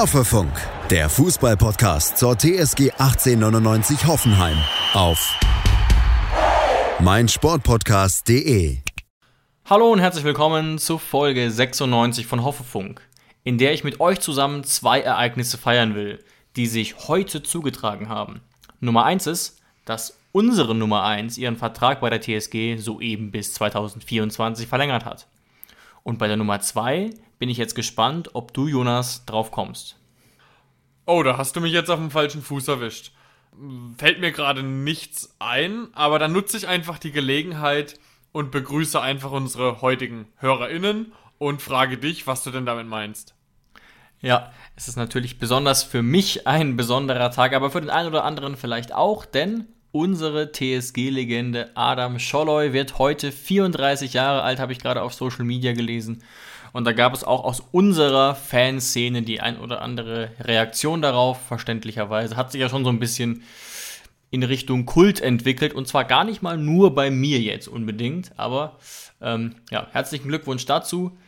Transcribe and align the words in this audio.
Hoffefunk, 0.00 0.50
der 0.88 1.10
Fußballpodcast 1.10 2.16
zur 2.16 2.34
TSG 2.34 2.90
1899 2.92 4.06
Hoffenheim 4.06 4.56
auf 4.94 5.38
meinsportpodcast.de. 7.00 8.78
Hallo 9.66 9.92
und 9.92 9.98
herzlich 9.98 10.24
willkommen 10.24 10.78
zu 10.78 10.96
Folge 10.96 11.50
96 11.50 12.26
von 12.26 12.42
Hoffefunk, 12.42 13.02
in 13.44 13.58
der 13.58 13.74
ich 13.74 13.84
mit 13.84 14.00
euch 14.00 14.20
zusammen 14.20 14.64
zwei 14.64 15.02
Ereignisse 15.02 15.58
feiern 15.58 15.94
will, 15.94 16.24
die 16.56 16.66
sich 16.66 17.06
heute 17.08 17.42
zugetragen 17.42 18.08
haben. 18.08 18.40
Nummer 18.80 19.04
eins 19.04 19.26
ist, 19.26 19.58
dass 19.84 20.16
unsere 20.32 20.74
Nummer 20.74 21.02
eins 21.02 21.36
ihren 21.36 21.58
Vertrag 21.58 22.00
bei 22.00 22.08
der 22.08 22.22
TSG 22.22 22.78
soeben 22.78 23.32
bis 23.32 23.52
2024 23.52 24.66
verlängert 24.66 25.04
hat. 25.04 25.26
Und 26.02 26.18
bei 26.18 26.28
der 26.28 26.36
Nummer 26.36 26.60
zwei 26.60 27.10
bin 27.38 27.48
ich 27.48 27.56
jetzt 27.56 27.74
gespannt, 27.74 28.30
ob 28.34 28.52
du, 28.54 28.66
Jonas, 28.66 29.24
drauf 29.26 29.50
kommst. 29.50 29.96
Oh, 31.06 31.22
da 31.22 31.36
hast 31.38 31.56
du 31.56 31.60
mich 31.60 31.72
jetzt 31.72 31.90
auf 31.90 31.98
dem 31.98 32.10
falschen 32.10 32.42
Fuß 32.42 32.68
erwischt. 32.68 33.12
Fällt 33.96 34.20
mir 34.20 34.32
gerade 34.32 34.62
nichts 34.62 35.34
ein, 35.38 35.88
aber 35.92 36.18
dann 36.18 36.32
nutze 36.32 36.56
ich 36.56 36.68
einfach 36.68 36.98
die 36.98 37.12
Gelegenheit 37.12 37.98
und 38.32 38.50
begrüße 38.50 39.00
einfach 39.00 39.32
unsere 39.32 39.80
heutigen 39.80 40.28
HörerInnen 40.36 41.12
und 41.38 41.62
frage 41.62 41.98
dich, 41.98 42.26
was 42.26 42.44
du 42.44 42.50
denn 42.50 42.66
damit 42.66 42.86
meinst. 42.86 43.34
Ja, 44.20 44.52
es 44.76 44.86
ist 44.86 44.96
natürlich 44.96 45.38
besonders 45.38 45.82
für 45.82 46.02
mich 46.02 46.46
ein 46.46 46.76
besonderer 46.76 47.30
Tag, 47.30 47.54
aber 47.54 47.70
für 47.70 47.80
den 47.80 47.90
einen 47.90 48.08
oder 48.08 48.24
anderen 48.24 48.56
vielleicht 48.56 48.94
auch, 48.94 49.24
denn 49.24 49.66
unsere 49.92 50.52
TSG-Legende 50.52 51.70
Adam 51.74 52.18
Scholloy 52.18 52.72
wird 52.72 52.98
heute 52.98 53.32
34 53.32 54.12
Jahre 54.12 54.42
alt, 54.42 54.58
habe 54.58 54.72
ich 54.72 54.78
gerade 54.78 55.02
auf 55.02 55.14
Social 55.14 55.44
Media 55.44 55.72
gelesen. 55.72 56.22
Und 56.72 56.84
da 56.84 56.92
gab 56.92 57.14
es 57.14 57.24
auch 57.24 57.44
aus 57.44 57.60
unserer 57.72 58.34
Fanszene 58.34 59.22
die 59.22 59.40
ein 59.40 59.58
oder 59.58 59.82
andere 59.82 60.30
Reaktion 60.40 61.02
darauf, 61.02 61.40
verständlicherweise. 61.46 62.36
Hat 62.36 62.52
sich 62.52 62.60
ja 62.60 62.68
schon 62.68 62.84
so 62.84 62.90
ein 62.90 63.00
bisschen 63.00 63.42
in 64.30 64.44
Richtung 64.44 64.86
Kult 64.86 65.20
entwickelt 65.20 65.74
und 65.74 65.88
zwar 65.88 66.04
gar 66.04 66.22
nicht 66.24 66.40
mal 66.40 66.56
nur 66.56 66.94
bei 66.94 67.10
mir 67.10 67.40
jetzt 67.40 67.66
unbedingt, 67.66 68.30
aber 68.36 68.78
ähm, 69.20 69.56
ja, 69.70 69.88
herzlichen 69.90 70.28
Glückwunsch 70.28 70.66
dazu 70.66 71.18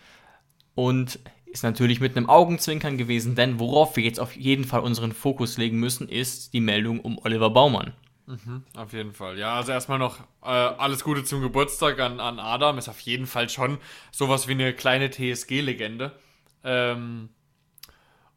und 0.77 1.19
ist 1.47 1.65
natürlich 1.65 2.01
mit 2.01 2.17
einem 2.17 2.29
Augenzwinkern 2.29 2.97
gewesen, 2.97 3.35
denn 3.35 3.59
worauf 3.59 3.97
wir 3.97 4.05
jetzt 4.05 4.21
auf 4.21 4.37
jeden 4.37 4.65
Fall 4.65 4.81
unseren 4.81 5.13
Fokus 5.13 5.59
legen 5.59 5.79
müssen, 5.79 6.09
ist 6.09 6.55
die 6.55 6.61
Meldung 6.61 7.01
um 7.01 7.19
Oliver 7.19 7.51
Baumann. 7.51 7.93
Mhm, 8.27 8.65
auf 8.77 8.93
jeden 8.93 9.13
Fall. 9.13 9.39
Ja, 9.39 9.55
also 9.57 9.73
erstmal 9.73 9.99
noch 9.99 10.21
äh, 10.43 10.47
alles 10.47 11.03
Gute 11.03 11.25
zum 11.25 11.43
Geburtstag 11.43 11.99
an, 12.01 12.21
an 12.21 12.39
Adam. 12.39 12.79
Ist 12.79 12.89
auf 12.89 13.01
jeden 13.01 13.27
Fall 13.27 13.49
schon 13.49 13.79
sowas 14.11 14.47
wie 14.49 14.53
eine 14.53 14.73
kleine 14.73 15.11
TSG-Legende. 15.11 16.13
Ähm, 16.65 17.31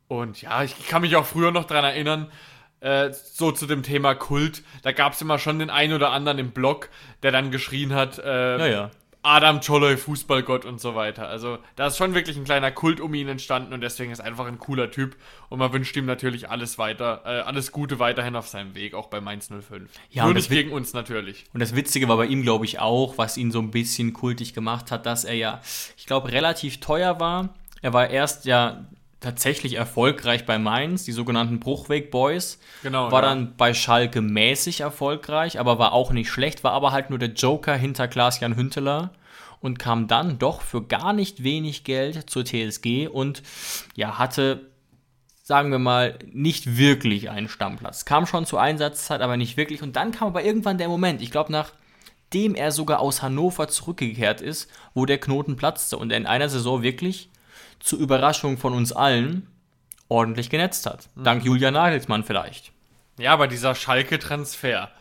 und 0.07 0.41
ja, 0.41 0.63
ich 0.63 0.87
kann 0.87 1.01
mich 1.01 1.15
auch 1.15 1.25
früher 1.25 1.51
noch 1.51 1.65
daran 1.65 1.85
erinnern, 1.85 2.31
äh, 2.79 3.11
so 3.11 3.51
zu 3.51 3.65
dem 3.65 3.83
Thema 3.83 4.15
Kult. 4.15 4.63
Da 4.83 4.91
gab 4.91 5.13
es 5.13 5.21
immer 5.21 5.39
schon 5.39 5.59
den 5.59 5.69
einen 5.69 5.93
oder 5.93 6.11
anderen 6.11 6.39
im 6.39 6.51
Blog, 6.51 6.89
der 7.23 7.31
dann 7.31 7.51
geschrien 7.51 7.93
hat, 7.93 8.19
äh, 8.19 8.57
ja, 8.57 8.67
ja. 8.67 8.91
Adam 9.25 9.59
Czoloi, 9.59 9.97
Fußballgott 9.97 10.65
und 10.65 10.79
so 10.79 10.93
weiter. 10.95 11.27
Also 11.27 11.57
da 11.75 11.87
ist 11.87 11.97
schon 11.97 12.13
wirklich 12.13 12.37
ein 12.37 12.43
kleiner 12.43 12.71
Kult 12.71 12.99
um 12.99 13.13
ihn 13.13 13.27
entstanden 13.27 13.73
und 13.73 13.81
deswegen 13.81 14.11
ist 14.11 14.19
er 14.19 14.25
einfach 14.25 14.45
ein 14.45 14.59
cooler 14.59 14.91
Typ 14.91 15.15
und 15.49 15.59
man 15.59 15.73
wünscht 15.73 15.95
ihm 15.97 16.05
natürlich 16.05 16.49
alles 16.49 16.77
weiter, 16.77 17.23
äh, 17.25 17.41
alles 17.41 17.71
Gute 17.71 17.99
weiterhin 17.99 18.35
auf 18.35 18.47
seinem 18.47 18.75
Weg, 18.75 18.93
auch 18.93 19.07
bei 19.07 19.21
Mainz 19.21 19.49
05. 19.49 19.89
Ja, 20.11 20.25
Nur 20.25 20.35
nicht 20.35 20.49
gegen 20.49 20.71
uns 20.71 20.93
natürlich. 20.93 21.45
Und 21.53 21.59
das 21.59 21.75
Witzige 21.75 22.07
war 22.07 22.17
bei 22.17 22.27
ihm, 22.27 22.43
glaube 22.43 22.65
ich, 22.65 22.79
auch, 22.79 23.17
was 23.17 23.37
ihn 23.37 23.51
so 23.51 23.59
ein 23.59 23.71
bisschen 23.71 24.13
kultig 24.13 24.53
gemacht 24.53 24.91
hat, 24.91 25.05
dass 25.05 25.23
er 25.23 25.35
ja, 25.35 25.61
ich 25.97 26.05
glaube, 26.05 26.31
relativ 26.31 26.79
teuer 26.79 27.19
war. 27.19 27.49
Er 27.81 27.93
war 27.93 28.09
erst 28.09 28.45
ja 28.45 28.85
tatsächlich 29.25 29.73
erfolgreich 29.73 30.45
bei 30.45 30.59
Mainz, 30.59 31.03
die 31.03 31.11
sogenannten 31.11 31.59
Bruchweg 31.59 32.11
Boys. 32.11 32.59
Genau. 32.83 33.11
War 33.11 33.23
ja. 33.23 33.29
dann 33.29 33.57
bei 33.57 33.73
Schalke 33.73 34.21
mäßig 34.21 34.81
erfolgreich, 34.81 35.59
aber 35.59 35.79
war 35.79 35.93
auch 35.93 36.11
nicht 36.11 36.29
schlecht, 36.29 36.63
war 36.63 36.73
aber 36.73 36.91
halt 36.91 37.09
nur 37.09 37.17
der 37.17 37.33
Joker 37.33 37.75
hinter 37.75 38.07
Klaas-Jan 38.07 38.55
Hünteler 38.55 39.11
und 39.61 39.79
kam 39.79 40.07
dann 40.07 40.37
doch 40.37 40.61
für 40.61 40.83
gar 40.83 41.11
nicht 41.11 41.43
wenig 41.43 41.83
Geld 41.83 42.29
zur 42.29 42.45
TSG 42.45 43.07
und 43.07 43.41
ja, 43.95 44.19
hatte, 44.19 44.69
sagen 45.41 45.71
wir 45.71 45.79
mal, 45.79 46.19
nicht 46.31 46.77
wirklich 46.77 47.31
einen 47.31 47.49
Stammplatz. 47.49 48.05
Kam 48.05 48.27
schon 48.27 48.45
zur 48.45 48.61
Einsatzzeit, 48.61 49.21
aber 49.21 49.37
nicht 49.37 49.57
wirklich. 49.57 49.81
Und 49.81 49.95
dann 49.95 50.11
kam 50.11 50.27
aber 50.27 50.43
irgendwann 50.43 50.77
der 50.77 50.87
Moment, 50.87 51.19
ich 51.19 51.31
glaube, 51.31 51.51
nachdem 51.51 52.53
er 52.53 52.71
sogar 52.71 52.99
aus 52.99 53.23
Hannover 53.23 53.67
zurückgekehrt 53.67 54.39
ist, 54.39 54.69
wo 54.93 55.07
der 55.07 55.17
Knoten 55.17 55.55
platzte 55.55 55.97
und 55.97 56.11
er 56.11 56.17
in 56.17 56.27
einer 56.27 56.49
Saison 56.49 56.83
wirklich 56.83 57.31
zur 57.85 57.99
Überraschung 57.99 58.57
von 58.57 58.73
uns 58.73 58.91
allen 58.91 59.47
ordentlich 60.09 60.49
genetzt 60.49 60.87
hat. 60.87 61.07
Mhm. 61.15 61.23
Dank 61.23 61.45
Julian 61.45 61.75
Nagelsmann 61.75 62.23
vielleicht. 62.23 62.71
Ja, 63.17 63.31
aber 63.31 63.47
dieser 63.47 63.75
Schalke-Transfer, 63.75 64.91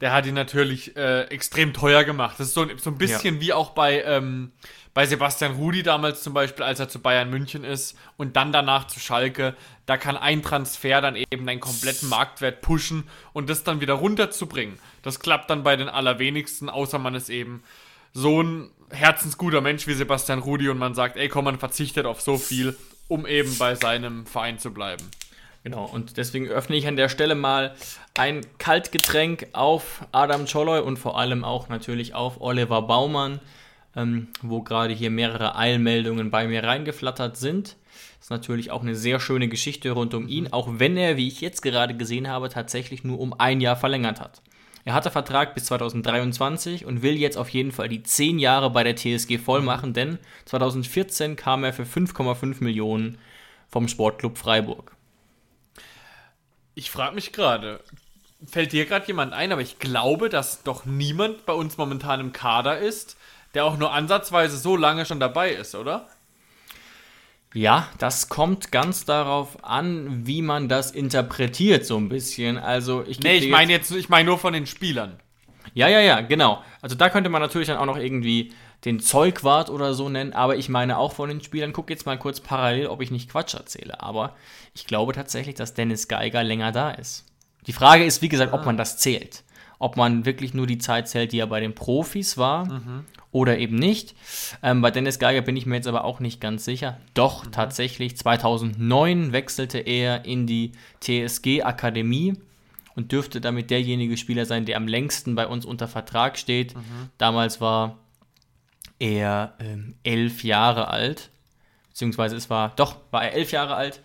der 0.00 0.12
hat 0.12 0.26
ihn 0.26 0.34
natürlich 0.34 0.96
äh, 0.96 1.22
extrem 1.28 1.72
teuer 1.72 2.02
gemacht. 2.02 2.34
Das 2.38 2.48
ist 2.48 2.54
so, 2.54 2.66
so 2.76 2.90
ein 2.90 2.98
bisschen 2.98 3.36
ja. 3.36 3.40
wie 3.40 3.52
auch 3.52 3.70
bei, 3.70 4.02
ähm, 4.02 4.50
bei 4.92 5.06
Sebastian 5.06 5.52
Rudi 5.52 5.84
damals 5.84 6.22
zum 6.22 6.34
Beispiel, 6.34 6.64
als 6.64 6.80
er 6.80 6.88
zu 6.88 6.98
Bayern 6.98 7.30
München 7.30 7.62
ist 7.62 7.96
und 8.16 8.36
dann 8.36 8.50
danach 8.50 8.88
zu 8.88 8.98
Schalke. 8.98 9.54
Da 9.86 9.96
kann 9.96 10.16
ein 10.16 10.42
Transfer 10.42 11.00
dann 11.00 11.14
eben 11.14 11.46
deinen 11.46 11.60
kompletten 11.60 12.08
Marktwert 12.08 12.60
pushen 12.60 13.04
und 13.32 13.48
das 13.48 13.62
dann 13.62 13.80
wieder 13.80 13.94
runterzubringen. 13.94 14.78
Das 15.02 15.20
klappt 15.20 15.48
dann 15.48 15.62
bei 15.62 15.76
den 15.76 15.88
allerwenigsten, 15.88 16.68
außer 16.68 16.98
man 16.98 17.14
ist 17.14 17.30
eben 17.30 17.62
so 18.12 18.42
ein 18.42 18.70
herzensguter 18.90 19.60
Mensch 19.60 19.86
wie 19.86 19.94
Sebastian 19.94 20.40
Rudi 20.40 20.68
und 20.68 20.78
man 20.78 20.94
sagt, 20.94 21.16
ey 21.16 21.28
komm, 21.28 21.46
man 21.46 21.58
verzichtet 21.58 22.06
auf 22.06 22.20
so 22.20 22.36
viel, 22.36 22.76
um 23.08 23.26
eben 23.26 23.56
bei 23.58 23.74
seinem 23.74 24.26
Verein 24.26 24.58
zu 24.58 24.72
bleiben. 24.72 25.04
Genau, 25.64 25.84
und 25.84 26.16
deswegen 26.16 26.48
öffne 26.48 26.76
ich 26.76 26.88
an 26.88 26.96
der 26.96 27.08
Stelle 27.08 27.36
mal 27.36 27.74
ein 28.18 28.40
Kaltgetränk 28.58 29.46
auf 29.52 30.04
Adam 30.10 30.46
Czoloy 30.46 30.80
und 30.80 30.98
vor 30.98 31.18
allem 31.18 31.44
auch 31.44 31.68
natürlich 31.68 32.14
auf 32.14 32.40
Oliver 32.40 32.82
Baumann, 32.82 33.40
ähm, 33.94 34.28
wo 34.42 34.62
gerade 34.62 34.92
hier 34.92 35.10
mehrere 35.10 35.54
Eilmeldungen 35.54 36.30
bei 36.30 36.48
mir 36.48 36.64
reingeflattert 36.64 37.36
sind. 37.36 37.76
Das 38.18 38.26
ist 38.26 38.30
natürlich 38.30 38.72
auch 38.72 38.82
eine 38.82 38.96
sehr 38.96 39.20
schöne 39.20 39.48
Geschichte 39.48 39.92
rund 39.92 40.14
um 40.14 40.26
ihn, 40.26 40.52
auch 40.52 40.68
wenn 40.78 40.96
er, 40.96 41.16
wie 41.16 41.28
ich 41.28 41.40
jetzt 41.40 41.62
gerade 41.62 41.96
gesehen 41.96 42.28
habe, 42.28 42.48
tatsächlich 42.48 43.04
nur 43.04 43.20
um 43.20 43.32
ein 43.38 43.60
Jahr 43.60 43.76
verlängert 43.76 44.20
hat. 44.20 44.42
Er 44.84 44.94
hatte 44.94 45.10
Vertrag 45.10 45.54
bis 45.54 45.66
2023 45.66 46.84
und 46.86 47.02
will 47.02 47.16
jetzt 47.16 47.38
auf 47.38 47.48
jeden 47.50 47.70
Fall 47.70 47.88
die 47.88 48.02
10 48.02 48.38
Jahre 48.38 48.70
bei 48.70 48.82
der 48.82 48.96
TSG 48.96 49.38
voll 49.38 49.62
machen, 49.62 49.92
denn 49.92 50.18
2014 50.46 51.36
kam 51.36 51.62
er 51.62 51.72
für 51.72 51.84
5,5 51.84 52.62
Millionen 52.62 53.18
vom 53.68 53.86
Sportclub 53.86 54.38
Freiburg. 54.38 54.96
Ich 56.74 56.90
frage 56.90 57.14
mich 57.14 57.32
gerade, 57.32 57.80
fällt 58.44 58.72
dir 58.72 58.86
gerade 58.86 59.06
jemand 59.06 59.32
ein, 59.34 59.52
aber 59.52 59.60
ich 59.60 59.78
glaube, 59.78 60.28
dass 60.28 60.62
doch 60.64 60.84
niemand 60.84 61.46
bei 61.46 61.52
uns 61.52 61.76
momentan 61.76 62.20
im 62.20 62.32
Kader 62.32 62.78
ist, 62.78 63.16
der 63.54 63.64
auch 63.64 63.76
nur 63.76 63.92
ansatzweise 63.92 64.56
so 64.56 64.76
lange 64.76 65.06
schon 65.06 65.20
dabei 65.20 65.50
ist, 65.52 65.74
oder? 65.74 66.08
Ja, 67.54 67.88
das 67.98 68.28
kommt 68.28 68.72
ganz 68.72 69.04
darauf 69.04 69.62
an, 69.62 70.26
wie 70.26 70.42
man 70.42 70.68
das 70.68 70.90
interpretiert, 70.90 71.84
so 71.84 71.98
ein 71.98 72.08
bisschen. 72.08 72.58
Also 72.58 73.04
ich 73.06 73.20
Nee, 73.20 73.36
ich 73.36 73.50
meine 73.50 73.72
jetzt, 73.72 73.90
ich 73.90 74.08
meine 74.08 74.26
nur 74.26 74.38
von 74.38 74.52
den 74.52 74.66
Spielern. 74.66 75.18
Ja, 75.74 75.88
ja, 75.88 76.00
ja, 76.00 76.20
genau. 76.20 76.62
Also 76.80 76.96
da 76.96 77.08
könnte 77.10 77.30
man 77.30 77.42
natürlich 77.42 77.68
dann 77.68 77.78
auch 77.78 77.86
noch 77.86 77.98
irgendwie 77.98 78.52
den 78.84 79.00
Zeugwart 79.00 79.70
oder 79.70 79.94
so 79.94 80.08
nennen, 80.08 80.32
aber 80.32 80.56
ich 80.56 80.68
meine 80.68 80.98
auch 80.98 81.12
von 81.12 81.28
den 81.28 81.40
Spielern, 81.42 81.72
guck 81.72 81.88
jetzt 81.90 82.04
mal 82.04 82.18
kurz 82.18 82.40
parallel, 82.40 82.88
ob 82.88 83.00
ich 83.00 83.10
nicht 83.10 83.30
Quatsch 83.30 83.54
erzähle. 83.54 84.00
Aber 84.00 84.34
ich 84.74 84.86
glaube 84.86 85.12
tatsächlich, 85.12 85.54
dass 85.54 85.74
Dennis 85.74 86.08
Geiger 86.08 86.42
länger 86.42 86.72
da 86.72 86.90
ist. 86.90 87.26
Die 87.66 87.72
Frage 87.72 88.04
ist, 88.04 88.22
wie 88.22 88.28
gesagt, 88.28 88.52
ob 88.52 88.66
man 88.66 88.76
das 88.76 88.98
zählt. 88.98 89.44
Ob 89.82 89.96
man 89.96 90.24
wirklich 90.24 90.54
nur 90.54 90.68
die 90.68 90.78
Zeit 90.78 91.08
zählt, 91.08 91.32
die 91.32 91.40
er 91.40 91.48
bei 91.48 91.58
den 91.58 91.74
Profis 91.74 92.38
war 92.38 92.66
mhm. 92.66 93.04
oder 93.32 93.58
eben 93.58 93.74
nicht. 93.74 94.14
Ähm, 94.62 94.80
bei 94.80 94.92
Dennis 94.92 95.18
Geiger 95.18 95.40
bin 95.40 95.56
ich 95.56 95.66
mir 95.66 95.74
jetzt 95.74 95.88
aber 95.88 96.04
auch 96.04 96.20
nicht 96.20 96.40
ganz 96.40 96.64
sicher. 96.64 97.00
Doch, 97.14 97.44
mhm. 97.44 97.50
tatsächlich, 97.50 98.16
2009 98.16 99.32
wechselte 99.32 99.78
er 99.78 100.24
in 100.24 100.46
die 100.46 100.70
TSG-Akademie 101.00 102.34
und 102.94 103.10
dürfte 103.10 103.40
damit 103.40 103.70
derjenige 103.70 104.16
Spieler 104.16 104.46
sein, 104.46 104.66
der 104.66 104.76
am 104.76 104.86
längsten 104.86 105.34
bei 105.34 105.48
uns 105.48 105.64
unter 105.64 105.88
Vertrag 105.88 106.38
steht. 106.38 106.76
Mhm. 106.76 107.10
Damals 107.18 107.60
war 107.60 107.98
er 109.00 109.54
ähm, 109.58 109.96
elf 110.04 110.44
Jahre 110.44 110.86
alt. 110.86 111.31
Beziehungsweise 111.92 112.36
es 112.36 112.48
war, 112.48 112.72
doch, 112.76 112.96
war 113.10 113.22
er 113.22 113.34
elf 113.34 113.52
Jahre 113.52 113.74
alt. 113.74 114.00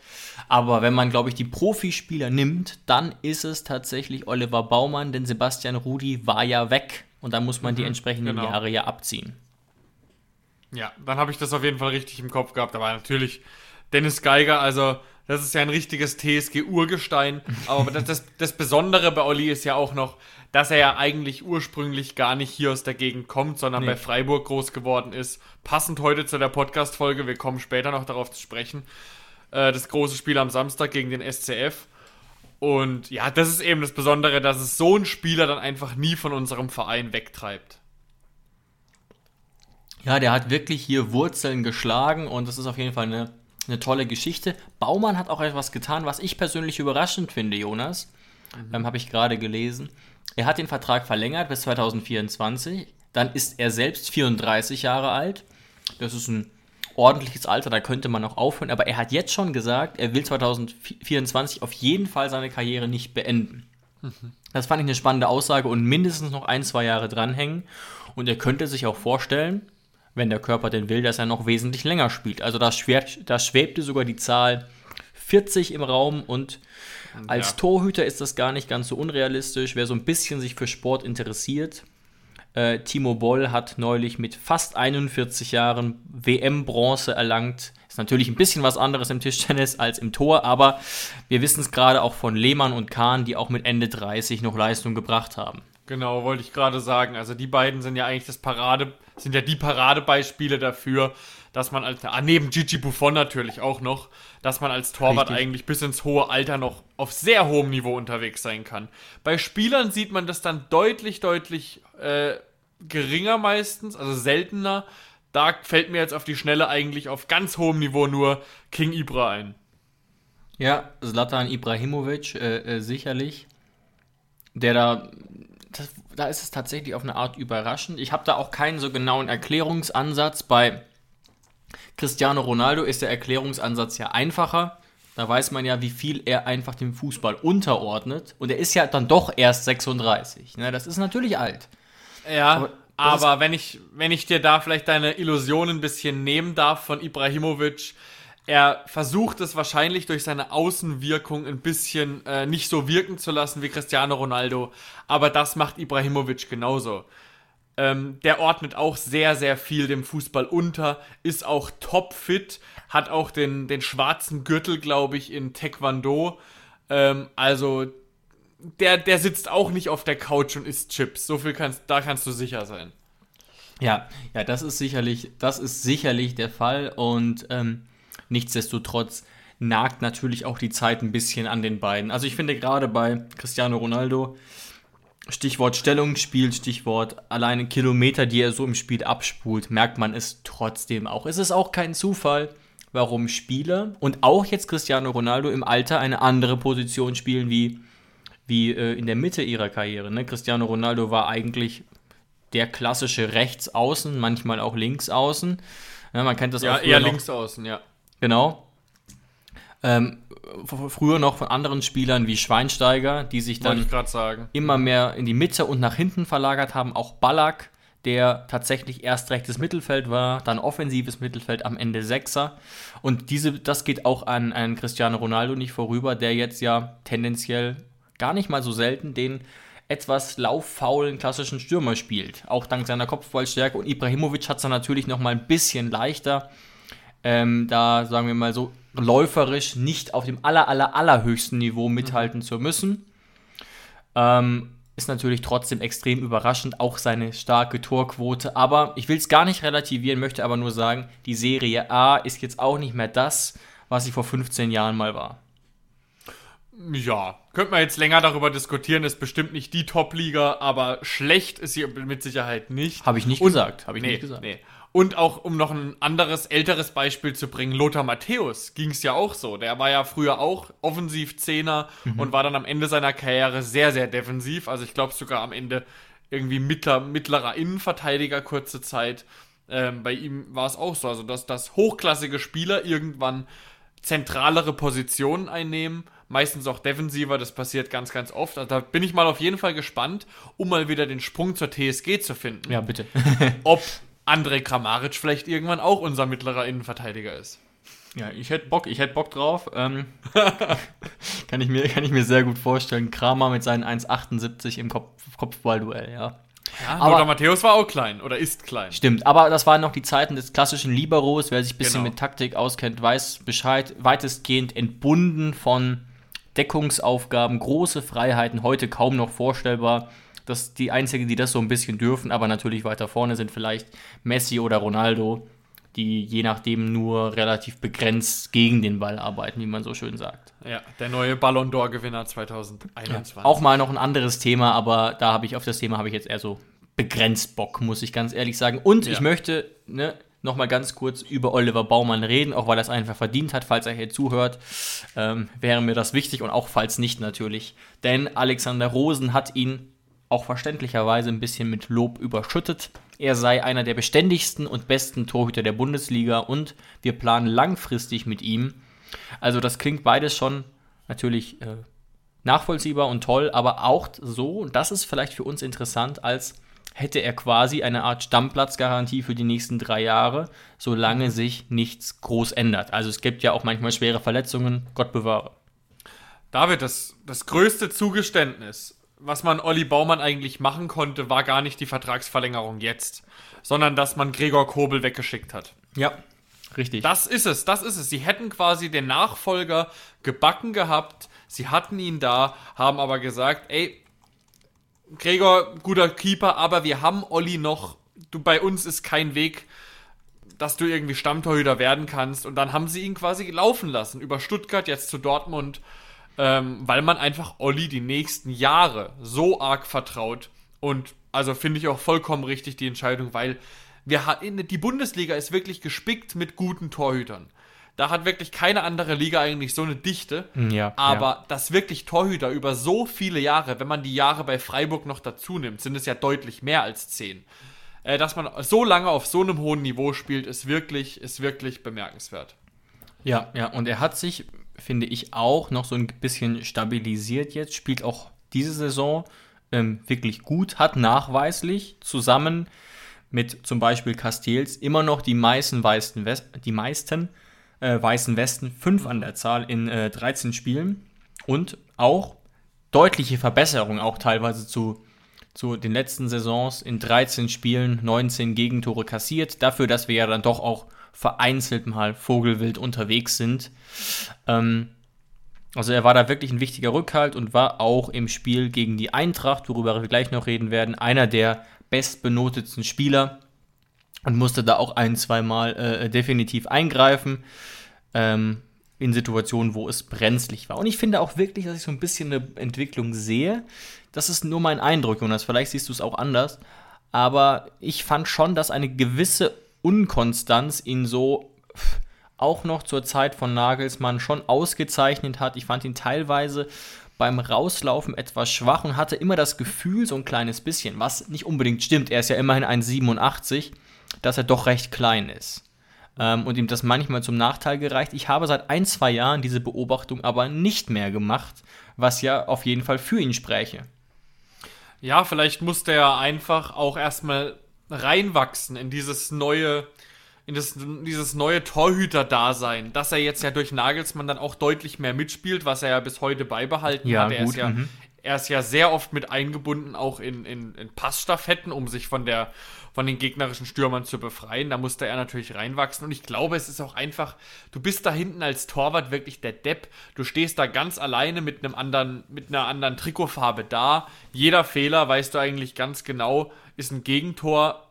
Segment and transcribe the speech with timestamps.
[0.49, 5.25] Aber wenn man, glaube ich, die Profispieler nimmt, dann ist es tatsächlich Oliver Baumann, denn
[5.25, 7.05] Sebastian Rudi war ja weg.
[7.21, 8.49] Und da muss man mhm, die entsprechenden genau.
[8.49, 9.37] Jahre ja abziehen.
[10.73, 12.75] Ja, dann habe ich das auf jeden Fall richtig im Kopf gehabt.
[12.75, 13.41] Aber natürlich
[13.93, 14.97] Dennis Geiger, also
[15.27, 17.41] das ist ja ein richtiges TSG-Urgestein.
[17.67, 20.17] Aber das, das, das, Besondere bei Olli ist ja auch noch,
[20.53, 23.89] dass er ja eigentlich ursprünglich gar nicht hier aus der Gegend kommt, sondern nee.
[23.89, 25.41] bei Freiburg groß geworden ist.
[25.63, 28.83] Passend heute zu der Podcast-Folge, wir kommen später noch darauf zu sprechen.
[29.51, 31.87] äh, das große Spiel am Samstag gegen den SCF.
[32.59, 36.15] Und ja, das ist eben das Besondere, dass es so ein Spieler dann einfach nie
[36.15, 37.79] von unserem Verein wegtreibt.
[40.03, 43.33] Ja, der hat wirklich hier Wurzeln geschlagen und das ist auf jeden Fall eine,
[43.67, 44.55] eine tolle Geschichte.
[44.79, 48.11] Baumann hat auch etwas getan, was ich persönlich überraschend finde, Jonas.
[48.55, 48.75] Mhm.
[48.75, 49.89] Ähm, Habe ich gerade gelesen.
[50.35, 52.87] Er hat den Vertrag verlängert bis 2024.
[53.13, 55.43] Dann ist er selbst 34 Jahre alt.
[55.99, 56.51] Das ist ein
[56.95, 58.71] ordentliches Alter, da könnte man noch aufhören.
[58.71, 63.13] Aber er hat jetzt schon gesagt, er will 2024 auf jeden Fall seine Karriere nicht
[63.13, 63.67] beenden.
[64.01, 64.33] Mhm.
[64.53, 67.63] Das fand ich eine spannende Aussage und mindestens noch ein, zwei Jahre dranhängen.
[68.15, 69.61] Und er könnte sich auch vorstellen,
[70.17, 72.41] wenn der Körper denn will, dass er noch wesentlich länger spielt.
[72.41, 74.67] Also da, schwebt, da schwebte sogar die Zahl
[75.13, 76.59] 40 im Raum und
[77.27, 77.55] als ja.
[77.57, 79.75] Torhüter ist das gar nicht ganz so unrealistisch.
[79.75, 81.83] Wer so ein bisschen sich für Sport interessiert,
[82.53, 87.73] äh, Timo Boll hat neulich mit fast 41 Jahren WM-Bronze erlangt.
[87.87, 90.79] Ist natürlich ein bisschen was anderes im Tischtennis als im Tor, aber
[91.29, 94.55] wir wissen es gerade auch von Lehmann und Kahn, die auch mit Ende 30 noch
[94.55, 95.61] Leistung gebracht haben.
[95.87, 97.15] Genau, wollte ich gerade sagen.
[97.15, 101.13] Also die beiden sind ja eigentlich das Parade, sind ja die Paradebeispiele dafür,
[101.53, 104.09] dass man als, ah, neben Gigi Buffon natürlich auch noch,
[104.41, 105.45] dass man als Torwart Richtig.
[105.45, 108.89] eigentlich bis ins hohe Alter noch auf sehr hohem Niveau unterwegs sein kann.
[109.23, 112.35] Bei Spielern sieht man das dann deutlich, deutlich äh,
[112.87, 114.85] geringer meistens, also seltener.
[115.31, 118.41] Da fällt mir jetzt auf die Schnelle eigentlich auf ganz hohem Niveau nur
[118.71, 119.55] King Ibra ein.
[120.57, 123.47] Ja, Zlatan Ibrahimovic, äh, äh, sicherlich.
[124.53, 125.09] Der da
[125.71, 127.99] das, da ist es tatsächlich auf eine Art überraschend.
[127.99, 130.43] Ich habe da auch keinen so genauen Erklärungsansatz.
[130.43, 130.83] Bei
[131.97, 134.77] Cristiano Ronaldo ist der Erklärungsansatz ja einfacher.
[135.15, 138.35] Da weiß man ja, wie viel er einfach dem Fußball unterordnet.
[138.37, 140.57] Und er ist ja dann doch erst 36.
[140.57, 140.71] Ne?
[140.71, 141.67] Das ist natürlich alt.
[142.31, 146.55] Ja, aber, aber wenn, ich, wenn ich dir da vielleicht deine Illusionen ein bisschen nehmen
[146.55, 147.95] darf von Ibrahimovic,
[148.47, 153.61] er versucht es wahrscheinlich durch seine Außenwirkung ein bisschen äh, nicht so wirken zu lassen
[153.61, 154.71] wie Cristiano Ronaldo,
[155.07, 157.03] aber das macht Ibrahimovic genauso.
[157.75, 163.31] Ähm, der ordnet auch sehr, sehr viel dem Fußball unter, ist auch topfit, hat auch
[163.31, 166.39] den, den schwarzen Gürtel, glaube ich, in Taekwondo.
[166.89, 167.85] Ähm, also
[168.79, 171.27] der, der sitzt auch nicht auf der Couch und isst Chips.
[171.27, 172.93] So viel kannst, da kannst du sicher sein.
[173.81, 177.83] Ja, ja, das ist sicherlich, das ist sicherlich der Fall und ähm,
[178.29, 179.23] Nichtsdestotrotz
[179.59, 182.11] nagt natürlich auch die Zeit ein bisschen an den beiden.
[182.11, 184.37] Also ich finde gerade bei Cristiano Ronaldo,
[185.29, 191.07] Stichwort Stellungsspiel, Stichwort alleine Kilometer, die er so im Spiel abspult, merkt man es trotzdem
[191.07, 191.25] auch.
[191.25, 192.49] Es ist auch kein Zufall,
[192.93, 197.79] warum Spieler und auch jetzt Cristiano Ronaldo im Alter eine andere Position spielen wie,
[198.45, 200.11] wie äh, in der Mitte ihrer Karriere.
[200.11, 200.23] Ne?
[200.23, 201.83] Cristiano Ronaldo war eigentlich
[202.53, 205.57] der klassische Rechtsaußen, manchmal auch Linksaußen.
[206.13, 207.81] Ja, man kennt das ja, auch eher Linksaußen, ja.
[208.19, 208.67] Genau.
[209.83, 210.19] Ähm,
[210.65, 213.85] früher noch von anderen Spielern wie Schweinsteiger, die sich dann
[214.53, 216.95] immer mehr in die Mitte und nach hinten verlagert haben.
[216.95, 217.69] Auch Ballack,
[218.05, 222.57] der tatsächlich erst rechtes Mittelfeld war, dann offensives Mittelfeld, am Ende Sechser.
[223.01, 227.77] Und diese, das geht auch an, an Cristiano Ronaldo nicht vorüber, der jetzt ja tendenziell
[228.17, 229.41] gar nicht mal so selten den
[229.89, 232.43] etwas lauffaulen klassischen Stürmer spielt.
[232.47, 233.77] Auch dank seiner Kopfballstärke.
[233.77, 236.49] Und Ibrahimovic hat es dann natürlich noch mal ein bisschen leichter
[237.27, 242.39] ähm, da sagen wir mal so läuferisch nicht auf dem aller, aller, allerhöchsten Niveau mithalten
[242.39, 242.43] mhm.
[242.43, 243.05] zu müssen.
[244.15, 248.55] Ähm, ist natürlich trotzdem extrem überraschend, auch seine starke Torquote.
[248.55, 252.41] Aber ich will es gar nicht relativieren, möchte aber nur sagen, die Serie A ist
[252.41, 255.43] jetzt auch nicht mehr das, was sie vor 15 Jahren mal war.
[256.93, 261.73] Ja, könnte man jetzt länger darüber diskutieren, ist bestimmt nicht die Top-Liga, aber schlecht ist
[261.73, 263.05] sie mit Sicherheit nicht.
[263.05, 264.41] Habe ich nicht Und, gesagt, habe ich nee, nicht gesagt.
[264.41, 264.59] Nee.
[264.97, 269.13] Und auch, um noch ein anderes, älteres Beispiel zu bringen, Lothar Matthäus ging es ja
[269.13, 269.57] auch so.
[269.57, 272.19] Der war ja früher auch Offensiv-Zehner mhm.
[272.19, 274.67] und war dann am Ende seiner Karriere sehr, sehr defensiv.
[274.67, 275.85] Also ich glaube sogar am Ende
[276.31, 279.25] irgendwie mittler, mittlerer Innenverteidiger kurze Zeit.
[279.69, 281.09] Ähm, bei ihm war es auch so.
[281.09, 283.45] Also dass, dass hochklassige Spieler irgendwann
[284.01, 288.57] zentralere Positionen einnehmen meistens auch defensiver, das passiert ganz, ganz oft.
[288.57, 290.27] Also da bin ich mal auf jeden Fall gespannt,
[290.57, 292.71] um mal wieder den Sprung zur TSG zu finden.
[292.71, 293.05] Ja, bitte.
[293.63, 293.81] Ob
[294.27, 297.59] Andrej Kramaric vielleicht irgendwann auch unser mittlerer Innenverteidiger ist.
[298.15, 299.69] Ja, ich hätte Bock, ich hätte Bock drauf.
[299.73, 300.05] Ähm,
[301.47, 303.11] kann, ich mir, kann ich mir sehr gut vorstellen.
[303.11, 306.39] Kramer mit seinen 1,78 im Kopf, Kopfballduell, ja.
[306.83, 308.91] Ja, aber Matthäus war auch klein oder ist klein.
[308.91, 311.49] Stimmt, aber das waren noch die Zeiten des klassischen Liberos.
[311.49, 312.09] Wer sich ein bisschen genau.
[312.09, 313.95] mit Taktik auskennt, weiß Bescheid.
[313.99, 316.05] Weitestgehend entbunden von
[316.57, 320.09] Deckungsaufgaben, große Freiheiten, heute kaum noch vorstellbar.
[320.47, 323.87] Das die einzigen, die das so ein bisschen dürfen, aber natürlich weiter vorne sind vielleicht
[324.23, 325.47] Messi oder Ronaldo,
[325.95, 330.53] die je nachdem nur relativ begrenzt gegen den Ball arbeiten, wie man so schön sagt.
[330.63, 333.35] Ja, der neue Ballon d'Or-Gewinner 2021.
[333.35, 336.07] Ja, auch mal noch ein anderes Thema, aber da habe ich auf das Thema habe
[336.07, 336.59] ich jetzt eher so
[336.95, 338.79] begrenzt Bock, muss ich ganz ehrlich sagen.
[338.83, 339.13] Und ja.
[339.13, 342.89] ich möchte ne, noch mal ganz kurz über Oliver Baumann reden, auch weil er es
[342.89, 344.59] einfach verdient hat, falls er hier zuhört,
[345.15, 347.75] ähm, wäre mir das wichtig und auch falls nicht natürlich.
[348.03, 349.91] Denn Alexander Rosen hat ihn
[350.29, 352.91] auch verständlicherweise ein bisschen mit Lob überschüttet.
[353.17, 358.41] Er sei einer der beständigsten und besten Torhüter der Bundesliga und wir planen langfristig mit
[358.41, 358.75] ihm.
[359.39, 360.65] Also das klingt beides schon
[361.07, 361.77] natürlich äh,
[362.43, 366.55] nachvollziehbar und toll, aber auch so, und das ist vielleicht für uns interessant, als
[366.93, 372.53] hätte er quasi eine Art Stammplatzgarantie für die nächsten drei Jahre, solange sich nichts groß
[372.53, 372.91] ändert.
[372.91, 375.51] Also es gibt ja auch manchmal schwere Verletzungen, Gott bewahre.
[376.49, 381.79] David, das, das größte Zugeständnis, was man Olli Baumann eigentlich machen konnte, war gar nicht
[381.79, 383.23] die Vertragsverlängerung jetzt,
[383.61, 385.73] sondern dass man Gregor Kobel weggeschickt hat.
[385.95, 386.17] Ja,
[386.75, 387.01] richtig.
[387.03, 388.09] Das ist es, das ist es.
[388.09, 389.91] Sie hätten quasi den Nachfolger
[390.23, 394.03] gebacken gehabt, sie hatten ihn da, haben aber gesagt, ey,
[395.17, 397.97] Gregor, guter Keeper, aber wir haben Olli noch.
[398.29, 399.65] Du, bei uns ist kein Weg,
[400.57, 402.45] dass du irgendwie Stammtorhüter werden kannst.
[402.45, 404.19] Und dann haben sie ihn quasi laufen lassen.
[404.19, 405.81] Über Stuttgart, jetzt zu Dortmund.
[406.37, 410.49] Ähm, weil man einfach Olli die nächsten Jahre so arg vertraut.
[410.79, 413.57] Und also finde ich auch vollkommen richtig die Entscheidung, weil
[414.05, 417.47] wir, die Bundesliga ist wirklich gespickt mit guten Torhütern.
[417.97, 420.47] Da hat wirklich keine andere Liga eigentlich so eine Dichte.
[420.53, 421.45] Hm, ja, aber ja.
[421.47, 425.57] dass wirklich Torhüter über so viele Jahre, wenn man die Jahre bei Freiburg noch dazu
[425.57, 427.43] nimmt, sind es ja deutlich mehr als zehn.
[428.03, 431.83] Äh, dass man so lange auf so einem hohen Niveau spielt, ist wirklich, ist wirklich
[431.83, 432.55] bemerkenswert.
[433.23, 434.45] Ja, ja, und er hat sich,
[434.77, 439.25] finde ich, auch noch so ein bisschen stabilisiert jetzt, spielt auch diese Saison
[439.71, 442.67] ähm, wirklich gut, hat nachweislich zusammen
[443.29, 447.29] mit zum Beispiel Castells immer noch die meisten, weißen West die meisten
[447.79, 451.05] äh, Weißen Westen, 5 an der Zahl in äh, 13 Spielen.
[451.45, 452.35] Und auch
[452.91, 455.03] deutliche Verbesserungen, auch teilweise zu,
[455.53, 460.41] zu den letzten Saisons in 13 Spielen 19 Gegentore kassiert, dafür, dass wir ja dann
[460.41, 460.87] doch auch
[461.17, 463.71] vereinzelt mal vogelwild unterwegs sind.
[464.45, 464.89] Ähm,
[465.73, 469.15] also er war da wirklich ein wichtiger Rückhalt und war auch im Spiel gegen die
[469.15, 473.39] Eintracht, worüber wir gleich noch reden werden, einer der bestbenotetsten Spieler
[474.25, 477.43] und musste da auch ein, zweimal äh, definitiv eingreifen.
[478.13, 478.61] Ähm,
[478.99, 480.77] in Situationen, wo es brenzlig war.
[480.79, 483.63] Und ich finde auch wirklich, dass ich so ein bisschen eine Entwicklung sehe.
[484.11, 485.43] Das ist nur mein Eindruck, Jonas.
[485.43, 486.57] Vielleicht siehst du es auch anders.
[487.11, 489.53] Aber ich fand schon, dass eine gewisse
[489.87, 491.49] Unkonstanz ihn so
[492.35, 495.55] auch noch zur Zeit von Nagelsmann schon ausgezeichnet hat.
[495.55, 496.67] Ich fand ihn teilweise
[497.17, 501.45] beim Rauslaufen etwas schwach und hatte immer das Gefühl, so ein kleines bisschen, was nicht
[501.45, 502.11] unbedingt stimmt.
[502.11, 503.71] Er ist ja immerhin 1,87
[504.21, 505.63] dass er doch recht klein ist.
[506.19, 508.13] Ähm, und ihm das manchmal zum Nachteil gereicht.
[508.13, 511.55] Ich habe seit ein, zwei Jahren diese Beobachtung aber nicht mehr gemacht,
[511.95, 513.83] was ja auf jeden Fall für ihn spräche.
[514.99, 517.57] Ja, vielleicht musste er einfach auch erstmal
[517.89, 519.87] reinwachsen in dieses neue,
[520.45, 525.13] in das, dieses neue Torhüter-Dasein, dass er jetzt ja durch Nagelsmann dann auch deutlich mehr
[525.13, 527.31] mitspielt, was er ja bis heute beibehalten ja, hat.
[527.31, 527.89] Er gut, ist ja, mhm.
[528.27, 532.25] Er ist ja sehr oft mit eingebunden, auch in, in, in Passstaffetten, um sich von
[532.25, 532.51] der
[532.93, 534.71] von den gegnerischen Stürmern zu befreien.
[534.71, 536.03] Da musste er natürlich reinwachsen.
[536.03, 537.35] Und ich glaube, es ist auch einfach,
[537.69, 539.87] du bist da hinten als Torwart wirklich der Depp.
[540.15, 544.07] Du stehst da ganz alleine mit einem anderen, mit einer anderen Trikotfarbe da.
[544.33, 547.87] Jeder Fehler, weißt du eigentlich ganz genau, ist ein Gegentor.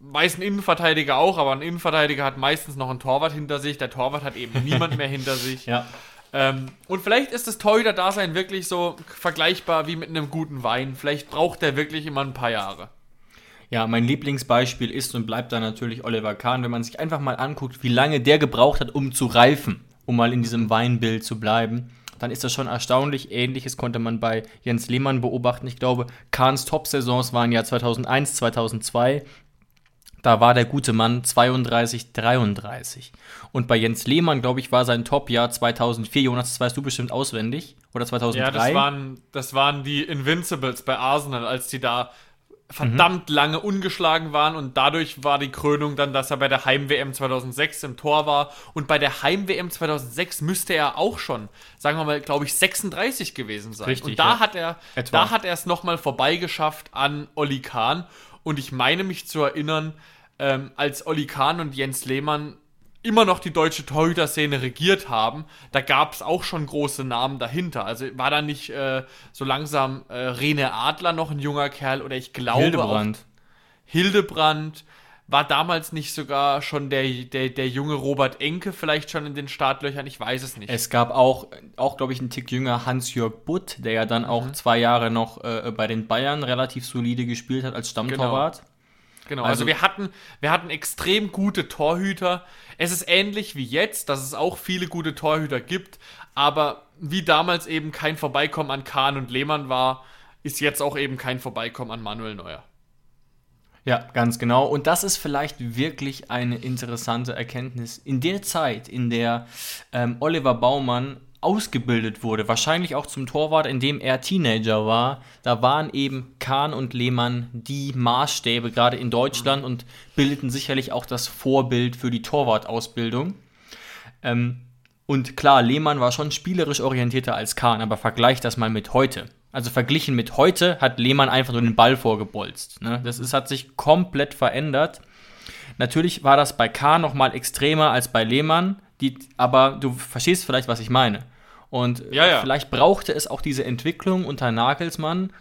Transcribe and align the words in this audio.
Weiß 0.00 0.36
ein 0.36 0.42
Innenverteidiger 0.42 1.16
auch, 1.16 1.38
aber 1.38 1.52
ein 1.52 1.62
Innenverteidiger 1.62 2.24
hat 2.24 2.36
meistens 2.36 2.76
noch 2.76 2.90
einen 2.90 3.00
Torwart 3.00 3.32
hinter 3.32 3.60
sich. 3.60 3.78
Der 3.78 3.88
Torwart 3.88 4.24
hat 4.24 4.36
eben 4.36 4.62
niemand 4.62 4.94
mehr 4.98 5.08
hinter 5.08 5.36
sich. 5.36 5.64
Ja. 5.64 5.86
Ähm, 6.32 6.66
und 6.86 7.02
vielleicht 7.02 7.32
ist 7.32 7.46
das 7.46 7.58
Torhüter-Dasein 7.58 8.34
wirklich 8.34 8.68
so 8.68 8.96
vergleichbar 9.06 9.86
wie 9.86 9.96
mit 9.96 10.08
einem 10.08 10.30
guten 10.30 10.62
Wein. 10.62 10.94
Vielleicht 10.94 11.30
braucht 11.30 11.62
der 11.62 11.76
wirklich 11.76 12.06
immer 12.06 12.22
ein 12.22 12.34
paar 12.34 12.50
Jahre. 12.50 12.88
Ja, 13.70 13.86
mein 13.86 14.04
Lieblingsbeispiel 14.04 14.90
ist 14.90 15.14
und 15.14 15.26
bleibt 15.26 15.52
da 15.52 15.60
natürlich 15.60 16.04
Oliver 16.04 16.34
Kahn, 16.34 16.62
wenn 16.64 16.72
man 16.72 16.82
sich 16.82 16.98
einfach 16.98 17.20
mal 17.20 17.34
anguckt, 17.34 17.82
wie 17.82 17.88
lange 17.88 18.20
der 18.20 18.38
gebraucht 18.38 18.80
hat, 18.80 18.94
um 18.94 19.12
zu 19.12 19.26
reifen, 19.26 19.84
um 20.06 20.16
mal 20.16 20.32
in 20.32 20.42
diesem 20.42 20.70
Weinbild 20.70 21.24
zu 21.24 21.38
bleiben. 21.38 21.90
Dann 22.18 22.30
ist 22.30 22.44
das 22.44 22.52
schon 22.52 22.66
erstaunlich. 22.66 23.30
Ähnliches 23.30 23.76
konnte 23.76 23.98
man 23.98 24.20
bei 24.20 24.42
Jens 24.62 24.88
Lehmann 24.88 25.20
beobachten. 25.20 25.66
Ich 25.66 25.76
glaube, 25.76 26.06
Kahns 26.32 26.64
Top-Saisons 26.64 27.32
waren 27.32 27.52
ja 27.52 27.64
2001, 27.64 28.34
2002. 28.34 29.22
Da 30.22 30.40
war 30.40 30.54
der 30.54 30.64
gute 30.64 30.92
Mann 30.92 31.24
32, 31.24 32.12
33. 32.12 33.12
Und 33.52 33.66
bei 33.66 33.76
Jens 33.76 34.06
Lehmann, 34.06 34.42
glaube 34.42 34.60
ich, 34.60 34.70
war 34.70 34.84
sein 34.84 35.04
Top-Jahr 35.04 35.50
2004. 35.50 36.22
Jonas, 36.22 36.50
das 36.50 36.60
weißt 36.60 36.76
du 36.76 36.82
bestimmt 36.82 37.12
auswendig. 37.12 37.76
Oder 37.94 38.06
2003. 38.06 38.44
Ja, 38.44 38.50
das 38.50 38.74
waren, 38.74 39.20
das 39.32 39.54
waren 39.54 39.82
die 39.82 40.02
Invincibles 40.02 40.82
bei 40.82 40.96
Arsenal, 40.96 41.46
als 41.46 41.68
die 41.68 41.80
da 41.80 42.10
verdammt 42.70 43.28
mhm. 43.28 43.34
lange 43.34 43.60
ungeschlagen 43.60 44.32
waren 44.32 44.54
und 44.54 44.76
dadurch 44.76 45.24
war 45.24 45.38
die 45.38 45.50
Krönung 45.50 45.96
dann, 45.96 46.12
dass 46.12 46.30
er 46.30 46.36
bei 46.36 46.46
der 46.46 46.64
Heim-WM 46.64 47.12
2006 47.12 47.82
im 47.82 47.96
Tor 47.96 48.26
war 48.26 48.52
und 48.74 48.86
bei 48.86 48.98
der 48.98 49.22
Heim-WM 49.22 49.70
2006 49.70 50.40
müsste 50.42 50.74
er 50.74 50.96
auch 50.96 51.18
schon, 51.18 51.48
sagen 51.78 51.98
wir 51.98 52.04
mal, 52.04 52.20
glaube 52.20 52.44
ich, 52.44 52.54
36 52.54 53.34
gewesen 53.34 53.72
sein. 53.72 53.86
Richtig, 53.86 54.10
und 54.10 54.18
da 54.18 54.34
ja. 54.34 54.38
hat 54.38 54.54
er, 54.54 54.76
Etwa. 54.94 55.18
da 55.18 55.30
hat 55.30 55.44
er 55.44 55.52
es 55.52 55.66
nochmal 55.66 55.98
vorbeigeschafft 55.98 56.94
an 56.94 57.26
Olli 57.34 57.60
Kahn 57.60 58.06
und 58.42 58.58
ich 58.58 58.72
meine 58.72 59.04
mich 59.04 59.26
zu 59.26 59.42
erinnern, 59.42 59.94
ähm, 60.38 60.70
als 60.76 61.06
Olli 61.06 61.26
Kahn 61.26 61.60
und 61.60 61.74
Jens 61.74 62.04
Lehmann 62.04 62.56
immer 63.02 63.24
noch 63.24 63.38
die 63.38 63.52
deutsche 63.52 63.86
Torhüter-Szene 63.86 64.60
regiert 64.62 65.08
haben, 65.08 65.46
da 65.72 65.80
gab 65.80 66.12
es 66.12 66.22
auch 66.22 66.42
schon 66.42 66.66
große 66.66 67.04
Namen 67.04 67.38
dahinter. 67.38 67.84
Also 67.84 68.06
war 68.18 68.30
da 68.30 68.42
nicht 68.42 68.70
äh, 68.70 69.04
so 69.32 69.44
langsam 69.44 70.04
äh, 70.08 70.14
Rene 70.14 70.72
Adler 70.72 71.12
noch 71.12 71.30
ein 71.30 71.38
junger 71.38 71.70
Kerl 71.70 72.02
oder 72.02 72.16
ich 72.16 72.32
glaube 72.32 72.62
Hildebrand. 72.62 73.18
Auch 73.18 73.22
Hildebrand. 73.86 74.84
War 75.30 75.46
damals 75.46 75.92
nicht 75.92 76.12
sogar 76.12 76.60
schon 76.60 76.90
der, 76.90 77.04
der, 77.04 77.50
der 77.50 77.68
junge 77.68 77.94
Robert 77.94 78.40
Enke 78.40 78.72
vielleicht 78.72 79.10
schon 79.10 79.26
in 79.26 79.34
den 79.34 79.46
Startlöchern? 79.46 80.04
Ich 80.06 80.18
weiß 80.18 80.42
es 80.42 80.56
nicht. 80.56 80.68
Es 80.68 80.90
gab 80.90 81.10
auch, 81.10 81.46
auch 81.76 81.96
glaube 81.96 82.12
ich, 82.12 82.18
einen 82.18 82.30
Tick 82.30 82.50
jünger 82.50 82.84
Hans-Jörg 82.84 83.44
Butt, 83.44 83.76
der 83.78 83.92
ja 83.92 84.06
dann 84.06 84.24
auch 84.24 84.50
zwei 84.52 84.78
Jahre 84.78 85.10
noch 85.10 85.44
äh, 85.44 85.70
bei 85.70 85.86
den 85.86 86.08
Bayern 86.08 86.42
relativ 86.42 86.84
solide 86.84 87.26
gespielt 87.26 87.64
hat 87.64 87.74
als 87.74 87.90
Stammtorwart. 87.90 88.62
Genau, 89.28 89.42
also, 89.44 89.62
Also- 89.62 89.66
wir 89.68 89.80
hatten, 89.82 90.08
wir 90.40 90.50
hatten 90.50 90.68
extrem 90.68 91.30
gute 91.30 91.68
Torhüter. 91.68 92.44
Es 92.78 92.90
ist 92.90 93.04
ähnlich 93.08 93.54
wie 93.54 93.64
jetzt, 93.64 94.08
dass 94.08 94.24
es 94.24 94.34
auch 94.34 94.56
viele 94.58 94.88
gute 94.88 95.14
Torhüter 95.14 95.60
gibt, 95.60 96.00
aber 96.34 96.86
wie 96.98 97.22
damals 97.22 97.68
eben 97.68 97.92
kein 97.92 98.16
Vorbeikommen 98.16 98.72
an 98.72 98.82
Kahn 98.82 99.16
und 99.16 99.30
Lehmann 99.30 99.68
war, 99.68 100.04
ist 100.42 100.58
jetzt 100.60 100.82
auch 100.82 100.98
eben 100.98 101.16
kein 101.16 101.38
Vorbeikommen 101.38 101.92
an 101.92 102.02
Manuel 102.02 102.34
Neuer. 102.34 102.64
Ja, 103.84 104.06
ganz 104.12 104.38
genau. 104.38 104.66
Und 104.66 104.86
das 104.86 105.04
ist 105.04 105.16
vielleicht 105.16 105.76
wirklich 105.76 106.30
eine 106.30 106.56
interessante 106.56 107.32
Erkenntnis. 107.32 107.98
In 107.98 108.20
der 108.20 108.42
Zeit, 108.42 108.88
in 108.88 109.08
der 109.08 109.46
ähm, 109.92 110.16
Oliver 110.20 110.54
Baumann 110.54 111.16
ausgebildet 111.40 112.22
wurde, 112.22 112.48
wahrscheinlich 112.48 112.94
auch 112.94 113.06
zum 113.06 113.26
Torwart, 113.26 113.66
in 113.66 113.80
dem 113.80 113.98
er 113.98 114.20
Teenager 114.20 114.84
war, 114.84 115.22
da 115.42 115.62
waren 115.62 115.88
eben 115.94 116.34
Kahn 116.38 116.74
und 116.74 116.92
Lehmann 116.92 117.48
die 117.52 117.92
Maßstäbe, 117.94 118.70
gerade 118.70 118.98
in 118.98 119.10
Deutschland, 119.10 119.64
und 119.64 119.86
bildeten 120.16 120.50
sicherlich 120.50 120.92
auch 120.92 121.06
das 121.06 121.28
Vorbild 121.28 121.96
für 121.96 122.10
die 122.10 122.20
Torwartausbildung. 122.20 123.34
Ähm, 124.22 124.60
und 125.06 125.36
klar, 125.38 125.62
Lehmann 125.62 125.98
war 125.98 126.12
schon 126.12 126.30
spielerisch 126.30 126.80
orientierter 126.80 127.34
als 127.34 127.56
Kahn, 127.56 127.80
aber 127.80 127.96
vergleich 127.96 128.40
das 128.40 128.58
mal 128.58 128.70
mit 128.70 128.92
heute. 128.92 129.26
Also 129.52 129.70
verglichen 129.70 130.14
mit 130.14 130.36
heute 130.36 130.78
hat 130.80 130.98
Lehmann 130.98 131.28
einfach 131.28 131.52
nur 131.52 131.62
den 131.62 131.74
Ball 131.74 131.96
vorgebolzt. 131.96 132.82
Ne? 132.82 133.00
Das 133.04 133.18
ist, 133.18 133.32
hat 133.32 133.48
sich 133.48 133.76
komplett 133.76 134.34
verändert. 134.34 135.00
Natürlich 135.78 136.22
war 136.22 136.36
das 136.36 136.56
bei 136.56 136.68
Kahn 136.68 137.00
noch 137.00 137.14
mal 137.14 137.34
extremer 137.34 137.90
als 137.90 138.08
bei 138.08 138.22
Lehmann, 138.22 138.80
die, 139.00 139.18
aber 139.36 139.78
du 139.80 139.92
verstehst 139.92 140.44
vielleicht, 140.44 140.68
was 140.68 140.80
ich 140.80 140.90
meine. 140.90 141.24
Und 141.70 142.04
Ja, 142.12 142.26
ja. 142.26 142.40
vielleicht 142.40 142.70
brauchte 142.70 143.12
es 143.12 143.26
auch 143.26 143.40
diese 143.40 143.64
Entwicklung 143.64 144.24
unter 144.24 144.52
Nagelsmann 144.52 145.32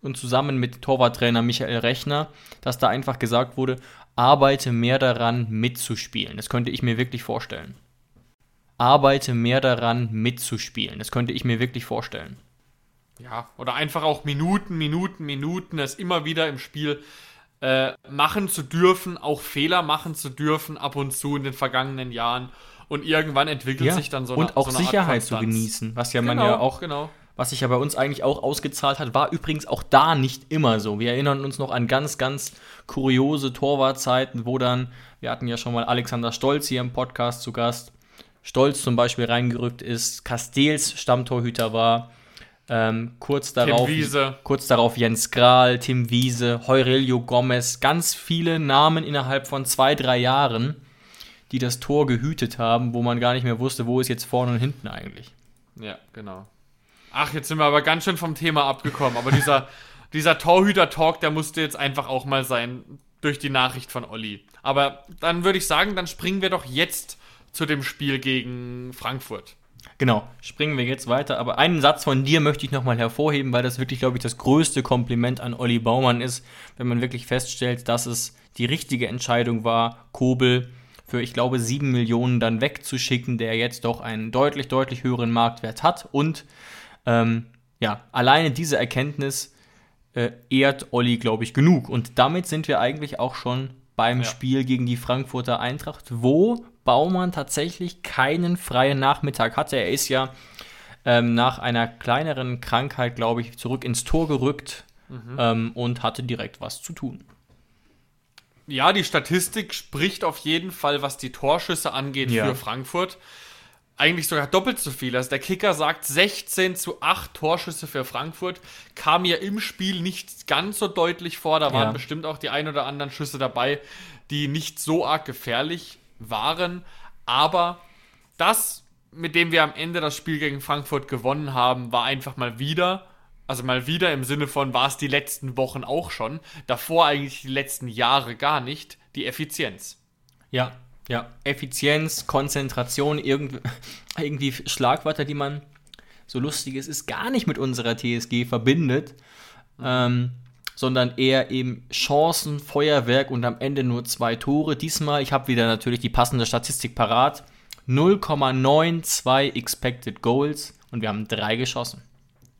und 0.00 0.16
zusammen 0.16 0.56
mit 0.56 0.82
Torwarttrainer 0.82 1.42
Michael 1.42 1.78
Rechner, 1.78 2.28
dass 2.60 2.78
da 2.78 2.88
einfach 2.88 3.18
gesagt 3.18 3.56
wurde, 3.56 3.76
arbeite 4.16 4.72
mehr 4.72 4.98
daran 4.98 5.46
mitzuspielen. 5.50 6.36
Das 6.36 6.48
könnte 6.48 6.70
ich 6.70 6.82
mir 6.82 6.98
wirklich 6.98 7.22
vorstellen. 7.22 7.74
Arbeite 8.78 9.34
mehr 9.34 9.60
daran 9.60 10.08
mitzuspielen. 10.10 10.98
Das 10.98 11.12
könnte 11.12 11.32
ich 11.32 11.44
mir 11.44 11.60
wirklich 11.60 11.84
vorstellen. 11.84 12.36
Ja, 13.22 13.48
oder 13.56 13.74
einfach 13.74 14.02
auch 14.02 14.24
Minuten, 14.24 14.76
Minuten, 14.76 15.24
Minuten, 15.24 15.78
es 15.78 15.94
immer 15.94 16.24
wieder 16.24 16.48
im 16.48 16.58
Spiel 16.58 17.02
äh, 17.60 17.92
machen 18.10 18.48
zu 18.48 18.62
dürfen, 18.62 19.16
auch 19.16 19.40
Fehler 19.40 19.82
machen 19.82 20.14
zu 20.14 20.28
dürfen, 20.28 20.76
ab 20.76 20.96
und 20.96 21.12
zu 21.12 21.36
in 21.36 21.44
den 21.44 21.52
vergangenen 21.52 22.10
Jahren. 22.10 22.48
Und 22.88 23.04
irgendwann 23.04 23.48
entwickelt 23.48 23.94
sich 23.94 24.10
dann 24.10 24.26
so 24.26 24.34
eine 24.34 24.42
und 24.42 24.56
auch 24.56 24.68
so 24.68 24.76
eine 24.76 24.78
Art 24.78 24.86
Sicherheit 24.86 25.22
zu 25.22 25.38
genießen, 25.38 25.94
was 25.94 26.12
ja 26.12 26.20
man 26.20 26.36
Genau, 26.36 26.50
ja 26.50 26.58
auch, 26.58 26.80
genau. 26.80 27.08
was 27.36 27.50
sich 27.50 27.60
ja 27.60 27.68
bei 27.68 27.76
uns 27.76 27.94
eigentlich 27.94 28.24
auch 28.24 28.42
ausgezahlt 28.42 28.98
hat, 28.98 29.14
war 29.14 29.32
übrigens 29.32 29.66
auch 29.66 29.82
da 29.82 30.14
nicht 30.14 30.52
immer 30.52 30.80
so. 30.80 30.98
Wir 30.98 31.12
erinnern 31.12 31.44
uns 31.44 31.58
noch 31.58 31.70
an 31.70 31.86
ganz, 31.86 32.18
ganz 32.18 32.52
kuriose 32.86 33.52
Torwartzeiten, 33.52 34.44
wo 34.44 34.58
dann, 34.58 34.92
wir 35.20 35.30
hatten 35.30 35.46
ja 35.46 35.56
schon 35.56 35.72
mal 35.72 35.84
Alexander 35.84 36.32
Stolz 36.32 36.66
hier 36.66 36.80
im 36.80 36.92
Podcast 36.92 37.42
zu 37.42 37.52
Gast, 37.52 37.92
Stolz 38.42 38.82
zum 38.82 38.96
Beispiel 38.96 39.26
reingerückt 39.26 39.80
ist, 39.80 40.24
Castells 40.24 40.92
Stammtorhüter 41.00 41.72
war, 41.72 42.10
ähm, 42.74 43.16
kurz 43.18 43.52
darauf, 43.52 43.90
kurz 44.44 44.66
darauf 44.66 44.96
Jens 44.96 45.30
Grahl, 45.30 45.78
Tim 45.78 46.08
Wiese, 46.08 46.66
Heurelio 46.66 47.20
Gomez, 47.20 47.80
ganz 47.80 48.14
viele 48.14 48.58
Namen 48.58 49.04
innerhalb 49.04 49.46
von 49.46 49.66
zwei, 49.66 49.94
drei 49.94 50.16
Jahren, 50.16 50.76
die 51.50 51.58
das 51.58 51.80
Tor 51.80 52.06
gehütet 52.06 52.58
haben, 52.58 52.94
wo 52.94 53.02
man 53.02 53.20
gar 53.20 53.34
nicht 53.34 53.44
mehr 53.44 53.58
wusste, 53.58 53.84
wo 53.84 54.00
ist 54.00 54.08
jetzt 54.08 54.24
vorne 54.24 54.52
und 54.52 54.58
hinten 54.58 54.88
eigentlich. 54.88 55.32
Ja, 55.76 55.98
genau. 56.14 56.46
Ach, 57.12 57.34
jetzt 57.34 57.48
sind 57.48 57.58
wir 57.58 57.66
aber 57.66 57.82
ganz 57.82 58.04
schön 58.04 58.16
vom 58.16 58.34
Thema 58.34 58.64
abgekommen. 58.64 59.18
Aber 59.18 59.30
dieser, 59.30 59.68
dieser 60.14 60.38
Torhüter-Talk, 60.38 61.20
der 61.20 61.30
musste 61.30 61.60
jetzt 61.60 61.76
einfach 61.76 62.08
auch 62.08 62.24
mal 62.24 62.42
sein 62.42 62.84
durch 63.20 63.38
die 63.38 63.50
Nachricht 63.50 63.92
von 63.92 64.06
Olli. 64.06 64.46
Aber 64.62 65.04
dann 65.20 65.44
würde 65.44 65.58
ich 65.58 65.66
sagen, 65.66 65.94
dann 65.94 66.06
springen 66.06 66.40
wir 66.40 66.48
doch 66.48 66.64
jetzt 66.64 67.18
zu 67.52 67.66
dem 67.66 67.82
Spiel 67.82 68.18
gegen 68.18 68.94
Frankfurt. 68.94 69.56
Genau, 69.98 70.26
springen 70.40 70.76
wir 70.78 70.84
jetzt 70.84 71.06
weiter. 71.08 71.38
Aber 71.38 71.58
einen 71.58 71.80
Satz 71.80 72.04
von 72.04 72.24
dir 72.24 72.40
möchte 72.40 72.64
ich 72.64 72.72
nochmal 72.72 72.98
hervorheben, 72.98 73.52
weil 73.52 73.62
das 73.62 73.78
wirklich, 73.78 74.00
glaube 74.00 74.16
ich, 74.16 74.22
das 74.22 74.38
größte 74.38 74.82
Kompliment 74.82 75.40
an 75.40 75.54
Olli 75.54 75.78
Baumann 75.78 76.20
ist, 76.20 76.44
wenn 76.76 76.86
man 76.86 77.00
wirklich 77.00 77.26
feststellt, 77.26 77.88
dass 77.88 78.06
es 78.06 78.36
die 78.58 78.64
richtige 78.64 79.08
Entscheidung 79.08 79.64
war, 79.64 80.06
Kobel 80.12 80.70
für, 81.06 81.20
ich 81.20 81.34
glaube, 81.34 81.58
sieben 81.58 81.90
Millionen 81.90 82.40
dann 82.40 82.60
wegzuschicken, 82.60 83.38
der 83.38 83.56
jetzt 83.56 83.84
doch 83.84 84.00
einen 84.00 84.30
deutlich, 84.30 84.68
deutlich 84.68 85.04
höheren 85.04 85.30
Marktwert 85.30 85.82
hat. 85.82 86.08
Und 86.10 86.44
ähm, 87.06 87.46
ja, 87.80 88.04
alleine 88.12 88.50
diese 88.50 88.78
Erkenntnis 88.78 89.54
äh, 90.14 90.30
ehrt 90.50 90.86
Olli, 90.92 91.18
glaube 91.18 91.44
ich, 91.44 91.54
genug. 91.54 91.88
Und 91.88 92.18
damit 92.18 92.46
sind 92.46 92.68
wir 92.68 92.80
eigentlich 92.80 93.18
auch 93.18 93.34
schon 93.34 93.70
beim 93.96 94.18
Ja. 94.20 94.24
Spiel 94.24 94.64
gegen 94.64 94.86
die 94.86 94.96
Frankfurter 94.96 95.60
Eintracht, 95.60 96.06
wo 96.10 96.64
Baumann 96.84 97.32
tatsächlich 97.32 98.02
keinen 98.02 98.56
freien 98.56 98.98
Nachmittag 98.98 99.56
hatte. 99.56 99.76
Er 99.76 99.90
ist 99.90 100.08
ja 100.08 100.30
ähm, 101.04 101.34
nach 101.34 101.58
einer 101.58 101.86
kleineren 101.86 102.60
Krankheit, 102.60 103.16
glaube 103.16 103.40
ich, 103.40 103.58
zurück 103.58 103.84
ins 103.84 104.04
Tor 104.04 104.28
gerückt 104.28 104.84
ähm, 105.38 105.72
und 105.74 106.02
hatte 106.02 106.22
direkt 106.22 106.60
was 106.60 106.80
zu 106.80 106.92
tun. 106.94 107.22
Ja, 108.66 108.92
die 108.92 109.04
Statistik 109.04 109.74
spricht 109.74 110.24
auf 110.24 110.38
jeden 110.38 110.70
Fall, 110.70 111.02
was 111.02 111.18
die 111.18 111.32
Torschüsse 111.32 111.92
angeht, 111.92 112.30
Ja. 112.30 112.46
für 112.46 112.54
Frankfurt. 112.54 113.18
Eigentlich 113.96 114.26
sogar 114.26 114.46
doppelt 114.46 114.78
so 114.78 114.90
viel. 114.90 115.14
Also 115.16 115.30
der 115.30 115.38
Kicker 115.38 115.74
sagt 115.74 116.04
16 116.04 116.76
zu 116.76 117.00
8 117.02 117.34
Torschüsse 117.34 117.86
für 117.86 118.04
Frankfurt. 118.04 118.60
Kam 118.94 119.24
ja 119.24 119.36
im 119.36 119.60
Spiel 119.60 120.00
nicht 120.00 120.46
ganz 120.46 120.78
so 120.78 120.88
deutlich 120.88 121.38
vor. 121.38 121.60
Da 121.60 121.72
waren 121.72 121.88
Ja. 121.88 121.92
bestimmt 121.92 122.26
auch 122.26 122.38
die 122.38 122.48
ein 122.50 122.66
oder 122.68 122.86
anderen 122.86 123.12
Schüsse 123.12 123.38
dabei, 123.38 123.80
die 124.30 124.48
nicht 124.48 124.78
so 124.78 125.06
arg 125.06 125.24
gefährlich 125.24 125.98
waren. 126.18 126.84
Aber 127.26 127.80
das, 128.38 128.84
mit 129.12 129.34
dem 129.34 129.52
wir 129.52 129.62
am 129.62 129.74
Ende 129.74 130.00
das 130.00 130.16
Spiel 130.16 130.38
gegen 130.38 130.60
Frankfurt 130.60 131.06
gewonnen 131.06 131.54
haben, 131.54 131.92
war 131.92 132.04
einfach 132.04 132.36
mal 132.36 132.58
wieder, 132.58 133.06
also 133.46 133.62
mal 133.62 133.86
wieder 133.86 134.12
im 134.12 134.24
Sinne 134.24 134.48
von, 134.48 134.72
war 134.74 134.88
es 134.88 134.96
die 134.96 135.06
letzten 135.06 135.56
Wochen 135.56 135.84
auch 135.84 136.10
schon, 136.10 136.40
davor 136.66 137.06
eigentlich 137.06 137.42
die 137.42 137.48
letzten 137.48 137.88
Jahre 137.88 138.34
gar 138.36 138.60
nicht, 138.60 138.98
die 139.14 139.26
Effizienz. 139.26 139.98
Ja, 140.50 140.72
ja. 141.08 141.28
Effizienz, 141.44 142.26
Konzentration, 142.26 143.18
irgend, 143.18 143.60
irgendwie 144.18 144.52
Schlagwörter, 144.52 145.24
die 145.24 145.34
man, 145.34 145.62
so 146.26 146.38
lustig 146.38 146.76
es 146.76 146.88
ist, 146.88 147.06
gar 147.06 147.30
nicht 147.30 147.46
mit 147.46 147.58
unserer 147.58 147.96
TSG 147.96 148.44
verbindet, 148.46 149.14
ähm, 149.82 150.32
sondern 150.74 151.16
eher 151.16 151.50
eben 151.50 151.86
Chancen, 151.90 152.58
Feuerwerk 152.58 153.30
und 153.30 153.44
am 153.44 153.56
Ende 153.58 153.84
nur 153.84 154.04
zwei 154.04 154.36
Tore. 154.36 154.76
Diesmal, 154.76 155.22
ich 155.22 155.32
habe 155.32 155.48
wieder 155.48 155.66
natürlich 155.66 156.00
die 156.00 156.08
passende 156.08 156.46
Statistik 156.46 156.94
parat, 156.94 157.44
0,92 157.88 159.54
Expected 159.54 160.22
Goals 160.22 160.78
und 160.90 161.02
wir 161.02 161.08
haben 161.08 161.28
drei 161.28 161.56
geschossen. 161.56 162.02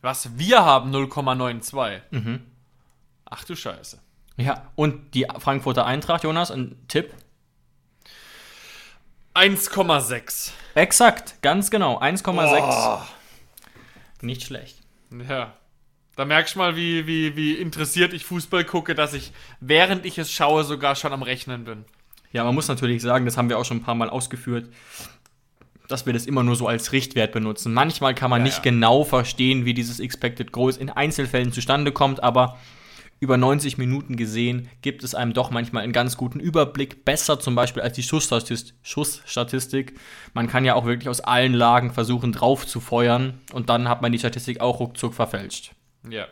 Was 0.02 0.37
wir 0.37 0.64
haben 0.64 0.94
0,92. 0.94 2.00
Ach 3.24 3.44
du 3.44 3.55
Scheiße. 3.55 3.98
Ja, 4.37 4.70
und 4.74 5.14
die 5.14 5.26
Frankfurter 5.38 5.87
Eintracht, 5.87 6.24
Jonas, 6.24 6.50
ein 6.50 6.76
Tipp? 6.88 7.14
1,6. 9.35 10.51
Exakt, 10.75 11.40
ganz 11.42 11.71
genau, 11.71 12.01
1,6. 12.01 12.61
Oh. 12.62 13.01
Nicht 14.21 14.42
schlecht. 14.42 14.79
Ja. 15.29 15.55
Da 16.16 16.27
merkst 16.27 16.55
du 16.55 16.59
mal, 16.59 16.77
wie, 16.77 17.07
wie, 17.07 17.37
wie 17.37 17.55
interessiert 17.55 18.12
ich 18.12 18.25
Fußball 18.27 18.64
gucke, 18.64 18.95
dass 18.95 19.14
ich, 19.14 19.33
während 19.61 20.05
ich 20.05 20.18
es 20.18 20.31
schaue, 20.31 20.64
sogar 20.64 20.95
schon 20.95 21.12
am 21.12 21.23
Rechnen 21.23 21.64
bin. 21.64 21.85
Ja, 22.33 22.45
man 22.45 22.55
muss 22.55 22.68
natürlich 22.68 23.01
sagen, 23.03 23.25
das 23.25 23.37
haben 23.37 23.49
wir 23.49 23.59
auch 23.59 23.64
schon 23.64 23.79
ein 23.79 23.83
paar 23.83 23.95
Mal 23.95 24.11
ausgeführt, 24.11 24.68
dass 25.88 26.05
wir 26.07 26.12
das 26.12 26.27
immer 26.27 26.42
nur 26.42 26.57
so 26.57 26.66
als 26.68 26.92
Richtwert 26.92 27.33
benutzen. 27.33 27.73
Manchmal 27.73 28.14
kann 28.14 28.31
man 28.31 28.40
Ja, 28.40 28.45
nicht 28.45 28.59
ja. 28.59 28.62
genau 28.62 29.05
verstehen, 29.05 29.64
wie 29.64 29.75
dieses 29.75 30.01
Expected 30.01 30.53
Goals 30.53 30.77
in 30.77 30.90
Einzelfällen 30.90 31.53
zustande 31.53 31.92
kommt, 31.92 32.23
aber 32.23 32.59
über 33.22 33.37
90 33.37 33.78
Minuten 33.78 34.16
gesehen 34.16 34.68
gibt 34.82 35.04
es 35.04 35.14
einem 35.14 35.32
doch 35.32 35.50
manchmal 35.50 35.85
einen 35.85 35.92
ganz 35.92 36.16
guten 36.16 36.40
Überblick. 36.40 37.04
Besser 37.04 37.38
zum 37.38 37.54
Beispiel 37.54 37.80
als 37.80 37.94
die 37.94 38.02
Schussstatist 38.02 38.74
Schussstatistik. 38.82 39.96
Man 40.35 40.48
kann 40.48 40.64
ja 40.64 40.74
auch 40.74 40.87
wirklich 40.87 41.08
aus 41.08 41.20
allen 41.20 41.54
Lagen 41.54 41.92
versuchen, 41.92 42.32
drauf 42.32 42.66
zu 42.66 42.80
feuern 42.80 43.38
und 43.52 43.70
dann 43.70 43.88
hat 43.88 44.02
man 44.02 44.11
die 44.11 44.18
Statistik 44.18 44.61
auch 44.61 44.80
ruckzuck 44.80 45.14
verfälscht. 45.14 45.70
Ja. 46.11 46.26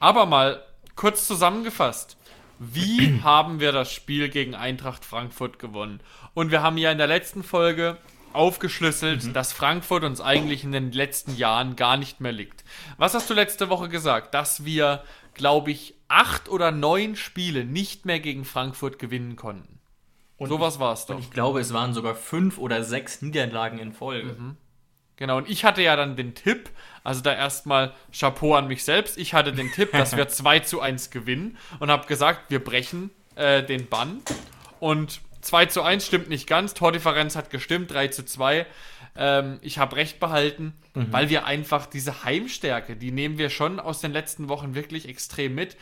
Aber 0.00 0.24
mal 0.24 0.62
kurz 0.94 1.26
zusammengefasst. 1.26 2.16
Wie 2.58 3.20
haben 3.22 3.60
wir 3.60 3.72
das 3.72 3.92
Spiel 3.92 4.30
gegen 4.30 4.54
Eintracht 4.54 5.04
Frankfurt 5.04 5.58
gewonnen? 5.58 6.00
Und 6.32 6.50
wir 6.50 6.62
haben 6.62 6.78
ja 6.78 6.90
in 6.90 6.98
der 6.98 7.08
letzten 7.08 7.42
Folge 7.42 7.98
aufgeschlüsselt, 8.32 9.36
dass 9.36 9.52
Frankfurt 9.52 10.02
uns 10.02 10.22
eigentlich 10.22 10.64
in 10.64 10.72
den 10.72 10.92
letzten 10.92 11.36
Jahren 11.36 11.76
gar 11.76 11.98
nicht 11.98 12.22
mehr 12.22 12.32
liegt. 12.32 12.64
Was 12.96 13.12
hast 13.12 13.28
du 13.28 13.34
letzte 13.34 13.68
Woche 13.68 13.90
gesagt? 13.90 14.32
Dass 14.32 14.64
wir, 14.64 15.02
glaube 15.34 15.70
ich, 15.72 15.95
acht 16.08 16.48
oder 16.48 16.70
neun 16.70 17.16
Spiele 17.16 17.64
nicht 17.64 18.06
mehr 18.06 18.20
gegen 18.20 18.44
Frankfurt 18.44 18.98
gewinnen 18.98 19.36
konnten. 19.36 19.80
Und 20.36 20.48
Sowas 20.48 20.78
war 20.78 20.92
es 20.92 21.06
doch. 21.06 21.16
Und 21.16 21.22
ich 21.22 21.30
glaube, 21.30 21.60
es 21.60 21.72
waren 21.72 21.94
sogar 21.94 22.14
fünf 22.14 22.58
oder 22.58 22.84
sechs 22.84 23.22
Niederlagen 23.22 23.78
in 23.78 23.92
Folge. 23.92 24.36
Genau, 25.16 25.38
und 25.38 25.48
ich 25.48 25.64
hatte 25.64 25.82
ja 25.82 25.96
dann 25.96 26.14
den 26.14 26.34
Tipp, 26.34 26.68
also 27.02 27.22
da 27.22 27.32
erstmal 27.32 27.94
Chapeau 28.12 28.54
an 28.54 28.68
mich 28.68 28.84
selbst, 28.84 29.16
ich 29.16 29.32
hatte 29.32 29.52
den 29.52 29.72
Tipp, 29.72 29.92
dass 29.92 30.14
wir 30.14 30.28
2 30.28 30.60
zu 30.60 30.80
1 30.82 31.10
gewinnen 31.10 31.56
und 31.80 31.90
habe 31.90 32.06
gesagt, 32.06 32.50
wir 32.50 32.62
brechen 32.62 33.10
äh, 33.34 33.62
den 33.62 33.88
Bann. 33.88 34.20
Und 34.78 35.22
2 35.46 35.66
zu 35.66 35.82
1 35.82 36.04
stimmt 36.04 36.28
nicht 36.28 36.48
ganz, 36.48 36.74
Tordifferenz 36.74 37.36
hat 37.36 37.50
gestimmt, 37.50 37.92
3 37.92 38.08
zu 38.08 38.24
2. 38.24 38.66
Ähm, 39.14 39.58
ich 39.62 39.78
habe 39.78 39.94
recht 39.94 40.18
behalten, 40.18 40.74
weil 40.92 41.28
wir 41.30 41.46
einfach 41.46 41.86
diese 41.86 42.24
Heimstärke, 42.24 42.96
die 42.96 43.12
nehmen 43.12 43.38
wir 43.38 43.48
schon 43.48 43.78
aus 43.78 44.00
den 44.00 44.12
letzten 44.12 44.48
Wochen 44.48 44.74
wirklich 44.74 45.08
extrem 45.08 45.54
mit. 45.54 45.76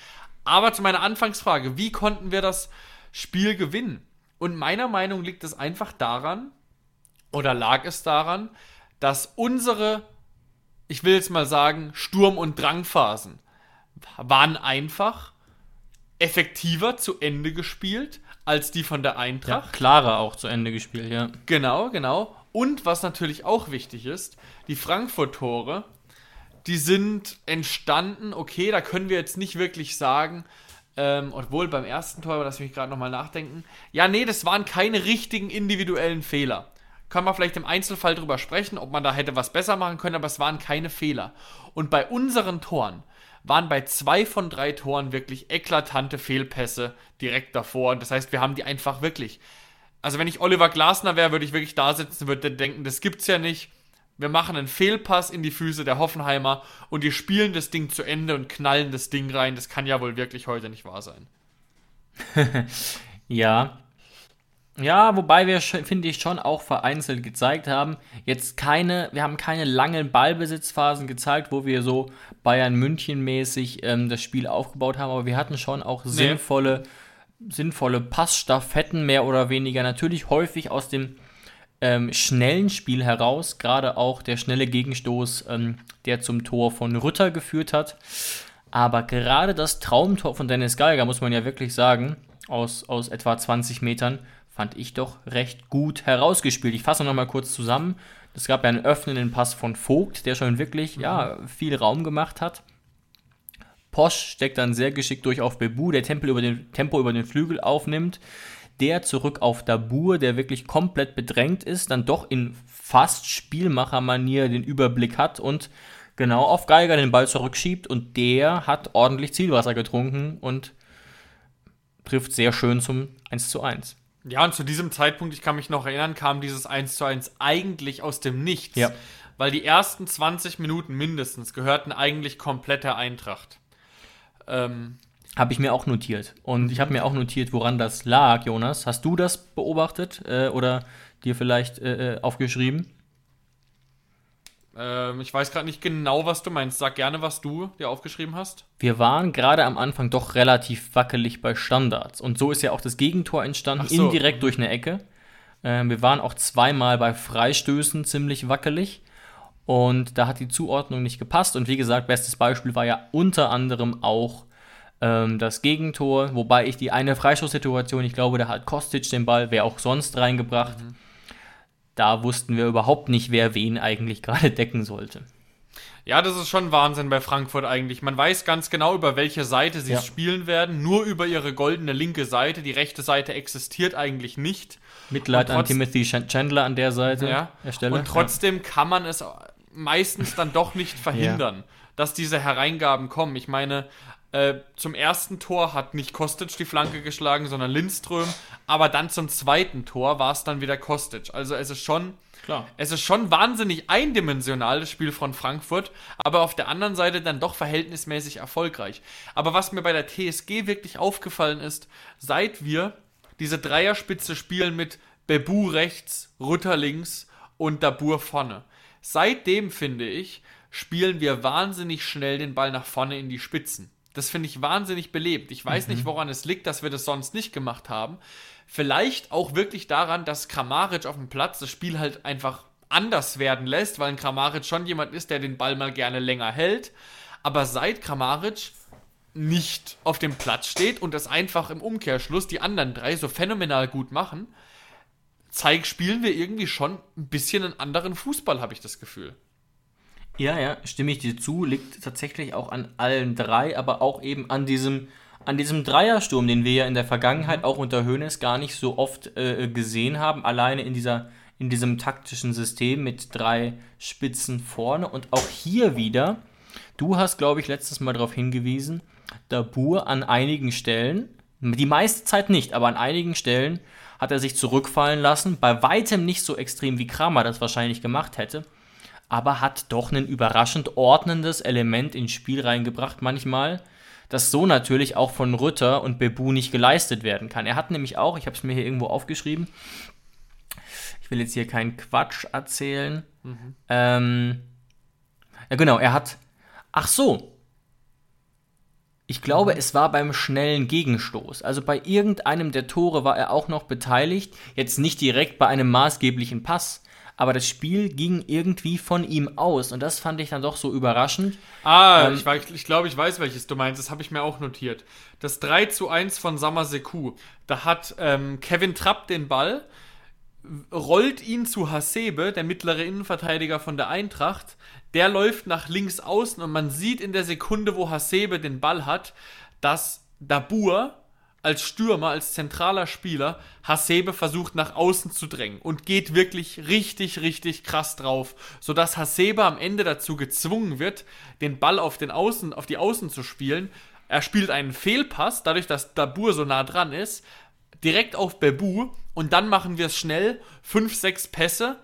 Aber 0.44 0.74
zu 0.74 0.82
meiner 0.82 1.00
Anfangsfrage, 1.00 1.78
wie 1.78 1.90
konnten 1.90 2.30
wir 2.30 2.42
das 2.42 2.68
Spiel 3.10 3.56
gewinnen? 3.56 4.06
Und 4.38 4.54
meiner 4.54 4.86
Meinung 4.86 5.24
liegt 5.24 5.44
es 5.44 5.58
einfach 5.58 5.92
daran, 5.92 6.52
oder 7.32 7.54
lag 7.54 7.86
es 7.86 8.02
daran, 8.02 8.50
dass 9.00 9.32
unsere, 9.34 10.02
ich 10.88 11.04
will 11.04 11.14
jetzt 11.14 11.30
mal 11.30 11.46
sagen, 11.46 11.90
Sturm- 11.94 12.38
und 12.38 12.58
Drangphasen 12.58 13.38
waren 14.18 14.58
einfach 14.58 15.32
effektiver 16.18 16.98
zu 16.98 17.18
Ende 17.20 17.54
gespielt 17.54 18.20
als 18.44 18.70
die 18.70 18.82
von 18.82 19.02
der 19.02 19.12
Ja, 19.12 19.18
Eintracht. 19.18 19.72
klarer 19.72 20.18
auch 20.18 20.36
zu 20.36 20.46
Ende 20.48 20.72
gespielt, 20.72 21.10
ja. 21.10 21.28
Genau, 21.46 21.90
genau. 21.90 22.34
Und 22.52 22.86
was 22.86 23.02
natürlich 23.02 23.44
auch 23.44 23.70
wichtig 23.70 24.06
ist, 24.06 24.36
die 24.68 24.76
Frankfurt-Tore, 24.76 25.84
die 26.66 26.76
sind 26.78 27.38
entstanden, 27.46 28.32
okay, 28.32 28.70
da 28.70 28.80
können 28.80 29.08
wir 29.08 29.16
jetzt 29.16 29.36
nicht 29.36 29.58
wirklich 29.58 29.96
sagen, 29.98 30.44
ähm, 30.96 31.32
obwohl 31.32 31.68
beim 31.68 31.84
ersten 31.84 32.22
Tor, 32.22 32.42
lass 32.44 32.60
mich 32.60 32.72
gerade 32.72 32.90
nochmal 32.90 33.10
nachdenken, 33.10 33.64
ja, 33.92 34.06
nee, 34.08 34.24
das 34.24 34.44
waren 34.44 34.64
keine 34.64 35.04
richtigen 35.04 35.50
individuellen 35.50 36.22
Fehler. 36.22 36.70
Kann 37.08 37.24
man 37.24 37.34
vielleicht 37.34 37.56
im 37.56 37.66
Einzelfall 37.66 38.14
drüber 38.14 38.38
sprechen, 38.38 38.78
ob 38.78 38.90
man 38.90 39.02
da 39.04 39.12
hätte 39.12 39.36
was 39.36 39.52
besser 39.52 39.76
machen 39.76 39.98
können, 39.98 40.16
aber 40.16 40.26
es 40.26 40.38
waren 40.38 40.58
keine 40.58 40.90
Fehler. 40.90 41.32
Und 41.74 41.90
bei 41.90 42.06
unseren 42.06 42.60
Toren 42.60 43.02
waren 43.44 43.68
bei 43.68 43.82
zwei 43.82 44.26
von 44.26 44.50
drei 44.50 44.72
Toren 44.72 45.12
wirklich 45.12 45.50
eklatante 45.50 46.18
Fehlpässe 46.18 46.94
direkt 47.20 47.54
davor. 47.54 47.92
Und 47.92 48.02
das 48.02 48.10
heißt, 48.10 48.32
wir 48.32 48.40
haben 48.40 48.54
die 48.54 48.64
einfach 48.64 49.00
wirklich 49.00 49.38
also 50.04 50.18
wenn 50.18 50.28
ich 50.28 50.38
Oliver 50.38 50.68
Glasner 50.68 51.16
wäre, 51.16 51.32
würde 51.32 51.46
ich 51.46 51.54
wirklich 51.54 51.74
da 51.74 51.94
sitzen, 51.94 52.26
würde 52.28 52.50
denken, 52.50 52.84
das 52.84 53.00
gibt's 53.00 53.26
ja 53.26 53.38
nicht. 53.38 53.70
Wir 54.18 54.28
machen 54.28 54.54
einen 54.54 54.68
Fehlpass 54.68 55.30
in 55.30 55.42
die 55.42 55.50
Füße 55.50 55.82
der 55.82 55.96
Hoffenheimer 55.96 56.62
und 56.90 57.02
die 57.02 57.10
spielen 57.10 57.54
das 57.54 57.70
Ding 57.70 57.88
zu 57.88 58.02
Ende 58.02 58.34
und 58.34 58.50
knallen 58.50 58.92
das 58.92 59.08
Ding 59.08 59.34
rein. 59.34 59.54
Das 59.54 59.70
kann 59.70 59.86
ja 59.86 60.02
wohl 60.02 60.18
wirklich 60.18 60.46
heute 60.46 60.68
nicht 60.68 60.84
wahr 60.84 61.00
sein. 61.00 61.26
Ja. 63.26 63.78
Ja, 64.80 65.16
wobei 65.16 65.46
wir, 65.46 65.60
finde 65.60 66.08
ich, 66.08 66.18
schon 66.18 66.40
auch 66.40 66.60
vereinzelt 66.60 67.22
gezeigt 67.22 67.68
haben, 67.68 67.96
jetzt 68.24 68.56
keine, 68.56 69.08
wir 69.12 69.22
haben 69.22 69.36
keine 69.36 69.64
langen 69.64 70.10
Ballbesitzphasen 70.10 71.06
gezeigt, 71.06 71.52
wo 71.52 71.64
wir 71.64 71.82
so 71.82 72.10
Bayern 72.42 72.74
München 72.74 73.20
mäßig 73.22 73.84
ähm, 73.84 74.08
das 74.08 74.20
Spiel 74.20 74.48
aufgebaut 74.48 74.98
haben, 74.98 75.12
aber 75.12 75.26
wir 75.26 75.36
hatten 75.36 75.58
schon 75.58 75.82
auch 75.82 76.04
sinnvolle, 76.04 76.82
sinnvolle 77.48 78.00
Passstaffetten, 78.00 79.06
mehr 79.06 79.24
oder 79.24 79.48
weniger. 79.48 79.84
Natürlich 79.84 80.28
häufig 80.28 80.72
aus 80.72 80.88
dem 80.88 81.16
ähm, 81.80 82.12
schnellen 82.12 82.68
Spiel 82.68 83.04
heraus, 83.04 83.58
gerade 83.58 83.96
auch 83.96 84.22
der 84.22 84.36
schnelle 84.36 84.66
Gegenstoß, 84.66 85.44
ähm, 85.50 85.76
der 86.04 86.20
zum 86.20 86.42
Tor 86.42 86.72
von 86.72 86.96
Rütter 86.96 87.30
geführt 87.30 87.72
hat. 87.72 87.96
Aber 88.72 89.04
gerade 89.04 89.54
das 89.54 89.78
Traumtor 89.78 90.34
von 90.34 90.48
Dennis 90.48 90.76
Geiger, 90.76 91.04
muss 91.04 91.20
man 91.20 91.32
ja 91.32 91.44
wirklich 91.44 91.74
sagen, 91.74 92.16
aus, 92.48 92.88
aus 92.88 93.08
etwa 93.08 93.38
20 93.38 93.82
Metern, 93.82 94.18
fand 94.54 94.76
ich 94.76 94.94
doch 94.94 95.18
recht 95.26 95.68
gut 95.68 96.06
herausgespielt. 96.06 96.74
Ich 96.74 96.84
fasse 96.84 97.02
noch 97.02 97.12
mal 97.12 97.26
kurz 97.26 97.52
zusammen. 97.52 97.96
Es 98.34 98.46
gab 98.46 98.62
ja 98.62 98.68
einen 98.68 98.84
öffnenden 98.84 99.32
Pass 99.32 99.52
von 99.52 99.74
Vogt, 99.74 100.26
der 100.26 100.36
schon 100.36 100.58
wirklich 100.58 100.96
ja, 100.96 101.38
viel 101.46 101.74
Raum 101.74 102.04
gemacht 102.04 102.40
hat. 102.40 102.62
Posch 103.90 104.14
steckt 104.14 104.58
dann 104.58 104.72
sehr 104.72 104.92
geschickt 104.92 105.26
durch 105.26 105.40
auf 105.40 105.58
Bebu, 105.58 105.90
der 105.90 106.04
Tempo 106.04 106.26
über 106.26 106.40
den, 106.40 106.70
Tempo 106.72 107.00
über 107.00 107.12
den 107.12 107.24
Flügel 107.24 107.60
aufnimmt. 107.60 108.20
Der 108.80 109.02
zurück 109.02 109.42
auf 109.42 109.64
Dabur, 109.64 110.18
der 110.18 110.36
wirklich 110.36 110.66
komplett 110.66 111.16
bedrängt 111.16 111.64
ist, 111.64 111.90
dann 111.90 112.04
doch 112.04 112.30
in 112.30 112.56
fast 112.66 113.26
Spielmachermanier 113.26 114.48
den 114.48 114.64
Überblick 114.64 115.18
hat 115.18 115.40
und 115.40 115.68
genau 116.16 116.42
auf 116.42 116.66
Geiger 116.66 116.96
den 116.96 117.10
Ball 117.10 117.26
zurückschiebt 117.26 117.86
und 117.88 118.16
der 118.16 118.68
hat 118.68 118.90
ordentlich 118.94 119.34
Zielwasser 119.34 119.74
getrunken 119.74 120.38
und 120.40 120.74
trifft 122.04 122.32
sehr 122.32 122.52
schön 122.52 122.80
zum 122.80 123.08
1 123.30 123.48
zu 123.48 123.62
1. 123.62 123.96
Ja, 124.24 124.42
und 124.44 124.54
zu 124.54 124.64
diesem 124.64 124.90
Zeitpunkt, 124.90 125.34
ich 125.34 125.42
kann 125.42 125.56
mich 125.56 125.68
noch 125.68 125.84
erinnern, 125.84 126.14
kam 126.14 126.40
dieses 126.40 126.64
1 126.66 126.96
zu 126.96 127.04
1 127.04 127.32
eigentlich 127.38 128.02
aus 128.02 128.20
dem 128.20 128.42
Nichts. 128.42 128.76
Ja. 128.76 128.90
Weil 129.36 129.50
die 129.50 129.64
ersten 129.64 130.06
20 130.06 130.58
Minuten 130.58 130.94
mindestens 130.94 131.52
gehörten 131.52 131.92
eigentlich 131.92 132.38
komplett 132.38 132.84
der 132.84 132.96
Eintracht. 132.96 133.58
Ähm, 134.46 134.98
Habe 135.36 135.52
ich 135.52 135.58
mir 135.58 135.72
auch 135.72 135.86
notiert. 135.86 136.34
Und 136.42 136.70
ich 136.70 136.80
habe 136.80 136.92
mir 136.92 137.04
auch 137.04 137.12
notiert, 137.12 137.52
woran 137.52 137.76
das 137.76 138.04
lag, 138.04 138.46
Jonas. 138.46 138.86
Hast 138.86 139.04
du 139.04 139.16
das 139.16 139.36
beobachtet 139.54 140.22
äh, 140.26 140.48
oder 140.48 140.84
dir 141.24 141.34
vielleicht 141.34 141.78
äh, 141.80 142.14
äh, 142.14 142.20
aufgeschrieben? 142.22 142.93
Ähm, 144.76 145.20
ich 145.20 145.32
weiß 145.32 145.52
gerade 145.52 145.66
nicht 145.66 145.80
genau, 145.80 146.26
was 146.26 146.42
du 146.42 146.50
meinst. 146.50 146.78
Sag 146.78 146.96
gerne, 146.96 147.22
was 147.22 147.40
du 147.40 147.70
dir 147.78 147.88
aufgeschrieben 147.88 148.34
hast. 148.34 148.64
Wir 148.78 148.98
waren 148.98 149.32
gerade 149.32 149.64
am 149.64 149.78
Anfang 149.78 150.10
doch 150.10 150.34
relativ 150.34 150.94
wackelig 150.94 151.40
bei 151.40 151.54
Standards. 151.54 152.20
Und 152.20 152.38
so 152.38 152.50
ist 152.50 152.62
ja 152.62 152.72
auch 152.72 152.80
das 152.80 152.96
Gegentor 152.96 153.44
entstanden, 153.44 153.86
so. 153.88 154.04
indirekt 154.04 154.42
durch 154.42 154.58
eine 154.58 154.68
Ecke. 154.68 155.00
Ähm, 155.62 155.90
wir 155.90 156.02
waren 156.02 156.20
auch 156.20 156.34
zweimal 156.34 156.98
bei 156.98 157.14
Freistößen 157.14 158.04
ziemlich 158.04 158.48
wackelig. 158.48 159.02
Und 159.66 160.18
da 160.18 160.26
hat 160.26 160.40
die 160.40 160.48
Zuordnung 160.48 161.02
nicht 161.02 161.18
gepasst. 161.18 161.56
Und 161.56 161.68
wie 161.68 161.76
gesagt, 161.76 162.06
bestes 162.06 162.36
Beispiel 162.36 162.74
war 162.74 162.84
ja 162.84 163.08
unter 163.12 163.50
anderem 163.50 164.02
auch 164.02 164.44
ähm, 165.00 165.38
das 165.38 165.62
Gegentor. 165.62 166.34
Wobei 166.34 166.66
ich 166.66 166.76
die 166.76 166.90
eine 166.90 167.16
Freistoßsituation, 167.16 168.04
ich 168.04 168.12
glaube, 168.12 168.38
da 168.38 168.48
hat 168.48 168.66
Kostic 168.66 169.08
den 169.08 169.24
Ball, 169.24 169.50
wer 169.50 169.64
auch 169.64 169.78
sonst 169.78 170.16
reingebracht. 170.16 170.76
Da 171.94 172.22
wussten 172.22 172.56
wir 172.56 172.66
überhaupt 172.66 173.08
nicht, 173.08 173.30
wer 173.30 173.54
wen 173.54 173.78
eigentlich 173.78 174.22
gerade 174.22 174.50
decken 174.52 174.84
sollte. 174.84 175.22
Ja, 176.06 176.20
das 176.20 176.36
ist 176.36 176.48
schon 176.50 176.70
Wahnsinn 176.70 177.08
bei 177.08 177.20
Frankfurt 177.22 177.64
eigentlich. 177.64 178.02
Man 178.02 178.14
weiß 178.16 178.44
ganz 178.44 178.68
genau, 178.68 178.94
über 178.94 179.16
welche 179.16 179.44
Seite 179.44 179.80
sie 179.80 179.92
Ja. 179.94 180.02
spielen 180.02 180.46
werden. 180.46 180.82
Nur 180.82 181.04
über 181.04 181.26
ihre 181.26 181.54
goldene 181.54 181.92
linke 181.94 182.26
Seite. 182.26 182.60
Die 182.60 182.72
rechte 182.72 183.00
Seite 183.02 183.32
existiert 183.32 183.94
eigentlich 183.94 184.36
nicht. 184.36 184.78
Mitleid 185.08 185.50
an 185.50 185.64
Timothy 185.64 186.02
Chan- 186.04 186.28
Chandler 186.28 186.64
an 186.64 186.76
der 186.76 186.92
Seite. 186.92 187.26
Ja. 187.28 187.52
der 187.64 187.72
Stelle. 187.72 187.94
Und 187.94 188.06
trotzdem 188.06 188.62
kann 188.62 188.88
man 188.88 189.06
es 189.06 189.24
meistens 189.72 190.34
dann 190.34 190.52
doch 190.52 190.74
nicht 190.74 190.98
verhindern, 190.98 191.64
dass 191.96 192.12
diese 192.12 192.38
Hereingaben 192.38 193.08
kommen. 193.08 193.34
Ich 193.36 193.48
meine, 193.48 193.86
äh, 194.32 194.56
zum 194.76 194.94
ersten 194.94 195.38
Tor 195.38 195.72
hat 195.72 195.94
nicht 195.94 196.12
Kostic 196.12 196.54
die 196.58 196.64
Flanke 196.66 197.00
geschlagen, 197.02 197.46
sondern 197.46 197.70
Lindström. 197.70 198.28
Aber 198.66 198.88
dann 198.88 199.10
zum 199.10 199.28
zweiten 199.28 199.84
Tor 199.84 200.18
war 200.18 200.32
es 200.32 200.44
dann 200.44 200.60
wieder 200.60 200.76
Kostic. 200.76 201.34
Also 201.34 201.54
es 201.54 201.70
ist 201.70 201.82
schon. 201.82 202.14
Klar. 202.44 202.68
Es 202.76 202.90
ist 202.92 203.00
schon 203.00 203.30
wahnsinnig 203.30 203.88
eindimensional, 203.88 204.80
das 204.80 204.90
Spiel 204.90 205.12
von 205.12 205.32
Frankfurt, 205.32 205.90
aber 206.18 206.42
auf 206.42 206.54
der 206.54 206.68
anderen 206.68 206.94
Seite 206.94 207.22
dann 207.22 207.40
doch 207.40 207.54
verhältnismäßig 207.54 208.36
erfolgreich. 208.36 209.00
Aber 209.34 209.54
was 209.54 209.72
mir 209.72 209.80
bei 209.80 209.92
der 209.92 210.06
TSG 210.06 210.66
wirklich 210.66 210.98
aufgefallen 210.98 211.60
ist, 211.60 211.88
seit 212.18 212.62
wir 212.62 212.98
diese 213.38 213.58
Dreierspitze 213.58 214.36
spielen 214.36 214.76
mit 214.76 214.98
Bebu 215.26 215.68
rechts, 215.68 216.34
Rutter 216.38 216.76
links 216.76 217.28
und 217.56 217.82
Dabur 217.82 218.20
vorne. 218.20 218.62
Seitdem, 219.00 219.70
finde 219.70 220.06
ich, 220.06 220.42
spielen 220.70 221.20
wir 221.20 221.42
wahnsinnig 221.42 222.04
schnell 222.04 222.38
den 222.38 222.54
Ball 222.54 222.70
nach 222.72 222.84
vorne 222.84 223.18
in 223.18 223.28
die 223.28 223.38
Spitzen. 223.38 223.90
Das 224.14 224.30
finde 224.30 224.48
ich 224.48 224.62
wahnsinnig 224.62 225.12
belebt. 225.12 225.50
Ich 225.50 225.64
weiß 225.64 225.88
nicht, 225.88 226.04
woran 226.04 226.28
es 226.28 226.44
liegt, 226.44 226.66
dass 226.66 226.82
wir 226.82 226.90
das 226.90 227.04
sonst 227.04 227.34
nicht 227.34 227.52
gemacht 227.52 227.88
haben. 227.88 228.18
Vielleicht 228.66 229.32
auch 229.32 229.54
wirklich 229.54 229.88
daran, 229.88 230.24
dass 230.24 230.48
Kramaric 230.48 231.04
auf 231.04 231.16
dem 231.16 231.28
Platz 231.28 231.58
das 231.58 231.68
Spiel 231.68 231.98
halt 231.98 232.24
einfach 232.24 232.64
anders 232.88 233.38
werden 233.38 233.66
lässt, 233.66 233.98
weil 233.98 234.10
ein 234.10 234.16
Kramaric 234.16 234.64
schon 234.64 234.86
jemand 234.86 235.12
ist, 235.12 235.30
der 235.30 235.40
den 235.40 235.58
Ball 235.58 235.74
mal 235.74 235.92
gerne 235.92 236.20
länger 236.20 236.52
hält. 236.52 236.92
Aber 237.42 237.66
seit 237.66 238.00
Kramaric 238.00 238.70
nicht 239.34 239.98
auf 240.04 240.20
dem 240.20 240.36
Platz 240.36 240.68
steht 240.68 241.02
und 241.02 241.12
das 241.12 241.26
einfach 241.26 241.70
im 241.70 241.82
Umkehrschluss 241.82 242.46
die 242.46 242.60
anderen 242.60 242.94
drei 242.94 243.16
so 243.16 243.28
phänomenal 243.28 243.88
gut 243.88 244.12
machen, 244.12 244.46
zeig, 245.50 245.86
spielen 245.86 246.22
wir 246.22 246.34
irgendwie 246.34 246.68
schon 246.68 246.98
ein 247.16 247.26
bisschen 247.26 247.64
einen 247.64 247.80
anderen 247.80 248.14
Fußball, 248.14 248.60
habe 248.60 248.72
ich 248.72 248.80
das 248.80 249.00
Gefühl. 249.00 249.34
Ja, 250.36 250.58
ja, 250.58 250.78
stimme 250.84 251.12
ich 251.12 251.18
dir 251.18 251.36
zu. 251.36 251.64
Liegt 251.64 252.02
tatsächlich 252.02 252.54
auch 252.54 252.72
an 252.72 252.88
allen 252.96 253.36
drei, 253.36 253.78
aber 253.78 254.02
auch 254.02 254.20
eben 254.22 254.50
an 254.50 254.66
diesem, 254.66 255.08
an 255.44 255.56
diesem 255.56 255.84
Dreiersturm, 255.84 256.48
den 256.48 256.64
wir 256.64 256.72
ja 256.72 256.86
in 256.86 256.94
der 256.94 257.04
Vergangenheit 257.04 257.62
auch 257.62 257.78
unter 257.78 258.04
Hoeneß 258.04 258.40
gar 258.40 258.58
nicht 258.58 258.74
so 258.74 258.98
oft 258.98 259.36
äh, 259.36 259.68
gesehen 259.68 260.18
haben. 260.18 260.44
Alleine 260.44 260.82
in, 260.82 260.92
dieser, 260.92 261.30
in 261.58 261.70
diesem 261.70 261.98
taktischen 261.98 262.52
System 262.52 263.04
mit 263.04 263.28
drei 263.32 263.74
Spitzen 263.98 264.58
vorne. 264.58 265.08
Und 265.08 265.28
auch 265.30 265.48
hier 265.48 265.94
wieder, 265.94 266.38
du 266.96 267.16
hast, 267.16 267.38
glaube 267.38 267.60
ich, 267.60 267.68
letztes 267.68 268.00
Mal 268.00 268.12
darauf 268.12 268.32
hingewiesen, 268.32 269.02
Dabur 269.48 270.08
an 270.08 270.22
einigen 270.22 270.72
Stellen, 270.72 271.28
die 271.60 271.86
meiste 271.86 272.24
Zeit 272.24 272.50
nicht, 272.50 272.74
aber 272.74 272.88
an 272.88 272.96
einigen 272.96 273.34
Stellen 273.34 273.80
hat 274.18 274.32
er 274.32 274.38
sich 274.38 274.56
zurückfallen 274.56 275.20
lassen. 275.20 275.58
Bei 275.60 275.82
weitem 275.82 276.24
nicht 276.24 276.42
so 276.42 276.56
extrem 276.56 276.98
wie 276.98 277.06
Kramer 277.06 277.42
das 277.44 277.60
wahrscheinlich 277.60 278.02
gemacht 278.02 278.36
hätte, 278.36 278.66
aber 279.34 279.60
hat 279.60 279.86
doch 279.88 280.12
ein 280.12 280.28
überraschend 280.28 280.96
ordnendes 280.96 281.60
Element 281.60 282.14
ins 282.14 282.30
Spiel 282.30 282.60
reingebracht 282.60 283.20
manchmal, 283.20 283.82
das 284.28 284.52
so 284.52 284.64
natürlich 284.64 285.16
auch 285.16 285.32
von 285.32 285.54
Rütter 285.54 286.04
und 286.04 286.20
Bebu 286.20 286.52
nicht 286.52 286.70
geleistet 286.70 287.24
werden 287.24 287.48
kann. 287.48 287.66
Er 287.66 287.74
hat 287.74 287.90
nämlich 287.90 288.16
auch, 288.16 288.38
ich 288.38 288.46
habe 288.46 288.54
es 288.56 288.62
mir 288.62 288.74
hier 288.74 288.84
irgendwo 288.84 289.08
aufgeschrieben, 289.08 289.66
ich 291.20 291.32
will 291.32 291.40
jetzt 291.40 291.54
hier 291.54 291.66
keinen 291.66 291.96
Quatsch 291.96 292.44
erzählen. 292.52 293.24
Mhm. 293.42 293.74
Ähm, 293.88 294.62
ja, 295.68 295.76
genau, 295.78 295.98
er 295.98 296.12
hat. 296.12 296.38
Ach 296.92 297.08
so. 297.08 297.58
Ich 299.26 299.42
glaube, 299.42 299.72
mhm. 299.72 299.78
es 299.78 299.94
war 299.94 300.12
beim 300.12 300.32
schnellen 300.32 300.86
Gegenstoß. 300.86 301.62
Also 301.62 301.82
bei 301.82 302.00
irgendeinem 302.04 302.70
der 302.70 302.86
Tore 302.86 303.24
war 303.24 303.36
er 303.36 303.50
auch 303.50 303.66
noch 303.66 303.82
beteiligt. 303.82 304.54
Jetzt 304.76 305.00
nicht 305.00 305.20
direkt 305.20 305.58
bei 305.58 305.66
einem 305.66 305.90
maßgeblichen 305.90 306.62
Pass, 306.62 307.02
aber 307.36 307.52
das 307.52 307.68
Spiel 307.68 308.10
ging 308.10 308.44
irgendwie 308.46 308.96
von 308.96 309.24
ihm 309.24 309.58
aus 309.58 309.90
und 309.90 310.00
das 310.00 310.20
fand 310.20 310.40
ich 310.40 310.50
dann 310.50 310.62
doch 310.62 310.76
so 310.76 310.92
überraschend. 310.92 311.58
Ah, 311.82 312.28
ähm, 312.28 312.34
ich, 312.34 312.74
ich 312.74 312.84
glaube, 312.84 313.08
ich 313.08 313.16
weiß, 313.16 313.40
welches 313.40 313.66
du 313.66 313.74
meinst, 313.74 313.98
das 313.98 314.10
habe 314.10 314.22
ich 314.22 314.30
mir 314.30 314.42
auch 314.42 314.60
notiert. 314.60 315.04
Das 315.40 315.58
3 315.58 315.86
zu 315.86 316.08
1 316.08 316.38
von 316.38 316.58
Samaseku, 316.58 317.32
da 317.66 317.84
hat 317.84 318.14
ähm, 318.18 318.60
Kevin 318.60 318.94
Trapp 318.94 319.26
den 319.26 319.48
Ball, 319.48 319.84
rollt 320.92 321.46
ihn 321.46 321.66
zu 321.66 321.90
Hasebe, 321.90 322.52
der 322.52 322.64
mittlere 322.64 323.04
Innenverteidiger 323.04 323.80
von 323.80 323.96
der 323.96 324.08
Eintracht. 324.08 324.76
Der 325.12 325.28
läuft 325.28 325.66
nach 325.66 325.88
links 325.88 326.20
außen 326.20 326.62
und 326.62 326.70
man 326.70 326.90
sieht 326.90 327.20
in 327.20 327.32
der 327.32 327.44
Sekunde, 327.44 327.96
wo 327.96 328.10
Hasebe 328.10 328.60
den 328.60 328.80
Ball 328.80 329.06
hat, 329.06 329.34
dass 329.80 330.24
Dabur 330.40 331.14
als 331.64 331.82
Stürmer, 331.82 332.28
als 332.28 332.52
zentraler 332.52 333.06
Spieler, 333.06 333.58
Hasebe 333.82 334.32
versucht 334.32 334.74
nach 334.74 334.94
außen 334.94 335.30
zu 335.30 335.46
drängen 335.46 335.80
und 335.80 336.06
geht 336.06 336.34
wirklich 336.34 336.86
richtig, 336.88 337.40
richtig 337.40 337.84
krass 337.84 338.16
drauf, 338.16 338.54
sodass 338.80 339.16
Hasebe 339.16 339.64
am 339.64 339.78
Ende 339.78 340.04
dazu 340.04 340.36
gezwungen 340.36 340.98
wird, 340.98 341.24
den 341.60 341.78
Ball 341.78 341.98
auf, 341.98 342.18
den 342.18 342.30
Außen, 342.30 342.72
auf 342.72 342.86
die 342.86 342.98
Außen 342.98 343.30
zu 343.30 343.42
spielen. 343.42 343.90
Er 344.28 344.42
spielt 344.42 344.70
einen 344.70 344.92
Fehlpass, 344.92 345.62
dadurch, 345.62 345.86
dass 345.86 346.14
Dabur 346.14 346.52
so 346.52 346.64
nah 346.64 346.84
dran 346.84 347.12
ist, 347.12 347.44
direkt 348.02 348.36
auf 348.36 348.60
Bebu 348.60 349.08
und 349.32 349.52
dann 349.52 349.68
machen 349.68 349.98
wir 349.98 350.06
es 350.06 350.16
schnell. 350.16 350.60
Fünf, 350.82 351.14
sechs 351.14 351.48
Pässe. 351.48 351.98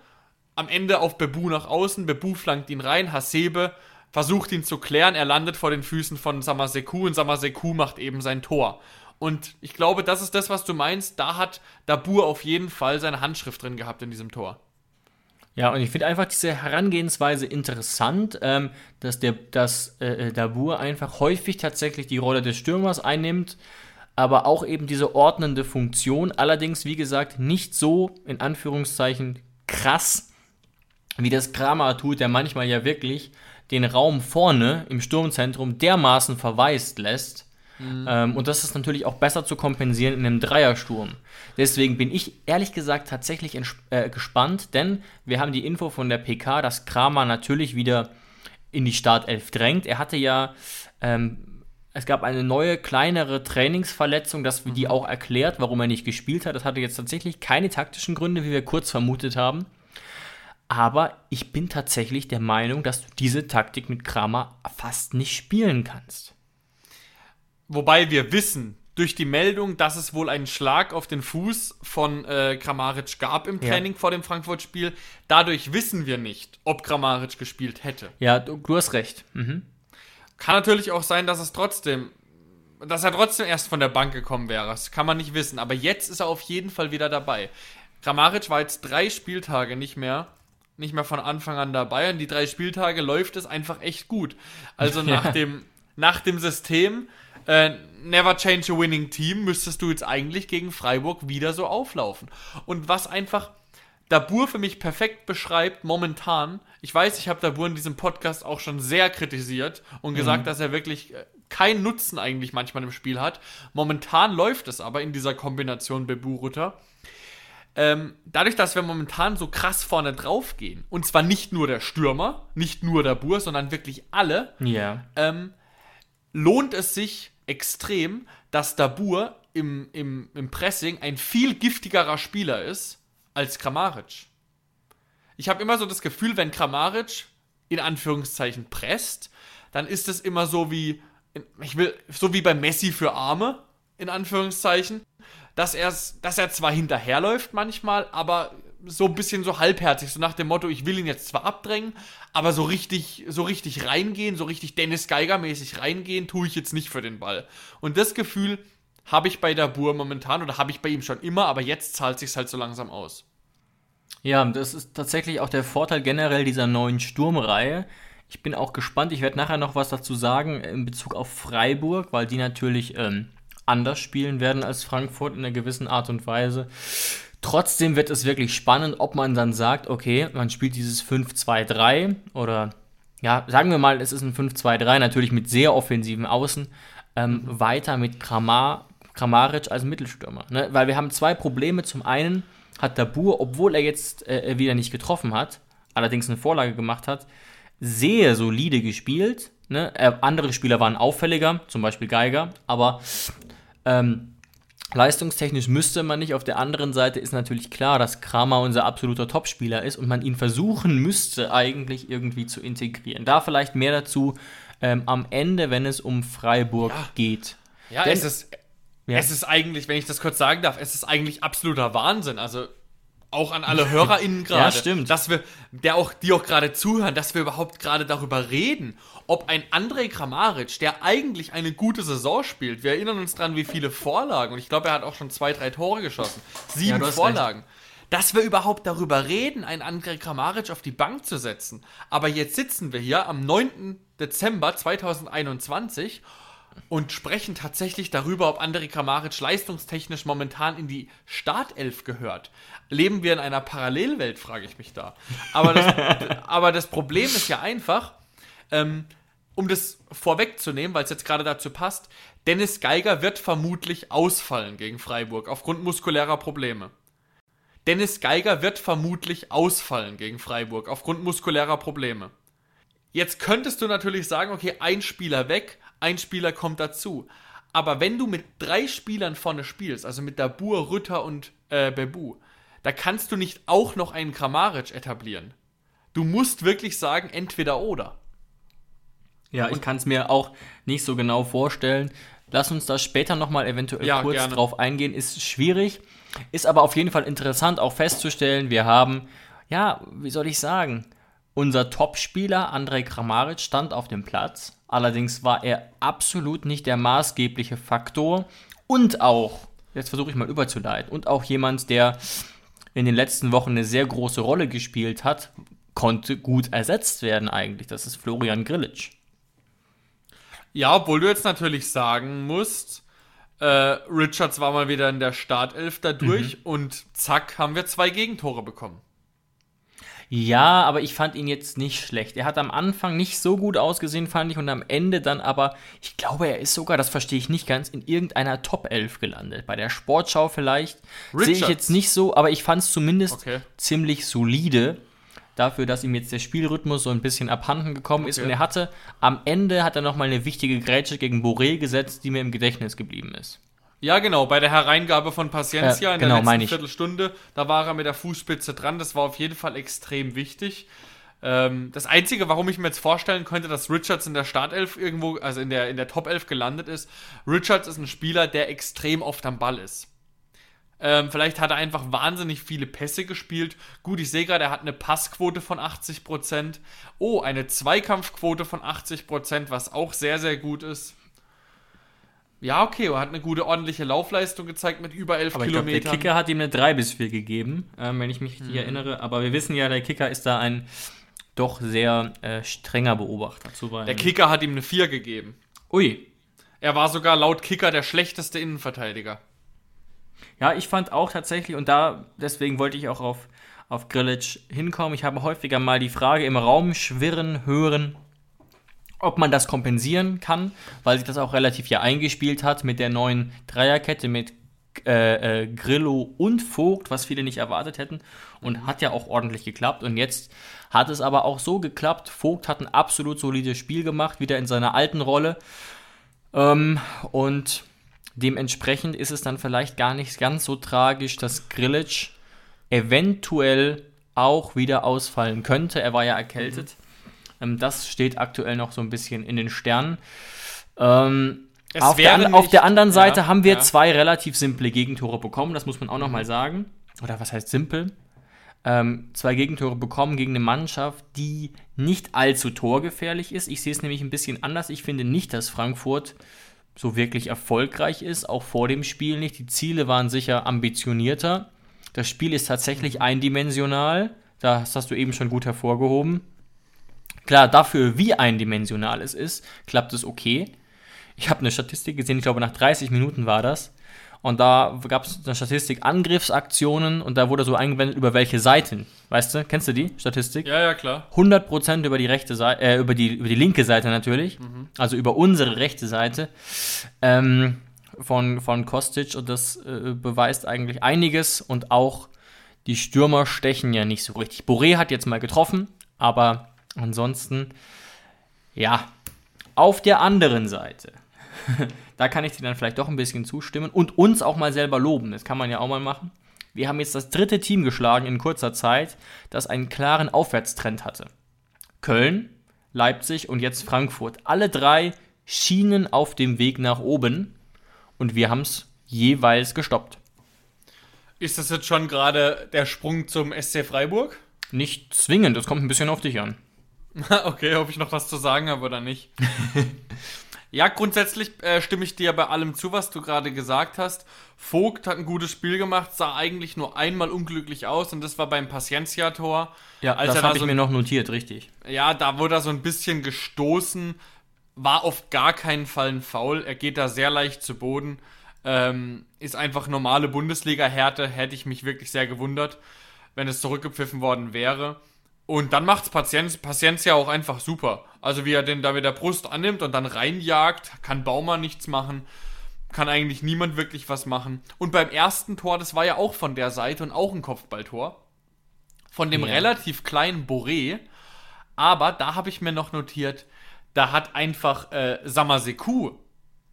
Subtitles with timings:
[0.55, 2.05] Am Ende auf Bebu nach außen.
[2.05, 3.13] Bebu flankt ihn rein.
[3.13, 3.73] Hasebe
[4.11, 5.15] versucht ihn zu klären.
[5.15, 8.81] Er landet vor den Füßen von Samaseku und Samaseku macht eben sein Tor.
[9.21, 11.19] Und ich glaube, das ist das, was du meinst.
[11.19, 14.59] Da hat Dabur auf jeden Fall seine Handschrift drin gehabt in diesem Tor.
[15.55, 20.79] Ja, und ich finde einfach diese Herangehensweise interessant, ähm, dass, der, dass äh, äh Dabur
[20.79, 23.57] einfach häufig tatsächlich die Rolle des Stürmers einnimmt
[24.15, 26.31] aber auch eben diese ordnende Funktion.
[26.31, 30.31] Allerdings, wie gesagt, nicht so in Anführungszeichen krass,
[31.17, 33.31] wie das Kramer tut, der manchmal ja wirklich
[33.71, 37.47] den Raum vorne im Sturmzentrum dermaßen verwaist lässt.
[37.81, 38.05] Mhm.
[38.07, 41.15] Ähm, und das ist natürlich auch besser zu kompensieren in einem Dreiersturm.
[41.57, 46.19] Deswegen bin ich ehrlich gesagt tatsächlich äh, gespannt, denn wir haben die Info von der
[46.19, 48.09] PK, dass Kramer natürlich wieder
[48.71, 49.85] in die Startelf drängt.
[49.85, 50.53] Er hatte ja
[51.01, 51.51] ähm,
[51.93, 54.91] es gab eine neue, kleinere Trainingsverletzung, das die mhm.
[54.91, 56.55] auch erklärt, warum er nicht gespielt hat.
[56.55, 59.65] Das hatte jetzt tatsächlich keine taktischen Gründe, wie wir kurz vermutet haben.
[60.69, 65.83] Aber ich bin tatsächlich der Meinung, dass du diese Taktik mit Kramer fast nicht spielen
[65.83, 66.33] kannst.
[67.73, 72.25] Wobei wir wissen, durch die Meldung, dass es wohl einen Schlag auf den Fuß von
[72.25, 73.97] äh, Kramaric gab im Training ja.
[73.97, 74.91] vor dem Frankfurt-Spiel.
[75.29, 78.09] Dadurch wissen wir nicht, ob Kramaric gespielt hätte.
[78.19, 79.23] Ja, du, du hast recht.
[79.33, 79.61] Mhm.
[80.37, 82.11] Kann natürlich auch sein, dass es trotzdem,
[82.85, 84.67] dass er trotzdem erst von der Bank gekommen wäre.
[84.67, 85.57] Das kann man nicht wissen.
[85.57, 87.49] Aber jetzt ist er auf jeden Fall wieder dabei.
[88.01, 90.27] Kramaric war jetzt drei Spieltage nicht mehr,
[90.75, 92.09] nicht mehr von Anfang an dabei.
[92.09, 94.35] Und die drei Spieltage läuft es einfach echt gut.
[94.75, 95.63] Also nach dem,
[95.95, 97.07] nach dem System,
[97.47, 97.71] äh,
[98.03, 102.29] Never Change a Winning Team, müsstest du jetzt eigentlich gegen Freiburg wieder so auflaufen.
[102.65, 103.51] Und was einfach
[104.11, 106.59] Dabur für mich perfekt beschreibt momentan.
[106.81, 110.45] Ich weiß, ich habe Dabur in diesem Podcast auch schon sehr kritisiert und gesagt, mhm.
[110.45, 113.39] dass er wirklich äh, keinen Nutzen eigentlich manchmal im Spiel hat.
[113.71, 116.77] Momentan läuft es aber in dieser Kombination Bebu-Rutter.
[117.75, 121.79] Ähm, dadurch, dass wir momentan so krass vorne drauf gehen, und zwar nicht nur der
[121.79, 125.05] Stürmer, nicht nur der Bur, sondern wirklich alle, yeah.
[125.15, 125.53] ähm,
[126.33, 132.99] lohnt es sich extrem, dass Dabur im, im, im Pressing ein viel giftigerer Spieler ist
[133.33, 134.27] als Kramaric.
[135.37, 137.25] Ich habe immer so das Gefühl, wenn Kramaric
[137.69, 139.29] in Anführungszeichen presst,
[139.71, 141.01] dann ist es immer so wie,
[141.61, 143.63] ich will, so wie bei Messi für Arme,
[143.97, 145.01] in Anführungszeichen,
[145.55, 145.71] dass,
[146.21, 150.67] dass er zwar hinterherläuft manchmal, aber so ein bisschen so halbherzig, so nach dem Motto,
[150.67, 151.93] ich will ihn jetzt zwar abdrängen,
[152.33, 156.89] aber so richtig, so richtig reingehen, so richtig Dennis Geiger-mäßig reingehen, tue ich jetzt nicht
[156.89, 157.47] für den Ball.
[157.79, 158.59] Und das Gefühl
[159.05, 162.19] habe ich bei Dabur momentan oder habe ich bei ihm schon immer, aber jetzt zahlt
[162.19, 163.25] sich halt so langsam aus.
[164.23, 167.85] Ja, das ist tatsächlich auch der Vorteil generell dieser neuen Sturmreihe.
[168.29, 172.13] Ich bin auch gespannt, ich werde nachher noch was dazu sagen in Bezug auf Freiburg,
[172.13, 173.29] weil die natürlich ähm,
[173.65, 176.67] anders spielen werden als Frankfurt in einer gewissen Art und Weise.
[177.41, 182.69] Trotzdem wird es wirklich spannend, ob man dann sagt, okay, man spielt dieses 5-2-3 oder
[183.21, 186.67] ja, sagen wir mal, es ist ein 5-2-3, natürlich mit sehr offensiven Außen,
[187.15, 190.45] ähm, weiter mit Kramar, Kramaric als Mittelstürmer.
[190.49, 190.69] Ne?
[190.71, 191.83] Weil wir haben zwei Probleme.
[191.83, 192.43] Zum einen
[192.79, 195.59] hat Dabur, obwohl er jetzt äh, wieder nicht getroffen hat,
[195.93, 197.27] allerdings eine Vorlage gemacht hat,
[197.79, 199.51] sehr solide gespielt.
[199.69, 199.93] Ne?
[199.95, 203.01] Äh, andere Spieler waren auffälliger, zum Beispiel Geiger, aber
[203.85, 204.30] ähm,
[204.93, 206.33] leistungstechnisch müsste man nicht.
[206.33, 210.21] Auf der anderen Seite ist natürlich klar, dass Kramer unser absoluter Topspieler ist und man
[210.21, 213.25] ihn versuchen müsste, eigentlich irgendwie zu integrieren.
[213.25, 214.35] Da vielleicht mehr dazu
[214.81, 217.09] ähm, am Ende, wenn es um Freiburg Ja.
[217.15, 217.55] geht.
[217.89, 218.47] Ja, Denn- es ist,
[219.07, 219.17] Ja.
[219.19, 222.39] es ist eigentlich, wenn ich das kurz sagen darf, es ist eigentlich absoluter Wahnsinn.
[222.39, 222.65] Also
[223.31, 224.63] auch an alle HörerInnen gerade.
[224.63, 225.09] Ja, stimmt.
[225.09, 225.41] Dass wir,
[225.71, 230.09] der auch, die auch gerade zuhören, dass wir überhaupt gerade darüber reden, ob ein Andrej
[230.09, 234.59] Kramaric, der eigentlich eine gute Saison spielt, wir erinnern uns dran, wie viele Vorlagen, und
[234.59, 237.63] ich glaube, er hat auch schon zwei, drei Tore geschossen, Ja, sieben hast Vorlagen.
[238.09, 241.85] Dass wir überhaupt darüber reden, einen Andrej Kramaric auf die Bank zu setzen.
[242.09, 243.97] Aber jetzt sitzen wir hier am 9.
[244.19, 246.21] Dezember 2021
[246.89, 252.51] und sprechen tatsächlich darüber, ob Andrej Kramaric leistungstechnisch momentan in die Startelf gehört.
[252.89, 255.15] Leben wir in einer Parallelwelt, frage ich mich da.
[255.53, 255.93] Aber das,
[256.47, 258.13] aber das Problem ist ja einfach,
[258.71, 259.05] ähm,
[259.55, 262.09] um das vorwegzunehmen, weil es jetzt gerade dazu passt,
[262.47, 266.89] Dennis Geiger wird vermutlich ausfallen gegen Freiburg aufgrund muskulärer Probleme.
[267.87, 272.31] Dennis Geiger wird vermutlich ausfallen gegen Freiburg aufgrund muskulärer Probleme.
[273.11, 277.27] Jetzt könntest du natürlich sagen, okay, ein Spieler weg, ein Spieler kommt dazu.
[277.73, 282.35] Aber wenn du mit drei Spielern vorne spielst, also mit Dabur, Rütter und äh, Bebu,
[282.83, 285.53] da kannst du nicht auch noch einen Kramaric etablieren.
[286.13, 288.17] Du musst wirklich sagen, entweder oder.
[289.51, 290.51] Ja, ich kann es mir auch
[290.85, 292.11] nicht so genau vorstellen.
[292.51, 294.55] Lass uns da später nochmal eventuell Ja, kurz gerne.
[294.55, 295.13] drauf eingehen.
[295.13, 296.01] Ist schwierig,
[296.51, 299.29] ist aber auf jeden Fall interessant auch festzustellen, wir haben,
[299.69, 301.05] ja, wie soll ich sagen,
[301.53, 304.77] unser Topspieler Andrej Kramaric stand auf dem Platz.
[304.91, 308.45] Allerdings war er absolut nicht der maßgebliche Faktor
[308.87, 312.17] und auch, jetzt versuche ich mal überzuleiten, und auch jemand, der
[312.93, 315.53] in den letzten Wochen eine sehr große Rolle gespielt hat,
[315.93, 317.87] konnte gut ersetzt werden eigentlich.
[317.87, 319.11] Das ist Florian Grillitsch.
[320.73, 323.05] Ja, obwohl du jetzt natürlich sagen musst,
[323.61, 328.61] äh, Richards war mal wieder in der Startelf dadurch und zack, haben wir zwei Gegentore
[328.61, 328.99] bekommen.
[330.33, 332.37] Ja, aber ich fand ihn jetzt nicht schlecht.
[332.37, 335.75] Er hat am Anfang nicht so gut ausgesehen, fand ich, und am Ende dann aber,
[336.01, 339.65] ich glaube, er ist sogar, das verstehe ich nicht ganz, in irgendeiner Top 11 gelandet.
[339.65, 340.99] Bei der Sportschau vielleicht.
[341.33, 343.59] Sehe ich jetzt nicht so, aber ich fand es zumindest Okay.
[343.75, 344.99] ziemlich solide.
[345.57, 348.37] Dafür, dass ihm jetzt der Spielrhythmus so ein bisschen abhanden gekommen ist.
[348.37, 348.45] Okay.
[348.45, 348.89] Und er hatte,
[349.19, 352.95] am Ende hat er nochmal eine wichtige Grätsche gegen Boré gesetzt, die mir im Gedächtnis
[352.95, 353.59] geblieben ist.
[354.01, 356.67] Ja, genau, bei der Hereingabe von Paciencia Ja, in genau, der letzten.
[356.69, 358.97] Viertelstunde, da war er mit der Fußspitze dran.
[358.97, 360.87] Das war auf jeden Fall extrem wichtig.
[361.43, 365.37] Ähm, das Einzige, warum ich mir jetzt vorstellen könnte, dass Richards in der Startelf irgendwo,
[365.37, 367.09] also in der, in der Top 11 gelandet ist,
[367.45, 370.07] Richards ist ein Spieler, der extrem oft am Ball ist.
[370.99, 373.75] Ähm, vielleicht hat er einfach wahnsinnig viele Pässe gespielt.
[374.01, 376.79] Gut, ich sehe gerade, er hat eine Passquote von 80%.
[377.19, 381.15] Oh, eine Zweikampfquote von 80%, was auch sehr, sehr gut ist.
[382.61, 385.89] Ja, okay, er hat eine gute, ordentliche Laufleistung gezeigt mit über 11 Aber ich glaube,
[385.89, 386.19] der Kilometern.
[386.19, 389.19] Kicker hat ihm eine 3 bis 4 gegeben, ähm, wenn ich mich richtig erinnere.
[389.19, 390.87] Aber wir wissen ja, der Kicker ist da ein
[391.55, 394.05] doch sehr äh, strenger Beobachter zuweilen.
[394.05, 395.55] der Kicker hat ihm eine 4 gegeben.
[395.91, 396.27] Ui.
[396.79, 399.41] Er war sogar laut Kicker der schlechteste Innenverteidiger.
[400.59, 403.49] Ja, ich fand auch tatsächlich, und da, deswegen wollte ich auch auf,
[403.89, 405.15] auf Grillitsch hinkommen.
[405.15, 408.15] Ich habe häufiger mal die Frage im Raum schwirren hören,
[409.21, 410.71] ob man das kompensieren kann,
[411.03, 414.53] weil sich das auch relativ ja eingespielt hat mit der neuen Dreierkette mit
[415.05, 418.19] äh, äh, Grillo und Vogt, was viele nicht erwartet hätten.
[418.59, 420.03] Und hat ja auch ordentlich geklappt.
[420.03, 420.51] Und jetzt
[420.89, 422.29] hat es aber auch so geklappt.
[422.29, 425.57] Vogt hat ein absolut solides Spiel gemacht, wieder in seiner alten Rolle.
[426.53, 426.99] Ähm,
[427.31, 427.85] und
[428.35, 432.31] dementsprechend ist es dann vielleicht gar nicht ganz so tragisch, dass Grillitsch
[432.89, 434.03] eventuell
[434.35, 436.01] auch wieder ausfallen könnte.
[436.01, 436.95] Er war ja erkältet.
[437.61, 440.17] Ähm, das steht aktuell noch so ein bisschen in den Sternen.
[440.97, 441.67] Ähm,
[441.99, 443.79] auf, der, an- auf nicht- der anderen Seite ja, haben wir ja.
[443.79, 446.85] zwei relativ simple Gegentore bekommen, das muss man auch nochmal sagen.
[447.21, 448.11] Oder was heißt simpel?
[448.83, 453.67] Ähm, zwei Gegentore bekommen gegen eine Mannschaft, die nicht allzu torgefährlich ist.
[453.67, 454.89] Ich sehe es nämlich ein bisschen anders.
[454.89, 456.33] Ich finde nicht, dass Frankfurt
[456.95, 459.59] so wirklich erfolgreich ist, auch vor dem Spiel nicht.
[459.59, 461.69] Die Ziele waren sicher ambitionierter.
[462.13, 464.31] Das Spiel ist tatsächlich eindimensional.
[464.59, 466.41] Das hast du eben schon gut hervorgehoben.
[467.51, 470.71] Klar, dafür, wie eindimensional es ist, klappt es okay.
[471.35, 473.93] Ich habe eine Statistik gesehen, ich glaube nach 30 Minuten war das.
[474.41, 479.05] Und da gab es eine Statistik Angriffsaktionen und da wurde so eingeblendet, über welche Seiten.
[479.27, 480.65] Weißt du, kennst du die Statistik?
[480.65, 481.27] Ja, ja, klar.
[481.35, 484.57] 100% über die rechte Seite, äh, über die, über die linke Seite natürlich,
[484.97, 486.47] also über unsere rechte Seite
[487.21, 487.81] ähm,
[488.17, 492.29] von, von Kostic und das äh, beweist eigentlich einiges und auch
[492.87, 494.63] die Stürmer stechen ja nicht so richtig.
[494.63, 497.69] Boré hat jetzt mal getroffen, aber ansonsten,
[498.73, 499.07] ja,
[499.75, 501.13] auf der anderen Seite,
[502.17, 504.99] da kann ich dir dann vielleicht doch ein bisschen zustimmen und uns auch mal selber
[504.99, 506.31] loben, das kann man ja auch mal machen.
[506.73, 509.17] Wir haben jetzt das dritte Team geschlagen in kurzer Zeit,
[509.49, 511.25] das einen klaren Aufwärtstrend hatte.
[511.99, 512.49] Köln
[512.93, 514.39] Leipzig und jetzt Frankfurt.
[514.43, 515.13] Alle drei
[515.45, 517.55] schienen auf dem Weg nach oben
[518.17, 520.17] und wir haben es jeweils gestoppt.
[521.39, 524.39] Ist das jetzt schon gerade der Sprung zum SC Freiburg?
[524.71, 526.55] Nicht zwingend, es kommt ein bisschen auf dich an.
[527.45, 529.29] okay, ob ich noch was zu sagen habe oder nicht.
[530.71, 534.25] ja, grundsätzlich äh, stimme ich dir bei allem zu, was du gerade gesagt hast.
[534.57, 538.47] Vogt hat ein gutes Spiel gemacht, sah eigentlich nur einmal unglücklich aus und das war
[538.47, 539.75] beim Paciencia-Tor.
[540.01, 541.69] Ja, Als das er da habe ich so- mir noch notiert, richtig.
[541.87, 544.15] Ja, da wurde er so ein bisschen gestoßen,
[544.75, 546.63] war auf gar keinen Fall ein Foul.
[546.63, 548.19] Er geht da sehr leicht zu Boden.
[548.63, 551.27] Ähm, ist einfach normale Bundesliga-Härte.
[551.27, 552.77] Hätte ich mich wirklich sehr gewundert,
[553.35, 555.01] wenn es zurückgepfiffen worden wäre.
[555.51, 558.05] Und dann macht's Patienz, Paciencia auch einfach super.
[558.21, 561.87] Also wie er den da mit der Brust annimmt und dann reinjagt, kann Baumann nichts
[561.87, 562.25] machen,
[562.93, 564.63] kann eigentlich niemand wirklich was machen.
[564.77, 568.23] Und beim ersten Tor, das war ja auch von der Seite und auch ein Kopfballtor.
[569.11, 569.51] Von dem Ja.
[569.51, 570.99] relativ kleinen Boré.
[571.75, 573.45] Aber da habe ich mir noch notiert,
[573.93, 576.11] da hat einfach äh, Samaseku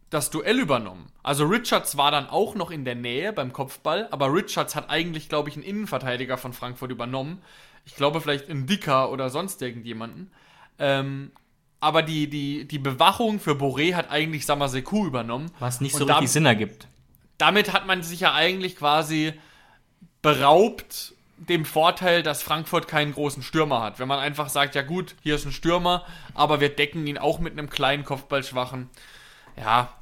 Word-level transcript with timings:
das 0.09 0.29
Duell 0.29 0.57
übernommen. 0.57 1.11
Also 1.21 1.45
Richards 1.45 1.97
war 1.97 2.11
dann 2.11 2.29
auch 2.29 2.55
noch 2.55 2.71
in 2.71 2.85
der 2.85 2.95
Nähe 2.95 3.33
beim 3.33 3.51
Kopfball, 3.51 4.07
aber 4.11 4.33
Richards 4.33 4.73
hat 4.73 4.89
eigentlich, 4.89 5.27
glaube 5.27 5.49
ich, 5.49 5.55
einen 5.55 5.65
Innenverteidiger 5.65 6.37
von 6.37 6.53
Frankfurt 6.53 6.91
übernommen. 6.91 7.41
Ich 7.85 7.95
glaube 7.95 8.21
vielleicht 8.21 8.49
einen 8.49 8.67
Dicker 8.67 9.11
oder 9.11 9.29
sonst 9.29 9.61
irgendjemanden. 9.61 10.31
Ähm, 10.77 11.31
aber 11.79 12.01
die, 12.01 12.29
die, 12.29 12.67
die 12.67 12.79
Bewachung 12.79 13.39
für 13.39 13.51
Boré 13.51 13.95
hat 13.95 14.11
eigentlich 14.11 14.45
Samaseku 14.45 15.05
übernommen. 15.05 15.51
Was 15.59 15.81
nicht 15.81 15.95
so 15.95 16.05
richtig 16.05 16.29
Sinn 16.29 16.45
ergibt. 16.45 16.87
damit 17.37 17.71
hat 17.73 17.87
man 17.87 18.03
sich 18.03 18.19
ja 18.21 18.33
eigentlich 18.33 18.75
quasi 18.75 19.33
beraubt 20.21 21.13
dem 21.37 21.63
Vorteil, 21.63 22.21
dass 22.21 22.43
Frankfurt 22.43 22.87
keinen 22.89 23.13
großen 23.13 23.43
Stürmer 23.43 23.81
hat. 23.81 23.99
Wenn 23.99 24.09
man 24.09 24.19
einfach 24.19 24.49
sagt, 24.49 24.75
ja 24.75 24.81
gut, 24.81 25.15
hier 25.21 25.35
ist 25.35 25.45
ein 25.45 25.53
Stürmer, 25.53 26.05
aber 26.33 26.59
wir 26.59 26.69
decken 26.69 27.07
ihn 27.07 27.17
auch 27.17 27.39
mit 27.39 27.53
einem 27.53 27.69
kleinen 27.69 28.03
Kopfballschwachen. 28.03 28.89
Ja, 29.55 29.93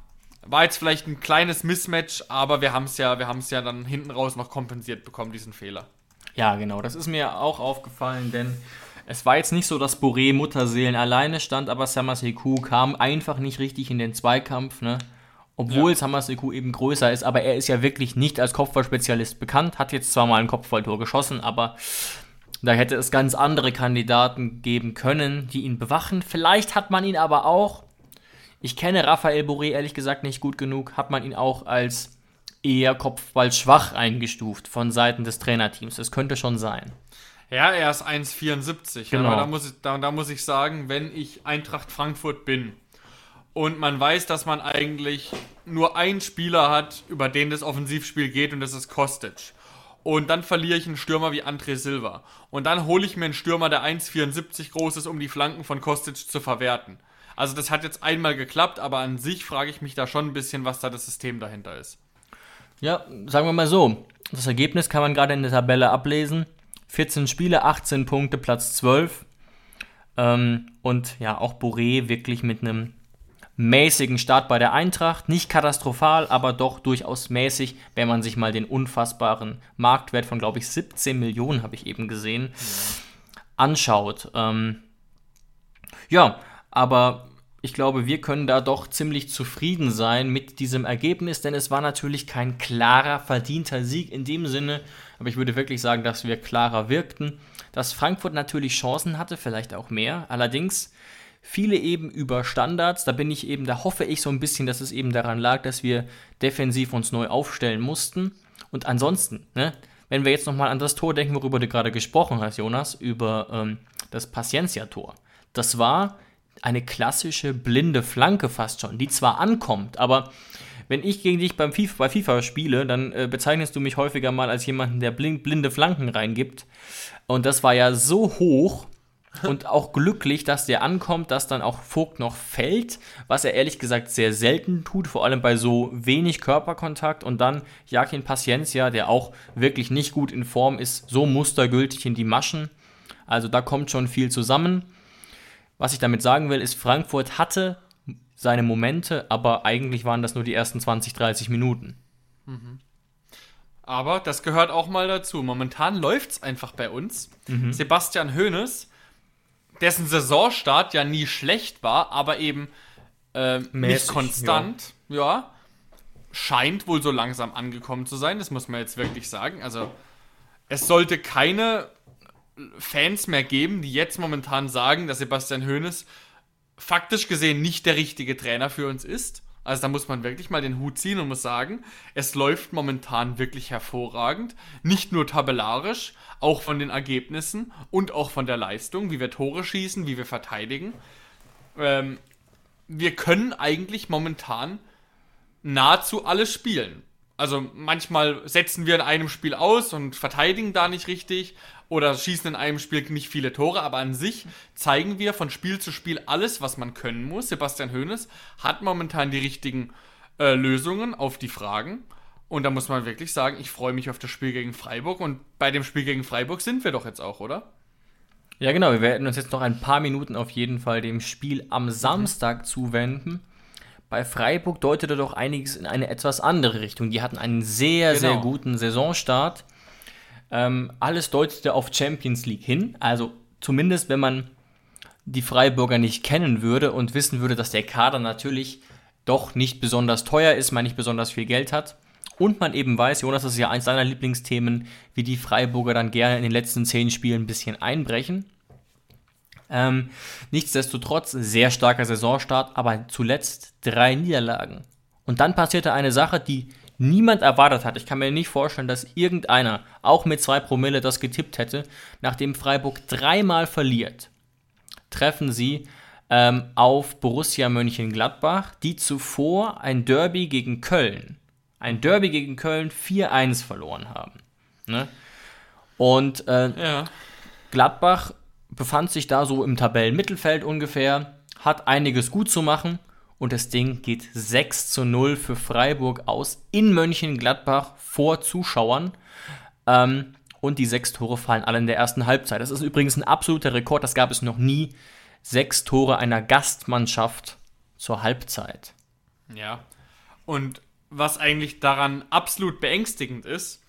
war 0.44 0.64
jetzt 0.64 0.78
vielleicht 0.78 1.06
ein 1.06 1.20
kleines 1.20 1.62
Mismatch, 1.62 2.24
aber 2.28 2.60
wir 2.60 2.72
haben 2.72 2.84
es 2.84 2.98
ja, 2.98 3.18
wir 3.20 3.28
haben 3.28 3.38
es 3.38 3.50
ja 3.50 3.62
dann 3.62 3.84
hinten 3.84 4.10
raus 4.10 4.34
noch 4.34 4.50
kompensiert 4.50 5.04
bekommen, 5.04 5.30
diesen 5.30 5.52
Fehler. 5.52 5.86
Ja, 6.38 6.54
genau, 6.54 6.80
das 6.80 6.94
ist 6.94 7.08
mir 7.08 7.36
auch 7.36 7.58
aufgefallen, 7.58 8.30
denn 8.30 8.56
es 9.06 9.26
war 9.26 9.38
jetzt 9.38 9.50
nicht 9.50 9.66
so, 9.66 9.76
dass 9.76 10.00
Boré 10.00 10.32
Mutterseelen 10.32 10.94
alleine 10.94 11.40
stand, 11.40 11.68
aber 11.68 11.88
Samaseku 11.88 12.54
kam 12.60 12.94
einfach 12.94 13.38
nicht 13.38 13.58
richtig 13.58 13.90
in 13.90 13.98
den 13.98 14.14
Zweikampf, 14.14 14.80
ne? 14.80 14.98
Obwohl 15.56 15.90
Ja. 15.90 15.96
Samaseku 15.96 16.52
eben 16.52 16.70
größer 16.70 17.10
ist, 17.10 17.24
aber 17.24 17.42
er 17.42 17.56
ist 17.56 17.66
ja 17.66 17.82
wirklich 17.82 18.14
nicht 18.14 18.38
als 18.38 18.54
Kopfballspezialist 18.54 19.40
bekannt, 19.40 19.80
hat 19.80 19.92
jetzt 19.92 20.12
zwar 20.12 20.28
mal 20.28 20.40
ein 20.40 20.46
Kopfballtor 20.46 21.00
geschossen, 21.00 21.40
aber 21.40 21.74
da 22.62 22.70
hätte 22.70 22.94
es 22.94 23.10
ganz 23.10 23.34
andere 23.34 23.72
Kandidaten 23.72 24.62
geben 24.62 24.94
können, 24.94 25.48
die 25.52 25.62
ihn 25.62 25.80
bewachen. 25.80 26.22
Vielleicht 26.22 26.76
hat 26.76 26.92
man 26.92 27.02
ihn 27.02 27.16
aber 27.16 27.46
auch, 27.46 27.82
ich 28.60 28.76
kenne 28.76 29.04
Raphael 29.04 29.44
Boré 29.44 29.70
ehrlich 29.70 29.94
gesagt 29.94 30.22
nicht 30.22 30.38
gut 30.38 30.56
genug, 30.56 30.92
hat 30.96 31.10
man 31.10 31.24
ihn 31.24 31.34
auch 31.34 31.66
als 31.66 32.17
eher 32.68 32.94
kopfballschwach 32.94 33.92
eingestuft 33.92 34.68
von 34.68 34.92
Seiten 34.92 35.24
des 35.24 35.38
Trainerteams. 35.38 35.96
Das 35.96 36.10
könnte 36.10 36.36
schon 36.36 36.58
sein. 36.58 36.92
Ja, 37.50 37.70
er 37.70 37.90
ist 37.90 38.06
1,74. 38.06 39.10
Genau. 39.10 39.28
Aber 39.28 39.36
da 39.36 39.46
muss, 39.46 39.66
ich, 39.66 39.80
da, 39.80 39.96
da 39.96 40.10
muss 40.10 40.28
ich 40.28 40.44
sagen, 40.44 40.88
wenn 40.88 41.14
ich 41.16 41.46
Eintracht 41.46 41.90
Frankfurt 41.90 42.44
bin 42.44 42.74
und 43.54 43.78
man 43.78 43.98
weiß, 43.98 44.26
dass 44.26 44.44
man 44.44 44.60
eigentlich 44.60 45.32
nur 45.64 45.96
einen 45.96 46.20
Spieler 46.20 46.70
hat, 46.70 47.04
über 47.08 47.28
den 47.28 47.48
das 47.50 47.62
Offensivspiel 47.62 48.28
geht 48.28 48.52
und 48.52 48.60
das 48.60 48.74
ist 48.74 48.88
Kostic. 48.88 49.54
Und 50.02 50.30
dann 50.30 50.42
verliere 50.42 50.78
ich 50.78 50.86
einen 50.86 50.96
Stürmer 50.96 51.32
wie 51.32 51.42
André 51.42 51.76
Silva. 51.76 52.22
Und 52.50 52.64
dann 52.64 52.86
hole 52.86 53.04
ich 53.04 53.16
mir 53.16 53.26
einen 53.26 53.34
Stürmer, 53.34 53.68
der 53.68 53.82
1,74 53.82 54.70
groß 54.70 54.96
ist, 54.96 55.06
um 55.06 55.18
die 55.18 55.28
Flanken 55.28 55.64
von 55.64 55.80
Kostic 55.80 56.16
zu 56.16 56.40
verwerten. 56.40 56.98
Also 57.36 57.54
das 57.54 57.70
hat 57.70 57.84
jetzt 57.84 58.02
einmal 58.02 58.36
geklappt, 58.36 58.78
aber 58.78 58.98
an 58.98 59.18
sich 59.18 59.44
frage 59.44 59.70
ich 59.70 59.82
mich 59.82 59.94
da 59.94 60.06
schon 60.06 60.26
ein 60.26 60.32
bisschen, 60.32 60.64
was 60.64 60.80
da 60.80 60.90
das 60.90 61.06
System 61.06 61.40
dahinter 61.40 61.76
ist. 61.78 61.98
Ja, 62.80 63.04
sagen 63.26 63.46
wir 63.46 63.52
mal 63.52 63.66
so. 63.66 64.06
Das 64.30 64.46
Ergebnis 64.46 64.88
kann 64.88 65.02
man 65.02 65.14
gerade 65.14 65.34
in 65.34 65.42
der 65.42 65.50
Tabelle 65.50 65.90
ablesen. 65.90 66.46
14 66.88 67.26
Spiele, 67.26 67.64
18 67.64 68.06
Punkte, 68.06 68.38
Platz 68.38 68.74
12. 68.76 69.24
Ähm, 70.16 70.70
und 70.82 71.18
ja, 71.18 71.38
auch 71.38 71.54
Boré 71.54 72.08
wirklich 72.08 72.42
mit 72.42 72.62
einem 72.62 72.94
mäßigen 73.56 74.18
Start 74.18 74.48
bei 74.48 74.58
der 74.58 74.72
Eintracht. 74.72 75.28
Nicht 75.28 75.48
katastrophal, 75.48 76.28
aber 76.28 76.52
doch 76.52 76.78
durchaus 76.78 77.30
mäßig, 77.30 77.76
wenn 77.94 78.08
man 78.08 78.22
sich 78.22 78.36
mal 78.36 78.52
den 78.52 78.64
unfassbaren 78.64 79.60
Marktwert 79.76 80.26
von, 80.26 80.38
glaube 80.38 80.58
ich, 80.58 80.68
17 80.68 81.18
Millionen, 81.18 81.62
habe 81.62 81.74
ich 81.74 81.86
eben 81.86 82.06
gesehen, 82.06 82.50
anschaut. 83.56 84.30
Ähm, 84.34 84.82
ja, 86.08 86.38
aber 86.70 87.27
ich 87.60 87.72
glaube, 87.72 88.06
wir 88.06 88.20
können 88.20 88.46
da 88.46 88.60
doch 88.60 88.86
ziemlich 88.86 89.30
zufrieden 89.30 89.90
sein 89.90 90.28
mit 90.28 90.60
diesem 90.60 90.84
Ergebnis, 90.84 91.40
denn 91.40 91.54
es 91.54 91.70
war 91.70 91.80
natürlich 91.80 92.26
kein 92.26 92.56
klarer, 92.58 93.18
verdienter 93.18 93.82
Sieg 93.82 94.12
in 94.12 94.24
dem 94.24 94.46
Sinne, 94.46 94.80
aber 95.18 95.28
ich 95.28 95.36
würde 95.36 95.56
wirklich 95.56 95.80
sagen, 95.80 96.04
dass 96.04 96.24
wir 96.24 96.40
klarer 96.40 96.88
wirkten. 96.88 97.40
Dass 97.72 97.92
Frankfurt 97.92 98.32
natürlich 98.32 98.74
Chancen 98.74 99.18
hatte, 99.18 99.36
vielleicht 99.36 99.74
auch 99.74 99.90
mehr, 99.90 100.26
allerdings 100.28 100.92
viele 101.42 101.76
eben 101.76 102.10
über 102.10 102.44
Standards, 102.44 103.04
da 103.04 103.12
bin 103.12 103.30
ich 103.30 103.46
eben, 103.46 103.64
da 103.64 103.82
hoffe 103.82 104.04
ich 104.04 104.22
so 104.22 104.30
ein 104.30 104.40
bisschen, 104.40 104.66
dass 104.66 104.80
es 104.80 104.92
eben 104.92 105.12
daran 105.12 105.38
lag, 105.38 105.62
dass 105.62 105.82
wir 105.82 106.06
defensiv 106.40 106.92
uns 106.92 107.10
neu 107.10 107.26
aufstellen 107.26 107.80
mussten 107.80 108.32
und 108.70 108.86
ansonsten, 108.86 109.46
ne, 109.54 109.72
wenn 110.08 110.24
wir 110.24 110.32
jetzt 110.32 110.46
nochmal 110.46 110.68
an 110.68 110.78
das 110.78 110.94
Tor 110.94 111.12
denken, 111.12 111.34
worüber 111.34 111.58
du 111.58 111.68
gerade 111.68 111.92
gesprochen 111.92 112.40
hast, 112.40 112.56
Jonas, 112.56 112.94
über 112.94 113.48
ähm, 113.52 113.78
das 114.10 114.26
Paciencia-Tor. 114.26 115.14
Das 115.52 115.78
war 115.78 116.18
eine 116.62 116.82
klassische 116.82 117.54
blinde 117.54 118.02
Flanke 118.02 118.48
fast 118.48 118.80
schon, 118.80 118.98
die 118.98 119.08
zwar 119.08 119.40
ankommt, 119.40 119.98
aber 119.98 120.30
wenn 120.88 121.04
ich 121.04 121.22
gegen 121.22 121.38
dich 121.38 121.56
beim 121.56 121.72
FIFA, 121.72 121.94
bei 121.98 122.08
FIFA 122.08 122.42
spiele, 122.42 122.86
dann 122.86 123.12
äh, 123.12 123.28
bezeichnest 123.30 123.76
du 123.76 123.80
mich 123.80 123.96
häufiger 123.96 124.32
mal 124.32 124.50
als 124.50 124.66
jemanden, 124.66 125.00
der 125.00 125.10
blind, 125.10 125.42
blinde 125.42 125.70
Flanken 125.70 126.08
reingibt. 126.08 126.66
Und 127.26 127.44
das 127.44 127.62
war 127.62 127.74
ja 127.74 127.92
so 127.92 128.38
hoch 128.38 128.86
und 129.42 129.66
auch 129.66 129.92
glücklich, 129.92 130.44
dass 130.44 130.64
der 130.64 130.82
ankommt, 130.82 131.30
dass 131.30 131.46
dann 131.46 131.60
auch 131.60 131.82
Vogt 131.82 132.18
noch 132.18 132.34
fällt, 132.34 132.98
was 133.26 133.44
er 133.44 133.52
ehrlich 133.52 133.78
gesagt 133.78 134.10
sehr 134.10 134.32
selten 134.32 134.84
tut, 134.84 135.06
vor 135.06 135.24
allem 135.24 135.42
bei 135.42 135.56
so 135.56 135.90
wenig 135.92 136.40
Körperkontakt. 136.40 137.22
Und 137.22 137.38
dann 137.38 137.62
Jakin 137.86 138.22
Paciencia, 138.22 138.88
der 138.88 139.10
auch 139.10 139.32
wirklich 139.54 139.90
nicht 139.90 140.12
gut 140.12 140.32
in 140.32 140.44
Form 140.44 140.78
ist, 140.78 141.10
so 141.10 141.26
mustergültig 141.26 142.06
in 142.06 142.14
die 142.14 142.24
Maschen. 142.24 142.70
Also 143.26 143.48
da 143.48 143.60
kommt 143.60 143.90
schon 143.90 144.08
viel 144.08 144.30
zusammen. 144.30 144.84
Was 145.78 145.92
ich 145.92 145.98
damit 146.00 146.22
sagen 146.22 146.50
will, 146.50 146.60
ist, 146.60 146.74
Frankfurt 146.74 147.38
hatte 147.38 147.78
seine 148.34 148.62
Momente, 148.62 149.26
aber 149.30 149.64
eigentlich 149.64 150.04
waren 150.04 150.22
das 150.22 150.34
nur 150.34 150.44
die 150.44 150.54
ersten 150.54 150.80
20, 150.80 151.12
30 151.12 151.48
Minuten. 151.48 151.96
Aber 153.82 154.20
das 154.20 154.42
gehört 154.42 154.70
auch 154.70 154.88
mal 154.88 155.08
dazu. 155.08 155.42
Momentan 155.42 155.96
läuft 155.96 156.30
es 156.30 156.42
einfach 156.42 156.72
bei 156.72 156.90
uns. 156.90 157.30
Sebastian 157.72 158.34
Hoeneß, 158.34 158.88
dessen 159.80 160.06
Saisonstart 160.06 160.94
ja 160.94 161.04
nie 161.04 161.26
schlecht 161.26 161.82
war, 161.82 162.12
aber 162.12 162.38
eben 162.38 162.68
äh, 163.34 163.60
nicht 163.60 163.72
Mäßig, 163.72 164.08
konstant, 164.08 164.94
ja. 165.08 165.50
scheint 166.32 166.86
wohl 166.86 167.02
so 167.02 167.10
langsam 167.10 167.54
angekommen 167.54 168.06
zu 168.06 168.16
sein. 168.16 168.38
Das 168.38 168.50
muss 168.50 168.68
man 168.68 168.80
jetzt 168.80 168.96
wirklich 168.96 169.30
sagen. 169.30 169.62
Also 169.62 169.90
es 170.68 170.86
sollte 170.86 171.18
keine 171.18 171.88
Fans 172.78 173.26
mehr 173.26 173.44
geben, 173.44 173.82
die 173.82 173.92
jetzt 173.92 174.18
momentan 174.18 174.68
sagen, 174.68 175.06
dass 175.06 175.18
Sebastian 175.18 175.66
Hoeneß 175.66 176.06
faktisch 176.76 177.28
gesehen 177.28 177.60
nicht 177.60 177.86
der 177.86 177.96
richtige 177.96 178.36
Trainer 178.36 178.70
für 178.70 178.88
uns 178.88 179.04
ist. 179.04 179.42
Also 179.64 179.82
da 179.82 179.88
muss 179.88 180.08
man 180.08 180.22
wirklich 180.22 180.48
mal 180.48 180.62
den 180.62 180.78
Hut 180.78 180.98
ziehen 180.98 181.20
und 181.20 181.28
muss 181.28 181.42
sagen, 181.42 181.84
es 182.14 182.34
läuft 182.34 182.72
momentan 182.72 183.38
wirklich 183.38 183.70
hervorragend. 183.70 184.54
Nicht 184.82 185.12
nur 185.12 185.26
tabellarisch, 185.26 186.14
auch 186.40 186.62
von 186.62 186.78
den 186.78 186.88
Ergebnissen 186.88 187.72
und 187.90 188.12
auch 188.12 188.30
von 188.30 188.46
der 188.46 188.56
Leistung, 188.56 189.10
wie 189.10 189.20
wir 189.20 189.30
Tore 189.30 189.64
schießen, 189.64 190.06
wie 190.06 190.16
wir 190.16 190.24
verteidigen. 190.24 190.94
Ähm, 191.76 192.18
wir 192.86 193.14
können 193.14 193.52
eigentlich 193.52 194.08
momentan 194.08 194.78
nahezu 195.62 196.24
alles 196.24 196.52
spielen. 196.52 197.02
Also 197.36 197.70
manchmal 197.74 198.48
setzen 198.48 198.86
wir 198.86 198.94
in 198.94 199.00
einem 199.00 199.28
Spiel 199.28 199.54
aus 199.54 199.92
und 199.92 200.16
verteidigen 200.16 200.72
da 200.72 200.88
nicht 200.88 201.06
richtig 201.06 201.54
oder 201.88 202.14
schießen 202.14 202.48
in 202.48 202.56
einem 202.56 202.78
Spiel 202.78 203.02
nicht 203.10 203.28
viele 203.28 203.52
Tore, 203.52 203.82
aber 203.82 203.98
an 203.98 204.14
sich 204.14 204.46
zeigen 204.74 205.18
wir 205.18 205.32
von 205.32 205.50
Spiel 205.50 205.78
zu 205.78 205.90
Spiel 205.90 206.20
alles, 206.26 206.60
was 206.60 206.76
man 206.76 206.94
können 206.94 207.24
muss. 207.24 207.48
Sebastian 207.48 207.92
Hoeneß 207.92 208.28
hat 208.58 208.82
momentan 208.82 209.30
die 209.30 209.38
richtigen 209.38 209.92
äh, 210.38 210.54
Lösungen 210.54 211.14
auf 211.14 211.38
die 211.38 211.48
Fragen. 211.48 212.04
Und 212.48 212.62
da 212.62 212.70
muss 212.70 212.88
man 212.88 213.04
wirklich 213.04 213.32
sagen, 213.32 213.58
ich 213.60 213.70
freue 213.70 213.92
mich 213.92 214.08
auf 214.10 214.18
das 214.18 214.30
Spiel 214.30 214.52
gegen 214.52 214.72
Freiburg. 214.72 215.20
Und 215.20 215.40
bei 215.58 215.70
dem 215.70 215.84
Spiel 215.84 216.04
gegen 216.04 216.24
Freiburg 216.24 216.60
sind 216.60 216.84
wir 216.84 216.92
doch 216.92 217.04
jetzt 217.04 217.20
auch, 217.20 217.40
oder? 217.40 217.72
Ja, 218.58 218.72
genau. 218.72 218.92
Wir 218.92 219.00
werden 219.00 219.26
uns 219.26 219.36
jetzt 219.36 219.52
noch 219.52 219.60
ein 219.60 219.80
paar 219.80 220.00
Minuten 220.00 220.36
auf 220.36 220.50
jeden 220.50 220.78
Fall 220.78 221.00
dem 221.00 221.20
Spiel 221.20 221.66
am 221.70 221.90
Samstag 221.90 222.66
zuwenden. 222.66 223.40
Bei 224.08 224.24
Freiburg 224.24 224.80
deutete 224.80 225.16
doch 225.16 225.34
einiges 225.34 225.76
in 225.76 225.86
eine 225.86 226.08
etwas 226.08 226.40
andere 226.40 226.80
Richtung. 226.80 227.10
Die 227.10 227.20
hatten 227.20 227.36
einen 227.36 227.62
sehr, 227.62 228.14
genau. 228.14 228.20
sehr 228.20 228.36
guten 228.38 228.78
Saisonstart. 228.78 229.64
Ähm, 230.50 230.92
alles 231.00 231.30
deutete 231.30 231.74
auf 231.74 231.90
Champions 231.92 232.46
League 232.46 232.64
hin. 232.64 232.96
Also 233.00 233.32
zumindest, 233.60 234.08
wenn 234.08 234.20
man 234.20 234.50
die 235.24 235.42
Freiburger 235.42 235.98
nicht 235.98 236.24
kennen 236.24 236.62
würde 236.62 236.92
und 236.92 237.14
wissen 237.14 237.40
würde, 237.40 237.54
dass 237.54 237.70
der 237.70 237.82
Kader 237.82 238.18
natürlich 238.18 238.80
doch 239.24 239.54
nicht 239.54 239.80
besonders 239.80 240.24
teuer 240.24 240.54
ist, 240.54 240.72
man 240.72 240.84
nicht 240.84 240.96
besonders 240.96 241.30
viel 241.30 241.44
Geld 241.44 241.72
hat. 241.72 241.96
Und 242.38 242.60
man 242.60 242.72
eben 242.72 242.96
weiß, 242.96 243.20
Jonas, 243.22 243.42
das 243.42 243.52
ist 243.52 243.58
ja 243.58 243.68
eins 243.68 243.84
seiner 243.84 244.04
Lieblingsthemen, 244.04 244.86
wie 245.14 245.24
die 245.24 245.36
Freiburger 245.36 245.92
dann 245.92 246.10
gerne 246.10 246.36
in 246.36 246.42
den 246.42 246.52
letzten 246.52 246.86
zehn 246.86 247.10
Spielen 247.10 247.42
ein 247.42 247.46
bisschen 247.46 247.80
einbrechen. 247.82 248.46
Ähm, 249.68 250.10
nichtsdestotrotz, 250.50 251.32
sehr 251.32 251.70
starker 251.70 252.04
Saisonstart, 252.04 252.76
aber 252.76 253.06
zuletzt 253.08 253.74
drei 253.82 254.14
Niederlagen. 254.14 254.84
Und 255.26 255.40
dann 255.40 255.54
passierte 255.54 255.92
eine 255.92 256.12
Sache, 256.12 256.40
die 256.40 256.68
niemand 256.98 257.42
erwartet 257.42 257.84
hat. 257.84 257.96
Ich 257.96 258.06
kann 258.06 258.18
mir 258.18 258.30
nicht 258.30 258.48
vorstellen, 258.48 258.88
dass 258.88 259.06
irgendeiner, 259.14 259.84
auch 260.02 260.24
mit 260.24 260.42
zwei 260.42 260.60
Promille, 260.60 261.00
das 261.00 261.20
getippt 261.20 261.58
hätte. 261.58 261.84
Nachdem 262.20 262.54
Freiburg 262.54 263.06
dreimal 263.06 263.66
verliert, 263.66 264.30
treffen 265.10 265.52
sie 265.52 265.84
ähm, 266.28 266.64
auf 266.74 267.20
Borussia 267.20 267.68
Mönchengladbach, 267.68 268.74
die 268.82 268.96
zuvor 268.96 269.80
ein 269.80 270.04
Derby 270.04 270.48
gegen 270.48 270.80
Köln, 270.80 271.38
ein 271.78 272.00
Derby 272.00 272.30
gegen 272.30 272.56
Köln 272.56 272.90
4-1 272.90 273.64
verloren 273.64 274.10
haben. 274.10 274.40
Ne? 274.86 275.08
Und 275.96 276.46
äh, 276.48 276.70
ja. 276.80 277.04
Gladbach 277.70 278.32
befand 278.70 279.10
sich 279.10 279.26
da 279.26 279.46
so 279.46 279.64
im 279.64 279.76
Tabellenmittelfeld 279.76 280.64
ungefähr, 280.64 281.34
hat 281.60 281.88
einiges 281.88 282.30
gut 282.30 282.50
zu 282.50 282.62
machen 282.62 282.98
und 283.38 283.52
das 283.52 283.68
Ding 283.68 284.02
geht 284.02 284.28
6 284.34 284.90
zu 284.90 285.04
0 285.04 285.36
für 285.36 285.56
Freiburg 285.56 286.22
aus 286.26 286.66
in 286.70 286.92
Mönchengladbach 286.92 287.96
vor 287.96 288.40
Zuschauern. 288.40 289.12
Ähm, 289.86 290.34
und 290.60 290.78
die 290.78 290.86
sechs 290.86 291.12
Tore 291.12 291.36
fallen 291.36 291.62
alle 291.62 291.78
in 291.78 291.86
der 291.86 291.96
ersten 291.96 292.26
Halbzeit. 292.26 292.60
Das 292.60 292.70
ist 292.70 292.82
übrigens 292.82 293.16
ein 293.16 293.22
absoluter 293.22 293.74
Rekord, 293.74 294.02
das 294.02 294.14
gab 294.14 294.30
es 294.30 294.42
noch 294.42 294.58
nie 294.58 294.94
sechs 295.42 295.84
Tore 295.84 296.18
einer 296.18 296.42
Gastmannschaft 296.42 297.58
zur 297.96 298.22
Halbzeit. 298.22 298.92
Ja. 299.54 299.84
Und 300.46 300.82
was 301.10 301.38
eigentlich 301.38 301.80
daran 301.80 302.24
absolut 302.30 302.80
beängstigend 302.80 303.46
ist, 303.46 303.82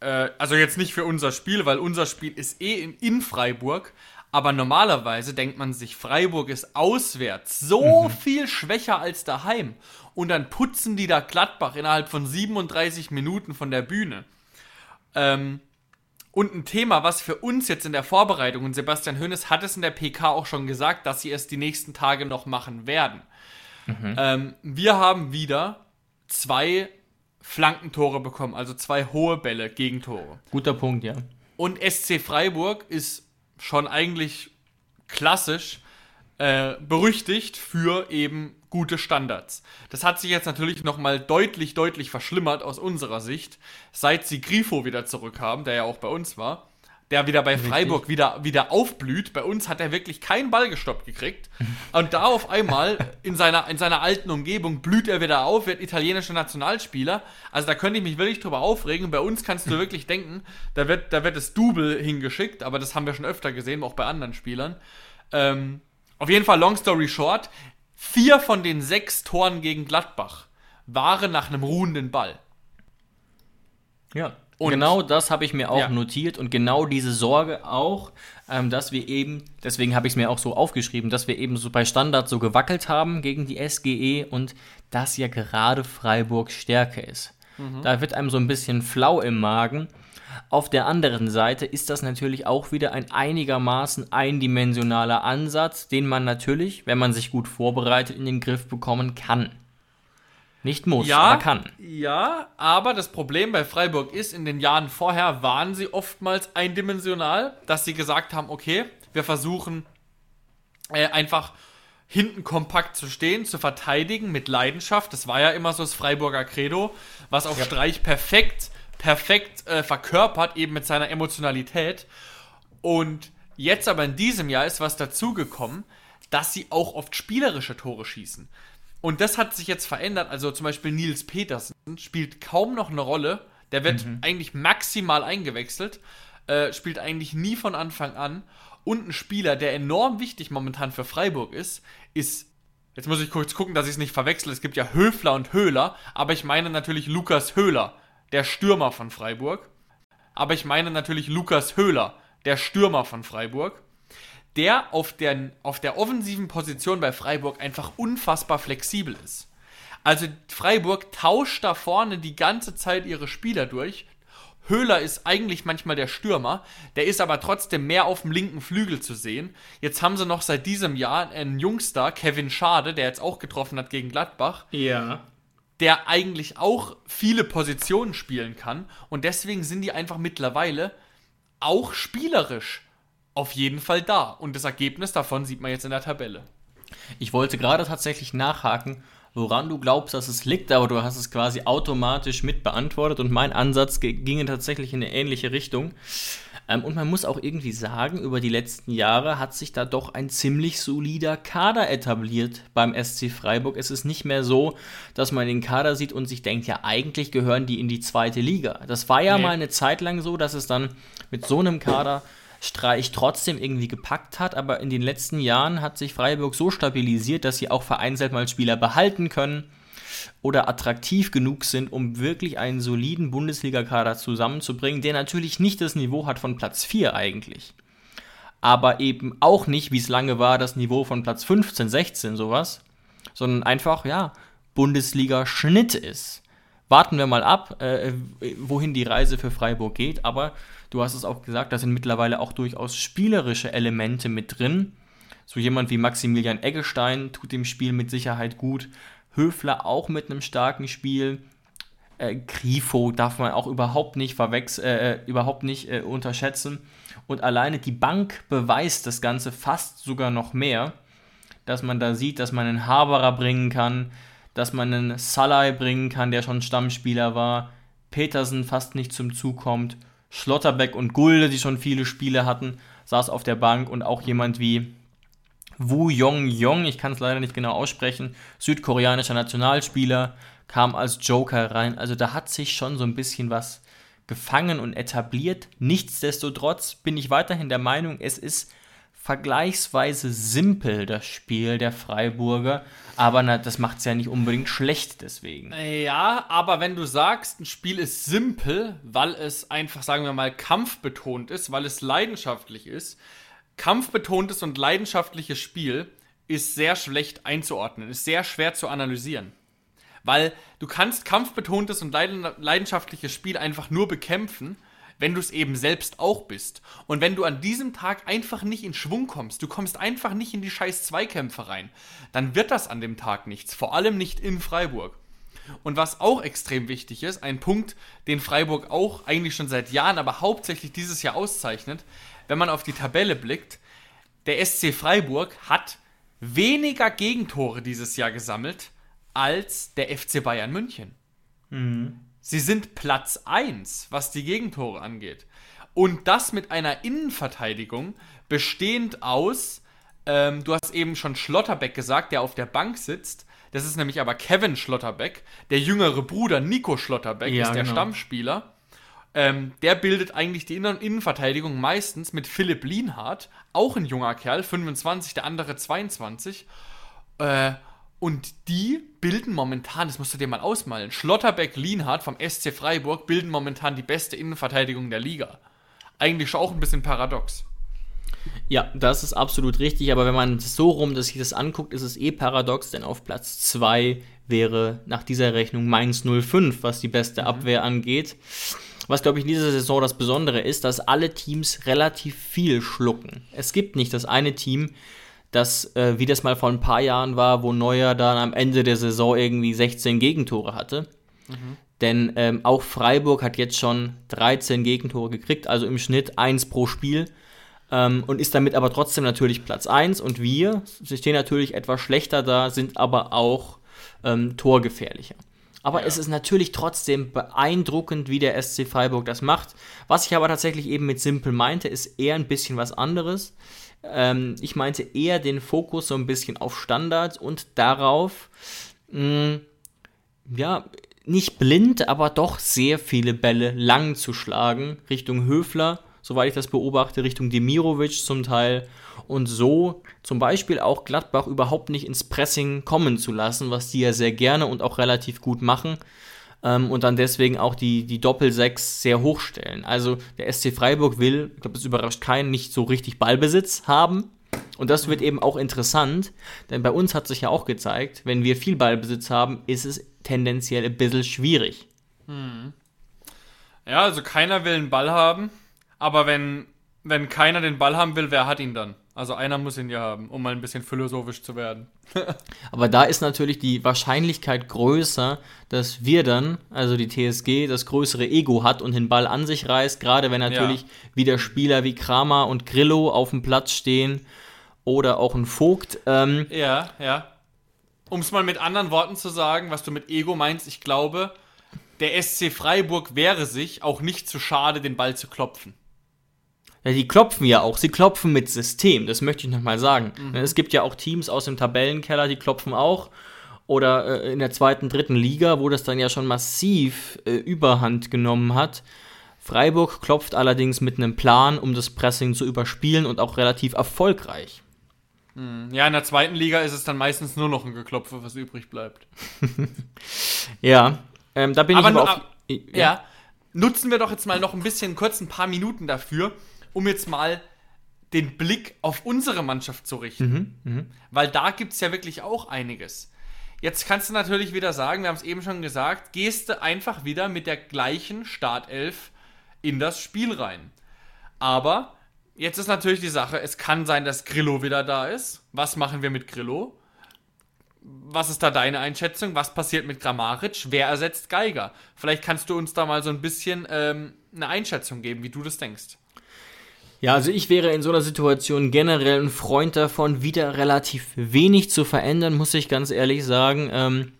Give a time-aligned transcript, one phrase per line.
[0.00, 3.92] äh, also jetzt nicht für unser Spiel, weil unser Spiel ist eh in, in Freiburg,
[4.32, 8.10] aber normalerweise denkt man sich, Freiburg ist auswärts so mhm.
[8.10, 9.74] viel schwächer als daheim.
[10.14, 14.24] Und dann putzen die da Gladbach innerhalb von 37 Minuten von der Bühne.
[15.14, 15.60] Ähm,
[16.32, 19.74] und ein Thema, was für uns jetzt in der Vorbereitung, und Sebastian Hoeneß hat es
[19.74, 23.22] in der PK auch schon gesagt, dass sie es die nächsten Tage noch machen werden.
[23.86, 24.14] Mhm.
[24.16, 25.86] Ähm, wir haben wieder
[26.28, 26.88] zwei
[27.40, 30.38] Flankentore bekommen, also zwei hohe Bälle, Gegentore.
[30.52, 31.14] Guter Punkt, ja.
[31.56, 33.29] Und SC Freiburg ist
[33.60, 34.50] schon eigentlich
[35.08, 35.80] klassisch
[36.38, 39.62] äh, berüchtigt für eben gute Standards.
[39.90, 43.58] Das hat sich jetzt natürlich nochmal deutlich, deutlich verschlimmert aus unserer Sicht,
[43.92, 46.69] seit sie Grifo wieder zurückhaben, der ja auch bei uns war.
[47.10, 49.32] Der wieder bei Freiburg wieder, wieder aufblüht.
[49.32, 51.50] Bei uns hat er wirklich keinen Ball gestoppt gekriegt.
[51.90, 55.80] Und da auf einmal in seiner, in seiner alten Umgebung blüht er wieder auf, wird
[55.80, 57.22] italienischer Nationalspieler.
[57.50, 59.10] Also da könnte ich mich wirklich drüber aufregen.
[59.10, 60.44] Bei uns kannst du wirklich denken,
[60.74, 63.94] da wird, da wird das Double hingeschickt, aber das haben wir schon öfter gesehen, auch
[63.94, 64.76] bei anderen Spielern.
[65.32, 65.80] Ähm,
[66.20, 67.50] auf jeden Fall, long story short,
[68.02, 70.46] Vier von den sechs Toren gegen Gladbach
[70.86, 72.38] waren nach einem ruhenden Ball.
[74.14, 74.34] Ja.
[74.60, 75.88] Und genau das habe ich mir auch ja.
[75.88, 78.12] notiert und genau diese Sorge auch,
[78.46, 81.56] ähm, dass wir eben, deswegen habe ich es mir auch so aufgeschrieben, dass wir eben
[81.56, 84.54] so bei Standard so gewackelt haben gegen die SGE und
[84.90, 87.32] das ja gerade Freiburg Stärke ist.
[87.56, 87.80] Mhm.
[87.82, 89.88] Da wird einem so ein bisschen flau im Magen
[90.48, 96.24] auf der anderen Seite ist das natürlich auch wieder ein einigermaßen eindimensionaler Ansatz, den man
[96.24, 99.50] natürlich, wenn man sich gut vorbereitet, in den Griff bekommen kann.
[100.62, 101.72] Nicht muss, ja, aber kann.
[101.78, 107.56] Ja, aber das Problem bei Freiburg ist, in den Jahren vorher waren sie oftmals eindimensional,
[107.66, 108.84] dass sie gesagt haben, okay,
[109.14, 109.86] wir versuchen
[110.92, 111.52] äh, einfach
[112.06, 115.12] hinten kompakt zu stehen, zu verteidigen mit Leidenschaft.
[115.12, 116.94] Das war ja immer so das Freiburger Credo,
[117.30, 117.64] was auf ja.
[117.64, 122.06] Streich perfekt perfekt äh, verkörpert, eben mit seiner Emotionalität.
[122.82, 125.84] Und jetzt aber in diesem Jahr ist was dazugekommen,
[126.28, 128.48] dass sie auch oft spielerische Tore schießen.
[129.00, 130.30] Und das hat sich jetzt verändert.
[130.30, 133.46] Also zum Beispiel Nils Petersen spielt kaum noch eine Rolle.
[133.72, 134.18] Der wird mhm.
[134.22, 136.00] eigentlich maximal eingewechselt,
[136.46, 138.42] äh, spielt eigentlich nie von Anfang an.
[138.84, 141.82] Und ein Spieler, der enorm wichtig momentan für Freiburg ist,
[142.14, 142.50] ist
[142.96, 144.52] Jetzt muss ich kurz gucken, dass ich es nicht verwechsel.
[144.52, 147.94] Es gibt ja Höfler und Höhler, aber ich meine natürlich Lukas Höhler,
[148.32, 149.70] der Stürmer von Freiburg.
[150.34, 153.80] Aber ich meine natürlich Lukas Höhler, der Stürmer von Freiburg,
[154.56, 159.48] der auf, der auf der offensiven Position bei Freiburg einfach unfassbar flexibel ist.
[160.02, 164.06] Also Freiburg tauscht da vorne die ganze Zeit ihre Spieler durch.
[164.66, 166.64] Höhler ist eigentlich manchmal der Stürmer,
[166.96, 169.54] der ist aber trotzdem mehr auf dem linken Flügel zu sehen.
[169.80, 173.78] Jetzt haben sie noch seit diesem Jahr einen Jungstar, Kevin Schade, der jetzt auch getroffen
[173.78, 174.66] hat gegen Gladbach.
[174.70, 175.24] Ja
[175.80, 178.84] der eigentlich auch viele Positionen spielen kann.
[179.08, 180.92] Und deswegen sind die einfach mittlerweile
[181.58, 182.82] auch spielerisch
[183.40, 184.30] auf jeden Fall da.
[184.30, 186.42] Und das Ergebnis davon sieht man jetzt in der Tabelle.
[187.18, 191.30] Ich wollte gerade tatsächlich nachhaken, woran du glaubst, dass es liegt, aber du hast es
[191.30, 195.92] quasi automatisch mit beantwortet und mein Ansatz ginge tatsächlich in eine ähnliche Richtung.
[196.68, 200.12] Ähm, und man muss auch irgendwie sagen, über die letzten Jahre hat sich da doch
[200.12, 203.78] ein ziemlich solider Kader etabliert beim SC Freiburg.
[203.78, 204.76] Es ist nicht mehr so,
[205.14, 208.42] dass man den Kader sieht und sich denkt, ja, eigentlich gehören die in die zweite
[208.42, 208.80] Liga.
[208.86, 209.44] Das war ja nee.
[209.44, 210.90] mal eine Zeit lang so, dass es dann
[211.30, 212.22] mit so einem Kader
[212.60, 217.46] Streich trotzdem irgendwie gepackt hat, aber in den letzten Jahren hat sich Freiburg so stabilisiert,
[217.46, 219.64] dass sie auch vereinzelt mal Spieler behalten können
[220.42, 226.26] oder attraktiv genug sind, um wirklich einen soliden Bundesliga-Kader zusammenzubringen, der natürlich nicht das Niveau
[226.26, 227.72] hat von Platz 4 eigentlich.
[228.60, 232.82] Aber eben auch nicht, wie es lange war, das Niveau von Platz 15, 16, sowas,
[233.32, 234.34] sondern einfach, ja,
[234.74, 236.42] Bundesliga-Schnitt ist.
[236.90, 238.12] Warten wir mal ab, äh,
[238.58, 240.54] wohin die Reise für Freiburg geht, aber
[240.90, 244.90] du hast es auch gesagt, da sind mittlerweile auch durchaus spielerische Elemente mit drin.
[245.46, 248.88] So jemand wie Maximilian Eggestein tut dem Spiel mit Sicherheit gut.
[249.36, 251.42] Höfler auch mit einem starken Spiel.
[252.18, 256.78] Äh, Grifo darf man auch überhaupt nicht verwechseln, äh, äh, überhaupt nicht äh, unterschätzen.
[257.28, 260.92] Und alleine die Bank beweist das Ganze fast sogar noch mehr,
[261.66, 264.10] dass man da sieht, dass man einen Haberer bringen kann,
[264.54, 267.72] dass man einen Salai bringen kann, der schon Stammspieler war,
[268.10, 269.96] Petersen fast nicht zum Zug kommt,
[270.30, 274.58] Schlotterbeck und Gulde, die schon viele Spiele hatten, saß auf der Bank und auch jemand
[274.58, 274.94] wie
[275.78, 280.36] Wu Yong Yong, ich kann es leider nicht genau aussprechen, südkoreanischer Nationalspieler,
[280.68, 281.98] kam als Joker rein.
[281.98, 283.82] Also da hat sich schon so ein bisschen was
[284.26, 285.68] gefangen und etabliert.
[285.78, 288.72] Nichtsdestotrotz bin ich weiterhin der Meinung, es ist
[289.22, 292.84] vergleichsweise simpel, das Spiel der Freiburger.
[293.16, 295.74] Aber na, das macht es ja nicht unbedingt schlecht deswegen.
[295.74, 300.50] Ja, aber wenn du sagst, ein Spiel ist simpel, weil es einfach, sagen wir mal,
[300.50, 303.20] kampfbetont ist, weil es leidenschaftlich ist,
[303.76, 306.10] kampfbetontes und leidenschaftliches Spiel
[306.48, 309.52] ist sehr schlecht einzuordnen, ist sehr schwer zu analysieren.
[310.24, 314.76] Weil du kannst kampfbetontes und leidenschaftliches Spiel einfach nur bekämpfen,
[315.20, 316.82] wenn du es eben selbst auch bist.
[317.06, 320.54] Und wenn du an diesem Tag einfach nicht in Schwung kommst, du kommst einfach nicht
[320.54, 321.90] in die scheiß Zweikämpfe rein,
[322.32, 323.74] dann wird das an dem Tag nichts.
[323.74, 325.16] Vor allem nicht in Freiburg.
[325.84, 327.94] Und was auch extrem wichtig ist, ein Punkt,
[328.26, 332.02] den Freiburg auch eigentlich schon seit Jahren, aber hauptsächlich dieses Jahr auszeichnet,
[332.48, 333.78] wenn man auf die Tabelle blickt,
[334.46, 335.98] der SC Freiburg hat
[336.40, 338.90] weniger Gegentore dieses Jahr gesammelt
[339.34, 341.14] als der FC Bayern München.
[341.68, 342.20] Mhm.
[342.50, 345.46] Sie sind Platz 1, was die Gegentore angeht.
[345.94, 348.16] Und das mit einer Innenverteidigung
[348.48, 349.82] bestehend aus,
[350.26, 353.46] ähm, du hast eben schon Schlotterbeck gesagt, der auf der Bank sitzt.
[353.70, 355.44] Das ist nämlich aber Kevin Schlotterbeck.
[355.70, 357.94] Der jüngere Bruder Nico Schlotterbeck ja, ist der genau.
[357.94, 358.74] Stammspieler.
[359.32, 364.64] Ähm, der bildet eigentlich die Innen Innenverteidigung meistens mit Philipp Lienhardt, auch ein junger Kerl,
[364.64, 366.66] 25, der andere 22.
[367.38, 367.74] Äh,
[368.20, 373.26] und die bilden momentan, das musst du dir mal ausmalen, Schlotterbeck, Lienhardt vom SC Freiburg
[373.26, 375.58] bilden momentan die beste Innenverteidigung der Liga.
[376.18, 377.64] Eigentlich schon auch ein bisschen paradox.
[378.68, 382.16] Ja, das ist absolut richtig, aber wenn man so rum sich das anguckt, ist es
[382.16, 387.42] eh paradox, denn auf Platz 2 wäre nach dieser Rechnung Mainz 05, was die beste
[387.42, 387.46] mhm.
[387.46, 388.36] Abwehr angeht.
[389.08, 393.42] Was, glaube ich, in dieser Saison das Besondere ist, dass alle Teams relativ viel schlucken.
[393.52, 394.90] Es gibt nicht das eine Team,
[395.50, 398.84] das, äh, wie das mal vor ein paar Jahren war, wo Neuer dann am Ende
[398.84, 401.08] der Saison irgendwie 16 Gegentore hatte.
[401.48, 401.76] Mhm.
[402.00, 406.86] Denn ähm, auch Freiburg hat jetzt schon 13 Gegentore gekriegt, also im Schnitt 1 pro
[406.86, 407.26] Spiel.
[407.90, 410.20] Ähm, und ist damit aber trotzdem natürlich Platz 1.
[410.20, 413.78] Und wir stehen natürlich etwas schlechter da, sind aber auch
[414.24, 415.34] ähm, torgefährlicher.
[415.82, 416.06] Aber ja.
[416.06, 419.74] es ist natürlich trotzdem beeindruckend, wie der SC Freiburg das macht.
[420.08, 423.54] Was ich aber tatsächlich eben mit simpel meinte, ist eher ein bisschen was anderes.
[424.02, 428.50] Ähm, ich meinte eher den Fokus so ein bisschen auf Standards und darauf,
[429.10, 429.60] mh, mm,
[430.56, 430.84] ja,
[431.24, 436.68] nicht blind, aber doch sehr viele Bälle lang zu schlagen, Richtung Höfler, soweit ich das
[436.68, 438.88] beobachte, Richtung Demirovic zum Teil
[439.28, 444.00] und so zum Beispiel auch Gladbach überhaupt nicht ins Pressing kommen zu lassen, was die
[444.00, 445.98] ja sehr gerne und auch relativ gut machen.
[446.62, 449.84] Ähm, und dann deswegen auch die, die Doppel-6 sehr hoch stellen.
[449.84, 454.30] Also der SC Freiburg will, ich glaube, das überrascht keinen, nicht so richtig Ballbesitz haben.
[454.76, 456.32] Und das wird eben auch interessant,
[456.70, 460.04] denn bei uns hat sich ja auch gezeigt, wenn wir viel Ballbesitz haben, ist es
[460.22, 461.86] tendenziell ein bisschen schwierig.
[462.26, 462.72] Hm.
[463.86, 465.50] Ja, also keiner will einen Ball haben,
[465.98, 466.66] aber wenn,
[467.04, 468.94] wenn keiner den Ball haben will, wer hat ihn dann?
[469.14, 471.88] Also einer muss ihn ja haben, um mal ein bisschen philosophisch zu werden.
[472.72, 475.38] Aber da ist natürlich die Wahrscheinlichkeit größer,
[475.68, 479.68] dass wir dann, also die TSG, das größere Ego hat und den Ball an sich
[479.68, 480.88] reißt, gerade wenn natürlich ja.
[481.14, 484.24] wieder Spieler wie Kramer und Grillo auf dem Platz stehen
[484.84, 485.98] oder auch ein Vogt.
[486.06, 487.26] Ähm, ja, ja.
[488.08, 491.34] um es mal mit anderen Worten zu sagen, was du mit Ego meinst, ich glaube,
[491.98, 495.74] der SC Freiburg wäre sich auch nicht zu schade, den Ball zu klopfen.
[496.84, 497.76] Ja, die klopfen ja auch.
[497.76, 500.12] Sie klopfen mit System, das möchte ich nochmal sagen.
[500.18, 500.34] Mhm.
[500.36, 503.10] Es gibt ja auch Teams aus dem Tabellenkeller, die klopfen auch.
[503.66, 508.10] Oder äh, in der zweiten, dritten Liga, wo das dann ja schon massiv äh, Überhand
[508.10, 508.82] genommen hat.
[509.38, 514.62] Freiburg klopft allerdings mit einem Plan, um das Pressing zu überspielen und auch relativ erfolgreich.
[515.34, 515.68] Mhm.
[515.72, 518.68] Ja, in der zweiten Liga ist es dann meistens nur noch ein Geklopfe, was übrig
[518.70, 519.06] bleibt.
[520.60, 520.98] ja,
[521.34, 522.58] ähm, da bin aber ich aber auf, ja.
[522.72, 523.04] ja.
[523.52, 526.32] nutzen wir doch jetzt mal noch ein bisschen kurz ein paar Minuten dafür,
[526.72, 527.40] um jetzt mal
[528.12, 530.58] den Blick auf unsere Mannschaft zu richten.
[530.64, 530.84] Mhm, mh.
[531.10, 533.10] Weil da gibt es ja wirklich auch einiges.
[533.60, 537.04] Jetzt kannst du natürlich wieder sagen, wir haben es eben schon gesagt, gehst du einfach
[537.04, 539.10] wieder mit der gleichen Startelf
[539.62, 540.70] in das Spiel rein.
[541.38, 541.94] Aber
[542.34, 545.42] jetzt ist natürlich die Sache, es kann sein, dass Grillo wieder da ist.
[545.52, 546.76] Was machen wir mit Grillo?
[547.82, 549.34] Was ist da deine Einschätzung?
[549.34, 550.66] Was passiert mit Grammaric?
[550.70, 551.72] Wer ersetzt Geiger?
[551.96, 555.42] Vielleicht kannst du uns da mal so ein bisschen ähm, eine Einschätzung geben, wie du
[555.42, 555.98] das denkst.
[557.02, 561.70] Ja, also ich wäre in so einer Situation generell ein Freund davon, wieder relativ wenig
[561.70, 563.70] zu verändern, muss ich ganz ehrlich sagen.
[563.72, 564.12] Ähm,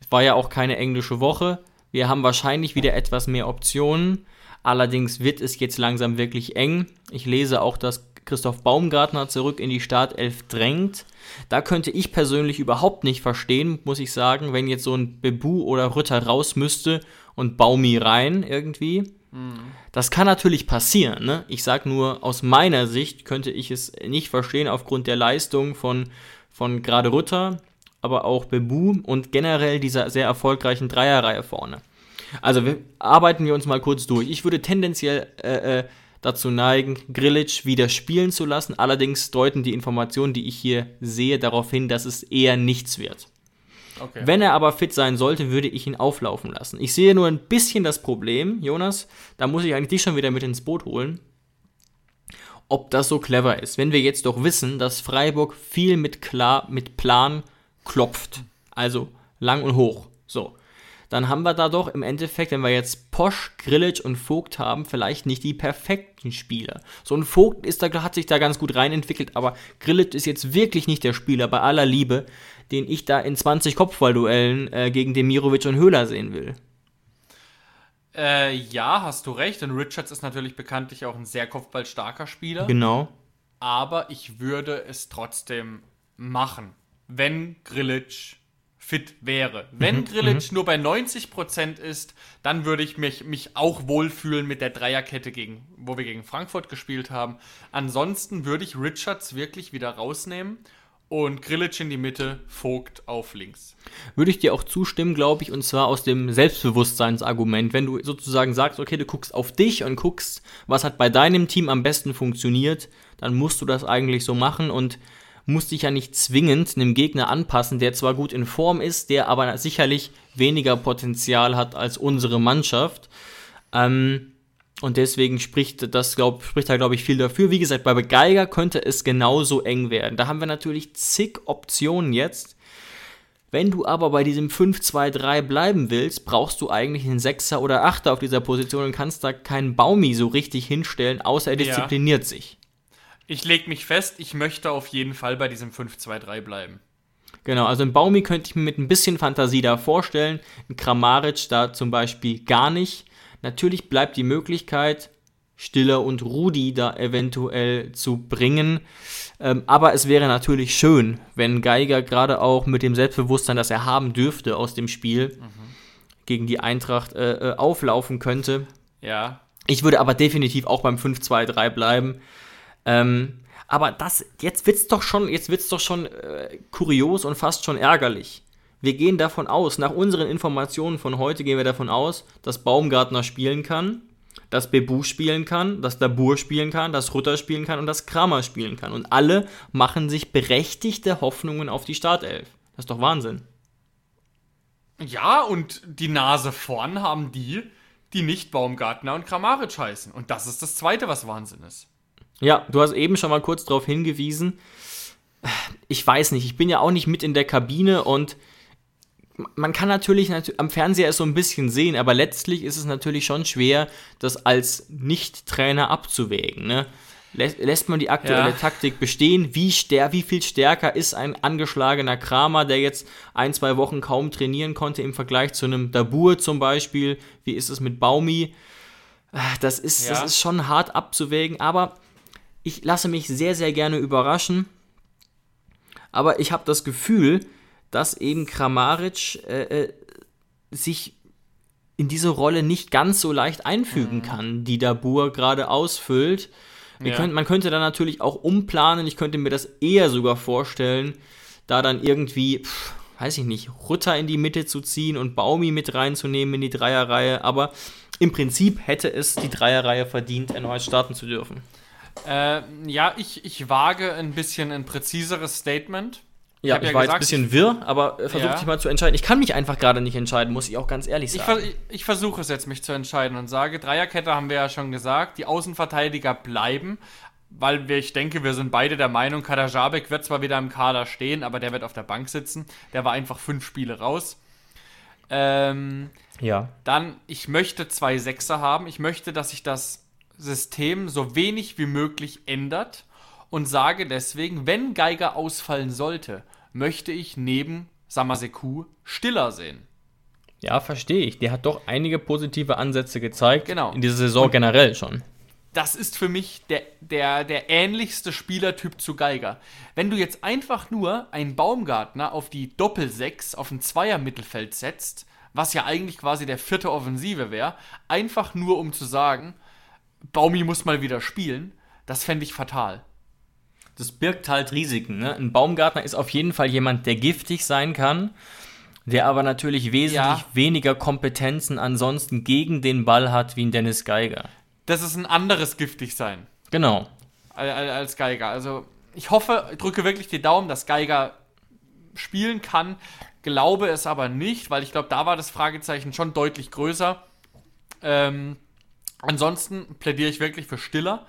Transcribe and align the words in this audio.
es 0.00 0.12
war 0.12 0.22
ja 0.22 0.34
auch 0.34 0.50
keine 0.50 0.76
englische 0.76 1.20
Woche. 1.20 1.60
Wir 1.90 2.08
haben 2.08 2.22
wahrscheinlich 2.22 2.74
wieder 2.74 2.92
etwas 2.92 3.28
mehr 3.28 3.48
Optionen. 3.48 4.26
Allerdings 4.62 5.20
wird 5.20 5.40
es 5.40 5.58
jetzt 5.58 5.78
langsam 5.78 6.18
wirklich 6.18 6.56
eng. 6.56 6.86
Ich 7.10 7.24
lese 7.24 7.62
auch, 7.62 7.78
dass 7.78 8.12
Christoph 8.26 8.62
Baumgartner 8.62 9.30
zurück 9.30 9.58
in 9.58 9.70
die 9.70 9.80
Startelf 9.80 10.42
drängt. 10.48 11.06
Da 11.48 11.62
könnte 11.62 11.90
ich 11.90 12.12
persönlich 12.12 12.58
überhaupt 12.58 13.04
nicht 13.04 13.22
verstehen, 13.22 13.78
muss 13.84 14.00
ich 14.00 14.12
sagen, 14.12 14.52
wenn 14.52 14.68
jetzt 14.68 14.84
so 14.84 14.94
ein 14.94 15.22
Bebu 15.22 15.62
oder 15.62 15.96
Rütter 15.96 16.22
raus 16.22 16.56
müsste 16.56 17.00
und 17.34 17.56
Baumi 17.56 17.96
rein 17.96 18.42
irgendwie. 18.42 19.14
Das 19.92 20.10
kann 20.10 20.26
natürlich 20.26 20.66
passieren. 20.66 21.24
Ne? 21.24 21.44
Ich 21.48 21.62
sage 21.62 21.88
nur, 21.88 22.24
aus 22.24 22.42
meiner 22.42 22.86
Sicht 22.86 23.24
könnte 23.24 23.50
ich 23.50 23.70
es 23.70 23.92
nicht 24.06 24.30
verstehen 24.30 24.68
aufgrund 24.68 25.06
der 25.06 25.16
Leistung 25.16 25.74
von, 25.74 26.10
von 26.50 26.82
gerade 26.82 27.10
Rutter, 27.10 27.60
aber 28.00 28.24
auch 28.24 28.46
Bebu 28.46 28.96
und 29.02 29.32
generell 29.32 29.80
dieser 29.80 30.10
sehr 30.10 30.24
erfolgreichen 30.24 30.88
Dreierreihe 30.88 31.42
vorne. 31.42 31.82
Also 32.42 32.64
wir, 32.64 32.78
arbeiten 32.98 33.44
wir 33.44 33.54
uns 33.54 33.66
mal 33.66 33.80
kurz 33.80 34.06
durch. 34.06 34.28
Ich 34.28 34.44
würde 34.44 34.62
tendenziell 34.62 35.26
äh, 35.42 35.78
äh, 35.78 35.84
dazu 36.20 36.50
neigen, 36.50 36.98
Grillitsch 37.12 37.64
wieder 37.64 37.88
spielen 37.88 38.32
zu 38.32 38.44
lassen. 38.44 38.78
Allerdings 38.78 39.30
deuten 39.30 39.62
die 39.62 39.72
Informationen, 39.72 40.32
die 40.32 40.46
ich 40.46 40.56
hier 40.56 40.86
sehe, 41.00 41.38
darauf 41.38 41.70
hin, 41.70 41.88
dass 41.88 42.04
es 42.04 42.22
eher 42.22 42.56
nichts 42.56 42.98
wird. 42.98 43.28
Okay. 44.00 44.22
Wenn 44.24 44.42
er 44.42 44.52
aber 44.52 44.72
fit 44.72 44.92
sein 44.92 45.16
sollte, 45.16 45.50
würde 45.50 45.68
ich 45.68 45.86
ihn 45.86 45.96
auflaufen 45.96 46.52
lassen. 46.52 46.80
Ich 46.80 46.94
sehe 46.94 47.14
nur 47.14 47.26
ein 47.26 47.38
bisschen 47.38 47.84
das 47.84 48.02
Problem, 48.02 48.62
Jonas, 48.62 49.08
da 49.36 49.46
muss 49.46 49.64
ich 49.64 49.74
eigentlich 49.74 49.88
dich 49.88 50.02
schon 50.02 50.16
wieder 50.16 50.30
mit 50.30 50.42
ins 50.42 50.60
Boot 50.60 50.84
holen, 50.84 51.20
ob 52.68 52.90
das 52.90 53.08
so 53.08 53.18
clever 53.18 53.62
ist. 53.62 53.78
Wenn 53.78 53.92
wir 53.92 54.00
jetzt 54.00 54.26
doch 54.26 54.42
wissen, 54.42 54.78
dass 54.78 55.00
Freiburg 55.00 55.54
viel 55.54 55.96
mit, 55.96 56.22
klar, 56.22 56.66
mit 56.70 56.96
Plan 56.96 57.42
klopft, 57.84 58.42
also 58.70 59.08
lang 59.40 59.62
und 59.62 59.74
hoch, 59.74 60.06
so, 60.26 60.54
dann 61.08 61.28
haben 61.28 61.42
wir 61.42 61.54
da 61.54 61.70
doch 61.70 61.88
im 61.88 62.02
Endeffekt, 62.02 62.52
wenn 62.52 62.60
wir 62.60 62.70
jetzt 62.70 63.10
Posch, 63.10 63.52
Grillitsch 63.56 64.00
und 64.00 64.16
Vogt 64.16 64.58
haben, 64.58 64.84
vielleicht 64.84 65.24
nicht 65.24 65.42
die 65.42 65.54
perfekten 65.54 66.32
Spieler. 66.32 66.82
So 67.02 67.16
ein 67.16 67.24
Vogt 67.24 67.64
ist 67.64 67.82
da, 67.82 68.02
hat 68.02 68.14
sich 68.14 68.26
da 68.26 68.38
ganz 68.38 68.58
gut 68.58 68.74
reinentwickelt, 68.74 69.34
aber 69.34 69.56
Grillitsch 69.80 70.14
ist 70.14 70.26
jetzt 70.26 70.52
wirklich 70.52 70.86
nicht 70.86 71.04
der 71.04 71.14
Spieler 71.14 71.48
bei 71.48 71.60
aller 71.60 71.86
Liebe, 71.86 72.26
den 72.70 72.88
ich 72.88 73.04
da 73.04 73.20
in 73.20 73.36
20 73.36 73.76
Kopfballduellen 73.76 74.72
äh, 74.72 74.90
gegen 74.90 75.14
Demirovic 75.14 75.64
und 75.66 75.76
Höhler 75.76 76.06
sehen 76.06 76.32
will. 76.34 76.54
Äh, 78.14 78.54
ja, 78.54 79.02
hast 79.02 79.26
du 79.26 79.32
recht. 79.32 79.62
Und 79.62 79.70
Richards 79.70 80.10
ist 80.10 80.22
natürlich 80.22 80.56
bekanntlich 80.56 81.06
auch 81.06 81.14
ein 81.14 81.26
sehr 81.26 81.46
kopfballstarker 81.46 82.26
Spieler. 82.26 82.66
Genau. 82.66 83.08
Aber 83.60 84.10
ich 84.10 84.40
würde 84.40 84.84
es 84.84 85.08
trotzdem 85.08 85.82
machen, 86.16 86.74
wenn 87.06 87.56
Grillitsch 87.64 88.36
fit 88.88 89.14
wäre. 89.20 89.68
Wenn 89.70 89.96
mhm, 89.96 90.04
Grillitsch 90.06 90.50
mhm. 90.50 90.56
nur 90.56 90.64
bei 90.64 90.76
90% 90.76 91.78
ist, 91.78 92.14
dann 92.42 92.64
würde 92.64 92.82
ich 92.82 92.96
mich, 92.96 93.24
mich 93.24 93.54
auch 93.54 93.86
wohlfühlen 93.86 94.46
mit 94.46 94.60
der 94.60 94.70
Dreierkette, 94.70 95.30
gegen, 95.30 95.66
wo 95.76 95.98
wir 95.98 96.04
gegen 96.04 96.24
Frankfurt 96.24 96.68
gespielt 96.68 97.10
haben. 97.10 97.36
Ansonsten 97.70 98.46
würde 98.46 98.64
ich 98.64 98.78
Richards 98.78 99.34
wirklich 99.34 99.72
wieder 99.72 99.90
rausnehmen 99.90 100.58
und 101.08 101.40
Grillitsch 101.40 101.80
in 101.80 101.90
die 101.90 101.96
Mitte, 101.96 102.40
Vogt 102.46 103.02
auf 103.06 103.34
links. 103.34 103.76
Würde 104.14 104.30
ich 104.30 104.38
dir 104.38 104.52
auch 104.52 104.62
zustimmen, 104.62 105.14
glaube 105.14 105.42
ich, 105.42 105.52
und 105.52 105.62
zwar 105.62 105.86
aus 105.86 106.02
dem 106.02 106.32
Selbstbewusstseinsargument. 106.32 107.72
Wenn 107.72 107.86
du 107.86 108.02
sozusagen 108.02 108.52
sagst, 108.54 108.78
okay, 108.78 108.96
du 108.96 109.04
guckst 109.04 109.34
auf 109.34 109.52
dich 109.52 109.84
und 109.84 109.96
guckst, 109.96 110.42
was 110.66 110.84
hat 110.84 110.98
bei 110.98 111.08
deinem 111.08 111.48
Team 111.48 111.68
am 111.68 111.82
besten 111.82 112.12
funktioniert, 112.12 112.88
dann 113.16 113.34
musst 113.34 113.60
du 113.60 113.64
das 113.64 113.84
eigentlich 113.84 114.24
so 114.24 114.34
machen 114.34 114.70
und 114.70 114.98
musst 115.46 115.70
dich 115.70 115.82
ja 115.82 115.90
nicht 115.90 116.14
zwingend 116.14 116.76
einem 116.76 116.92
Gegner 116.92 117.28
anpassen, 117.28 117.78
der 117.78 117.94
zwar 117.94 118.12
gut 118.12 118.34
in 118.34 118.44
Form 118.44 118.82
ist, 118.82 119.08
der 119.08 119.28
aber 119.28 119.56
sicherlich 119.56 120.10
weniger 120.34 120.76
Potenzial 120.76 121.56
hat 121.56 121.74
als 121.74 121.96
unsere 121.96 122.38
Mannschaft. 122.38 123.08
Ähm, 123.72 124.32
und 124.80 124.96
deswegen 124.96 125.40
spricht 125.40 125.94
das, 125.94 126.14
glaub, 126.14 126.44
spricht 126.44 126.68
da, 126.68 126.76
glaube 126.76 126.94
ich, 126.94 127.02
viel 127.04 127.18
dafür. 127.18 127.50
Wie 127.50 127.58
gesagt, 127.58 127.84
bei 127.84 127.94
Geiger 128.00 128.46
könnte 128.46 128.84
es 128.84 129.02
genauso 129.02 129.62
eng 129.62 129.90
werden. 129.90 130.16
Da 130.16 130.26
haben 130.26 130.40
wir 130.40 130.46
natürlich 130.46 130.94
zig 130.94 131.40
Optionen 131.46 132.12
jetzt. 132.12 132.56
Wenn 133.50 133.70
du 133.70 133.86
aber 133.86 134.10
bei 134.10 134.24
diesem 134.24 134.48
5-2-3 134.48 135.40
bleiben 135.42 135.90
willst, 135.90 136.26
brauchst 136.26 136.60
du 136.60 136.68
eigentlich 136.68 137.04
einen 137.06 137.18
Sechser 137.18 137.62
oder 137.62 137.84
Achter 137.84 138.12
auf 138.12 138.18
dieser 138.18 138.40
Position 138.40 138.84
und 138.84 138.92
kannst 138.92 139.24
da 139.24 139.32
keinen 139.32 139.74
Baumi 139.74 140.14
so 140.14 140.26
richtig 140.26 140.66
hinstellen, 140.66 141.22
außer 141.22 141.52
er 141.52 141.56
diszipliniert 141.56 142.24
ja. 142.24 142.28
sich. 142.28 142.58
Ich 143.26 143.44
lege 143.44 143.68
mich 143.68 143.86
fest, 143.86 144.16
ich 144.18 144.34
möchte 144.34 144.70
auf 144.70 144.88
jeden 144.88 145.14
Fall 145.14 145.36
bei 145.36 145.48
diesem 145.48 145.70
5-2-3 145.70 146.40
bleiben. 146.42 146.80
Genau, 147.44 147.64
also 147.64 147.82
ein 147.82 147.94
Baumi 147.94 148.22
könnte 148.22 148.48
ich 148.50 148.56
mir 148.56 148.62
mit 148.62 148.78
ein 148.78 148.88
bisschen 148.88 149.16
Fantasie 149.16 149.62
da 149.62 149.78
vorstellen. 149.78 150.40
Ein 150.68 150.76
Kramaric 150.76 151.48
da 151.48 151.72
zum 151.72 151.90
Beispiel 151.90 152.44
gar 152.44 152.68
nicht. 152.68 153.06
Natürlich 153.42 153.88
bleibt 153.88 154.16
die 154.16 154.22
Möglichkeit, 154.22 155.10
Stiller 155.56 156.02
und 156.02 156.22
Rudi 156.22 156.72
da 156.72 156.94
eventuell 156.94 157.92
zu 157.92 158.16
bringen. 158.16 158.80
Ähm, 159.40 159.64
aber 159.66 159.92
es 159.92 160.06
wäre 160.06 160.28
natürlich 160.28 160.76
schön, 160.76 161.18
wenn 161.34 161.62
Geiger 161.62 162.00
gerade 162.02 162.40
auch 162.40 162.66
mit 162.66 162.82
dem 162.82 162.94
Selbstbewusstsein, 162.94 163.56
das 163.56 163.70
er 163.70 163.84
haben 163.84 164.12
dürfte 164.12 164.56
aus 164.56 164.74
dem 164.74 164.86
Spiel, 164.86 165.36
mhm. 165.40 165.48
gegen 166.26 166.46
die 166.46 166.60
Eintracht 166.60 167.14
äh, 167.14 167.32
äh 167.32 167.56
auflaufen 167.56 168.20
könnte. 168.20 168.68
Ja. 169.00 169.40
Ich 169.66 169.82
würde 169.82 169.98
aber 169.98 170.14
definitiv 170.14 170.66
auch 170.66 170.82
beim 170.82 170.96
5-2-3 170.96 171.70
bleiben. 171.70 172.20
Ähm, 172.84 173.40
aber 173.66 173.92
das, 173.92 174.24
jetzt 174.40 174.66
wird's 174.66 174.86
doch 174.86 175.02
schon, 175.02 175.28
jetzt 175.28 175.50
wird's 175.50 175.68
doch 175.68 175.80
schon 175.80 176.06
äh, 176.06 176.58
kurios 176.70 177.24
und 177.24 177.36
fast 177.36 177.64
schon 177.64 177.76
ärgerlich. 177.76 178.42
Wir 178.80 178.94
gehen 178.94 179.18
davon 179.18 179.46
aus, 179.46 179.78
nach 179.78 179.90
unseren 179.90 180.28
Informationen 180.28 180.98
von 180.98 181.18
heute 181.18 181.42
gehen 181.44 181.56
wir 181.56 181.64
davon 181.64 181.88
aus, 181.88 182.24
dass 182.42 182.62
Baumgartner 182.62 183.22
spielen 183.22 183.62
kann, 183.62 184.02
dass 184.50 184.70
Bebu 184.70 185.02
spielen 185.02 185.44
kann, 185.44 185.82
dass 185.82 185.98
Dabur 185.98 186.36
spielen 186.36 186.70
kann, 186.70 186.92
dass 186.92 187.12
Rutter 187.12 187.36
spielen 187.36 187.64
kann 187.64 187.78
und 187.80 187.86
dass 187.86 188.06
Kramer 188.06 188.42
spielen 188.42 188.76
kann. 188.76 188.92
Und 188.92 189.12
alle 189.12 189.48
machen 189.72 190.08
sich 190.08 190.32
berechtigte 190.32 191.20
Hoffnungen 191.20 191.68
auf 191.68 191.84
die 191.84 191.94
Startelf. 191.94 192.48
Das 192.76 192.84
ist 192.84 192.90
doch 192.90 193.00
Wahnsinn. 193.00 193.42
Ja, 195.00 195.42
und 195.42 195.82
die 195.86 196.08
Nase 196.08 196.52
vorn 196.52 197.02
haben 197.02 197.32
die, 197.32 197.62
die 198.12 198.22
nicht 198.22 198.50
Baumgartner 198.50 199.14
und 199.14 199.26
Kramaric 199.26 199.76
heißen. 199.76 200.12
Und 200.12 200.30
das 200.30 200.46
ist 200.46 200.62
das 200.62 200.76
Zweite, 200.76 201.08
was 201.08 201.26
Wahnsinn 201.26 201.62
ist. 201.62 201.88
Ja, 202.40 202.66
du 202.70 202.80
hast 202.80 202.92
eben 202.92 203.16
schon 203.16 203.30
mal 203.30 203.42
kurz 203.42 203.64
darauf 203.64 203.86
hingewiesen. 203.86 204.58
Ich 205.88 206.04
weiß 206.06 206.32
nicht, 206.32 206.44
ich 206.44 206.56
bin 206.56 206.68
ja 206.68 206.80
auch 206.80 206.90
nicht 206.90 207.06
mit 207.06 207.22
in 207.22 207.34
der 207.34 207.44
Kabine 207.44 208.04
und 208.04 208.36
man 209.54 209.72
kann 209.72 209.88
natürlich 209.88 210.30
am 210.58 210.68
Fernseher 210.70 211.08
es 211.08 211.16
so 211.16 211.24
ein 211.24 211.34
bisschen 211.34 211.70
sehen, 211.70 211.96
aber 211.96 212.12
letztlich 212.14 212.64
ist 212.64 212.76
es 212.76 212.84
natürlich 212.84 213.24
schon 213.24 213.44
schwer, 213.44 213.88
das 214.18 214.44
als 214.44 214.86
Nicht-Trainer 214.88 215.90
abzuwägen. 215.90 216.66
Ne? 216.66 216.86
lässt, 217.34 217.88
man 217.88 218.00
die 218.00 218.10
aktuelle 218.10 218.50
Ja. 218.50 218.56
Taktik 218.56 218.98
bestehen? 218.98 219.54
Wie, 219.54 219.68
wie 219.70 220.22
viel 220.22 220.42
stärker 220.42 220.96
ist 220.96 221.14
ein 221.14 221.36
angeschlagener 221.44 222.16
Kramer, 222.16 222.64
der 222.64 222.80
jetzt 222.80 223.06
ein, 223.34 223.54
zwei 223.54 223.76
Wochen 223.76 224.00
kaum 224.00 224.30
trainieren 224.30 224.74
konnte 224.74 225.02
im 225.02 225.14
Vergleich 225.14 225.52
zu 225.52 225.66
einem 225.66 225.92
Dabur 225.92 226.38
zum 226.38 226.58
Beispiel? 226.58 227.18
Wie 227.44 227.52
ist 227.52 227.68
es 227.68 227.80
mit 227.80 228.00
Baumi? 228.00 228.54
Ah, 229.30 229.54
Das 229.60 229.78
ist, 229.78 230.08
Ja. 230.08 230.14
das 230.14 230.24
ist 230.32 230.40
schon 230.40 230.68
hart 230.68 230.96
abzuwägen, 230.96 231.60
aber 231.60 231.98
ich 232.62 232.82
lasse 232.84 233.08
mich 233.08 233.28
sehr, 233.28 233.54
sehr 233.54 233.72
gerne 233.72 233.98
überraschen. 233.98 234.66
Aber 236.10 236.40
ich 236.40 236.50
habe 236.50 236.62
das 236.66 236.82
Gefühl, 236.82 237.40
dass 237.90 238.14
eben 238.14 238.46
Kramaric 238.46 239.42
äh, 239.48 239.84
äh, 239.84 239.92
sich 240.70 241.14
in 241.96 242.08
diese 242.08 242.28
Rolle 242.28 242.62
nicht 242.62 242.90
ganz 242.90 243.20
so 243.20 243.32
leicht 243.32 243.66
einfügen 243.66 244.22
kann, 244.22 244.64
die 244.64 244.78
Dabur 244.78 245.32
gerade 245.32 245.68
ausfüllt. 245.68 246.48
Ja. 247.02 247.14
können, 247.16 247.32
man 247.32 247.44
könnte 247.44 247.70
dann 247.70 247.80
natürlich 247.80 248.20
auch 248.20 248.36
umplanen. 248.36 249.06
Ich 249.06 249.16
könnte 249.16 249.38
mir 249.38 249.50
das 249.50 249.66
eher 249.80 250.10
sogar 250.10 250.36
vorstellen, 250.36 251.14
da 251.66 251.82
dann 251.82 252.02
irgendwie, 252.02 252.60
pff, 252.64 252.94
weiß 253.18 253.38
ich 253.38 253.44
nicht, 253.44 253.70
Rutter 253.88 254.16
in 254.16 254.26
die 254.26 254.38
Mitte 254.38 254.66
zu 254.66 254.80
ziehen 254.80 255.16
und 255.16 255.34
Baumi 255.34 255.70
mit 255.70 255.94
reinzunehmen 255.94 256.54
in 256.54 256.60
die 256.60 256.70
Dreierreihe. 256.70 257.42
Aber 257.44 257.72
im 258.20 258.32
Prinzip 258.32 258.78
hätte 258.84 259.12
es 259.12 259.34
die 259.34 259.50
Dreierreihe 259.50 260.06
verdient, 260.06 260.52
erneut 260.52 260.82
starten 260.82 261.14
zu 261.14 261.26
dürfen. 261.26 261.62
Äh, 262.26 262.62
ja, 262.86 263.14
ich, 263.16 263.44
ich 263.44 263.68
wage 263.68 264.14
ein 264.14 264.32
bisschen 264.32 264.72
ein 264.72 264.84
präziseres 264.84 265.56
Statement. 265.56 266.20
Ja, 266.62 266.74
hab 266.74 266.82
ich 266.82 266.88
ja 266.88 266.94
war 266.94 267.02
jetzt 267.02 267.10
ein 267.14 267.20
gesagt, 267.20 267.20
bisschen 267.20 267.52
wirr, 267.52 267.76
aber 267.86 268.16
versuch 268.18 268.40
Ja. 268.40 268.54
dich 268.54 268.66
mal 268.66 268.80
zu 268.80 268.88
entscheiden. 268.88 269.14
Ich 269.14 269.22
kann 269.22 269.38
mich 269.38 269.54
einfach 269.54 269.78
gerade 269.78 270.00
nicht 270.00 270.16
entscheiden, 270.16 270.52
muss 270.52 270.68
ich 270.68 270.76
auch 270.76 270.86
ganz 270.88 271.06
ehrlich 271.06 271.34
Ich, 271.34 271.40
sagen. 271.42 271.62
ich, 271.62 271.76
ich 271.88 272.04
versuche 272.04 272.40
es 272.40 272.48
jetzt, 272.48 272.66
mich 272.66 272.82
zu 272.82 272.92
entscheiden 272.92 273.38
und 273.38 273.48
sage, 273.48 273.78
Dreierkette 273.78 274.34
haben 274.34 274.48
wir 274.48 274.56
ja 274.56 274.68
schon 274.68 274.90
gesagt, 274.90 275.38
die 275.38 275.46
Außenverteidiger 275.46 276.34
bleiben, 276.34 276.98
weil 277.50 277.88
wir, 277.88 277.96
ich 277.98 278.12
denke, 278.12 278.42
wir 278.42 278.54
sind 278.54 278.70
beide 278.72 278.96
der 278.96 279.08
Meinung, 279.08 279.42
Kadajabek 279.42 280.10
wird 280.10 280.24
zwar 280.24 280.42
wieder 280.42 280.58
im 280.58 280.68
Kader 280.68 281.06
stehen, 281.06 281.42
aber 281.44 281.60
der 281.60 281.72
wird 281.72 281.84
auf 281.84 281.92
der 281.92 282.02
Bank 282.02 282.28
sitzen. 282.28 282.66
Der 282.92 283.04
war 283.04 283.12
einfach 283.12 283.38
fünf 283.38 283.64
Spiele 283.64 283.98
raus. 284.00 284.36
Ähm, 285.30 286.10
ja. 286.40 286.68
dann, 286.84 287.16
ich 287.26 287.48
möchte 287.48 287.88
zwei 287.88 288.18
Sechser 288.18 288.60
haben. 288.60 288.86
Ich 288.86 288.98
möchte, 288.98 289.32
dass 289.32 289.50
sich 289.50 289.62
das 289.62 290.04
System 290.38 291.08
so 291.08 291.34
wenig 291.34 291.78
wie 291.78 291.86
möglich 291.86 292.40
ändert 292.46 293.04
und 293.50 293.66
sage 293.66 294.06
deswegen, 294.06 294.66
wenn 294.66 294.94
Geiger 294.94 295.36
ausfallen 295.36 295.90
sollte, 295.90 296.42
möchte 296.72 297.12
ich 297.12 297.36
neben 297.36 297.88
Samaseku 298.08 298.84
Stiller 299.04 299.52
sehen. 299.52 299.86
Ja, 300.60 300.80
verstehe 300.80 301.24
ich. 301.24 301.38
Der 301.38 301.52
hat 301.52 301.66
doch 301.66 301.82
einige 301.86 302.18
positive 302.18 302.78
Ansätze 302.78 303.20
gezeigt. 303.20 303.66
Genau. 303.66 303.92
In 303.92 304.00
dieser 304.00 304.16
Saison 304.16 304.50
generell 304.50 304.94
schon. 304.94 305.22
das 305.72 305.94
ist 305.94 306.18
für 306.18 306.28
mich 306.28 306.62
der, 306.68 306.82
der, 307.00 307.44
der 307.44 307.70
ähnlichste 307.70 308.32
Spielertyp 308.32 309.00
zu 309.00 309.14
Geiger. 309.14 309.60
Wenn 309.94 310.10
du 310.10 310.16
jetzt 310.16 310.42
einfach 310.42 310.90
nur 310.90 311.28
einen 311.32 311.54
Baumgartner 311.54 312.32
auf 312.32 312.50
die 312.50 312.76
Doppel-6, 312.76 313.54
auf 313.54 313.70
ein 313.70 313.80
Zweier-Mittelfeld 313.80 314.74
setzt, 314.74 315.26
was 315.52 315.74
ja 315.74 315.84
eigentlich 315.84 316.18
quasi 316.18 316.46
der 316.46 316.58
vierte 316.58 316.90
Offensive 316.90 317.50
wäre, 317.50 317.76
einfach 318.08 318.54
nur 318.54 318.78
um 318.78 318.92
zu 318.92 319.04
sagen, 319.04 319.54
Baumi 320.32 320.64
muss 320.64 320.84
mal 320.84 321.00
wieder 321.00 321.20
spielen, 321.20 321.72
das 322.06 322.24
fände 322.24 322.44
ich 322.44 322.52
fatal. 322.52 323.04
Das 323.98 324.12
birgt 324.12 324.48
halt 324.48 324.72
Risiken. 324.72 325.18
Ne? 325.18 325.34
Ein 325.34 325.52
Baumgartner 325.52 326.04
ist 326.04 326.14
auf 326.14 326.30
jeden 326.30 326.52
Fall 326.52 326.68
jemand, 326.68 327.06
der 327.06 327.16
giftig 327.16 327.64
sein 327.66 327.92
kann, 327.92 328.30
der 329.06 329.26
aber 329.26 329.42
natürlich 329.42 329.90
wesentlich 329.92 330.14
Ja. 330.14 330.44
weniger 330.54 330.94
Kompetenzen 330.94 331.78
ansonsten 331.78 332.44
gegen 332.44 332.80
den 332.80 333.04
Ball 333.04 333.32
hat 333.32 333.56
wie 333.56 333.64
ein 333.66 333.72
Dennis 333.72 334.04
Geiger. 334.04 334.48
Das 334.86 335.02
ist 335.02 335.16
ein 335.16 335.26
anderes 335.26 335.76
giftig 335.76 336.14
sein 336.14 336.46
Genau. 336.70 337.08
al- 337.54 337.70
al- 337.70 337.90
als 337.90 338.16
Geiger. 338.16 338.48
Also 338.48 338.86
ich 339.14 339.30
hoffe, 339.30 339.74
drücke 339.78 340.04
wirklich 340.04 340.28
die 340.28 340.40
Daumen, 340.40 340.68
dass 340.68 340.86
Geiger 340.86 341.34
spielen 342.14 342.62
kann. 342.62 342.96
Glaube 343.42 343.88
es 343.88 344.06
aber 344.06 344.28
nicht, 344.28 344.70
weil 344.70 344.82
ich 344.82 344.92
glaube, 344.92 345.08
da 345.08 345.26
war 345.26 345.36
das 345.36 345.50
Fragezeichen 345.50 346.12
schon 346.12 346.34
deutlich 346.34 346.70
größer. 346.70 347.22
Ähm, 348.02 348.56
ansonsten 349.22 349.96
plädiere 349.98 350.28
ich 350.30 350.38
wirklich 350.40 350.66
für 350.66 350.78
Stiller, 350.78 351.26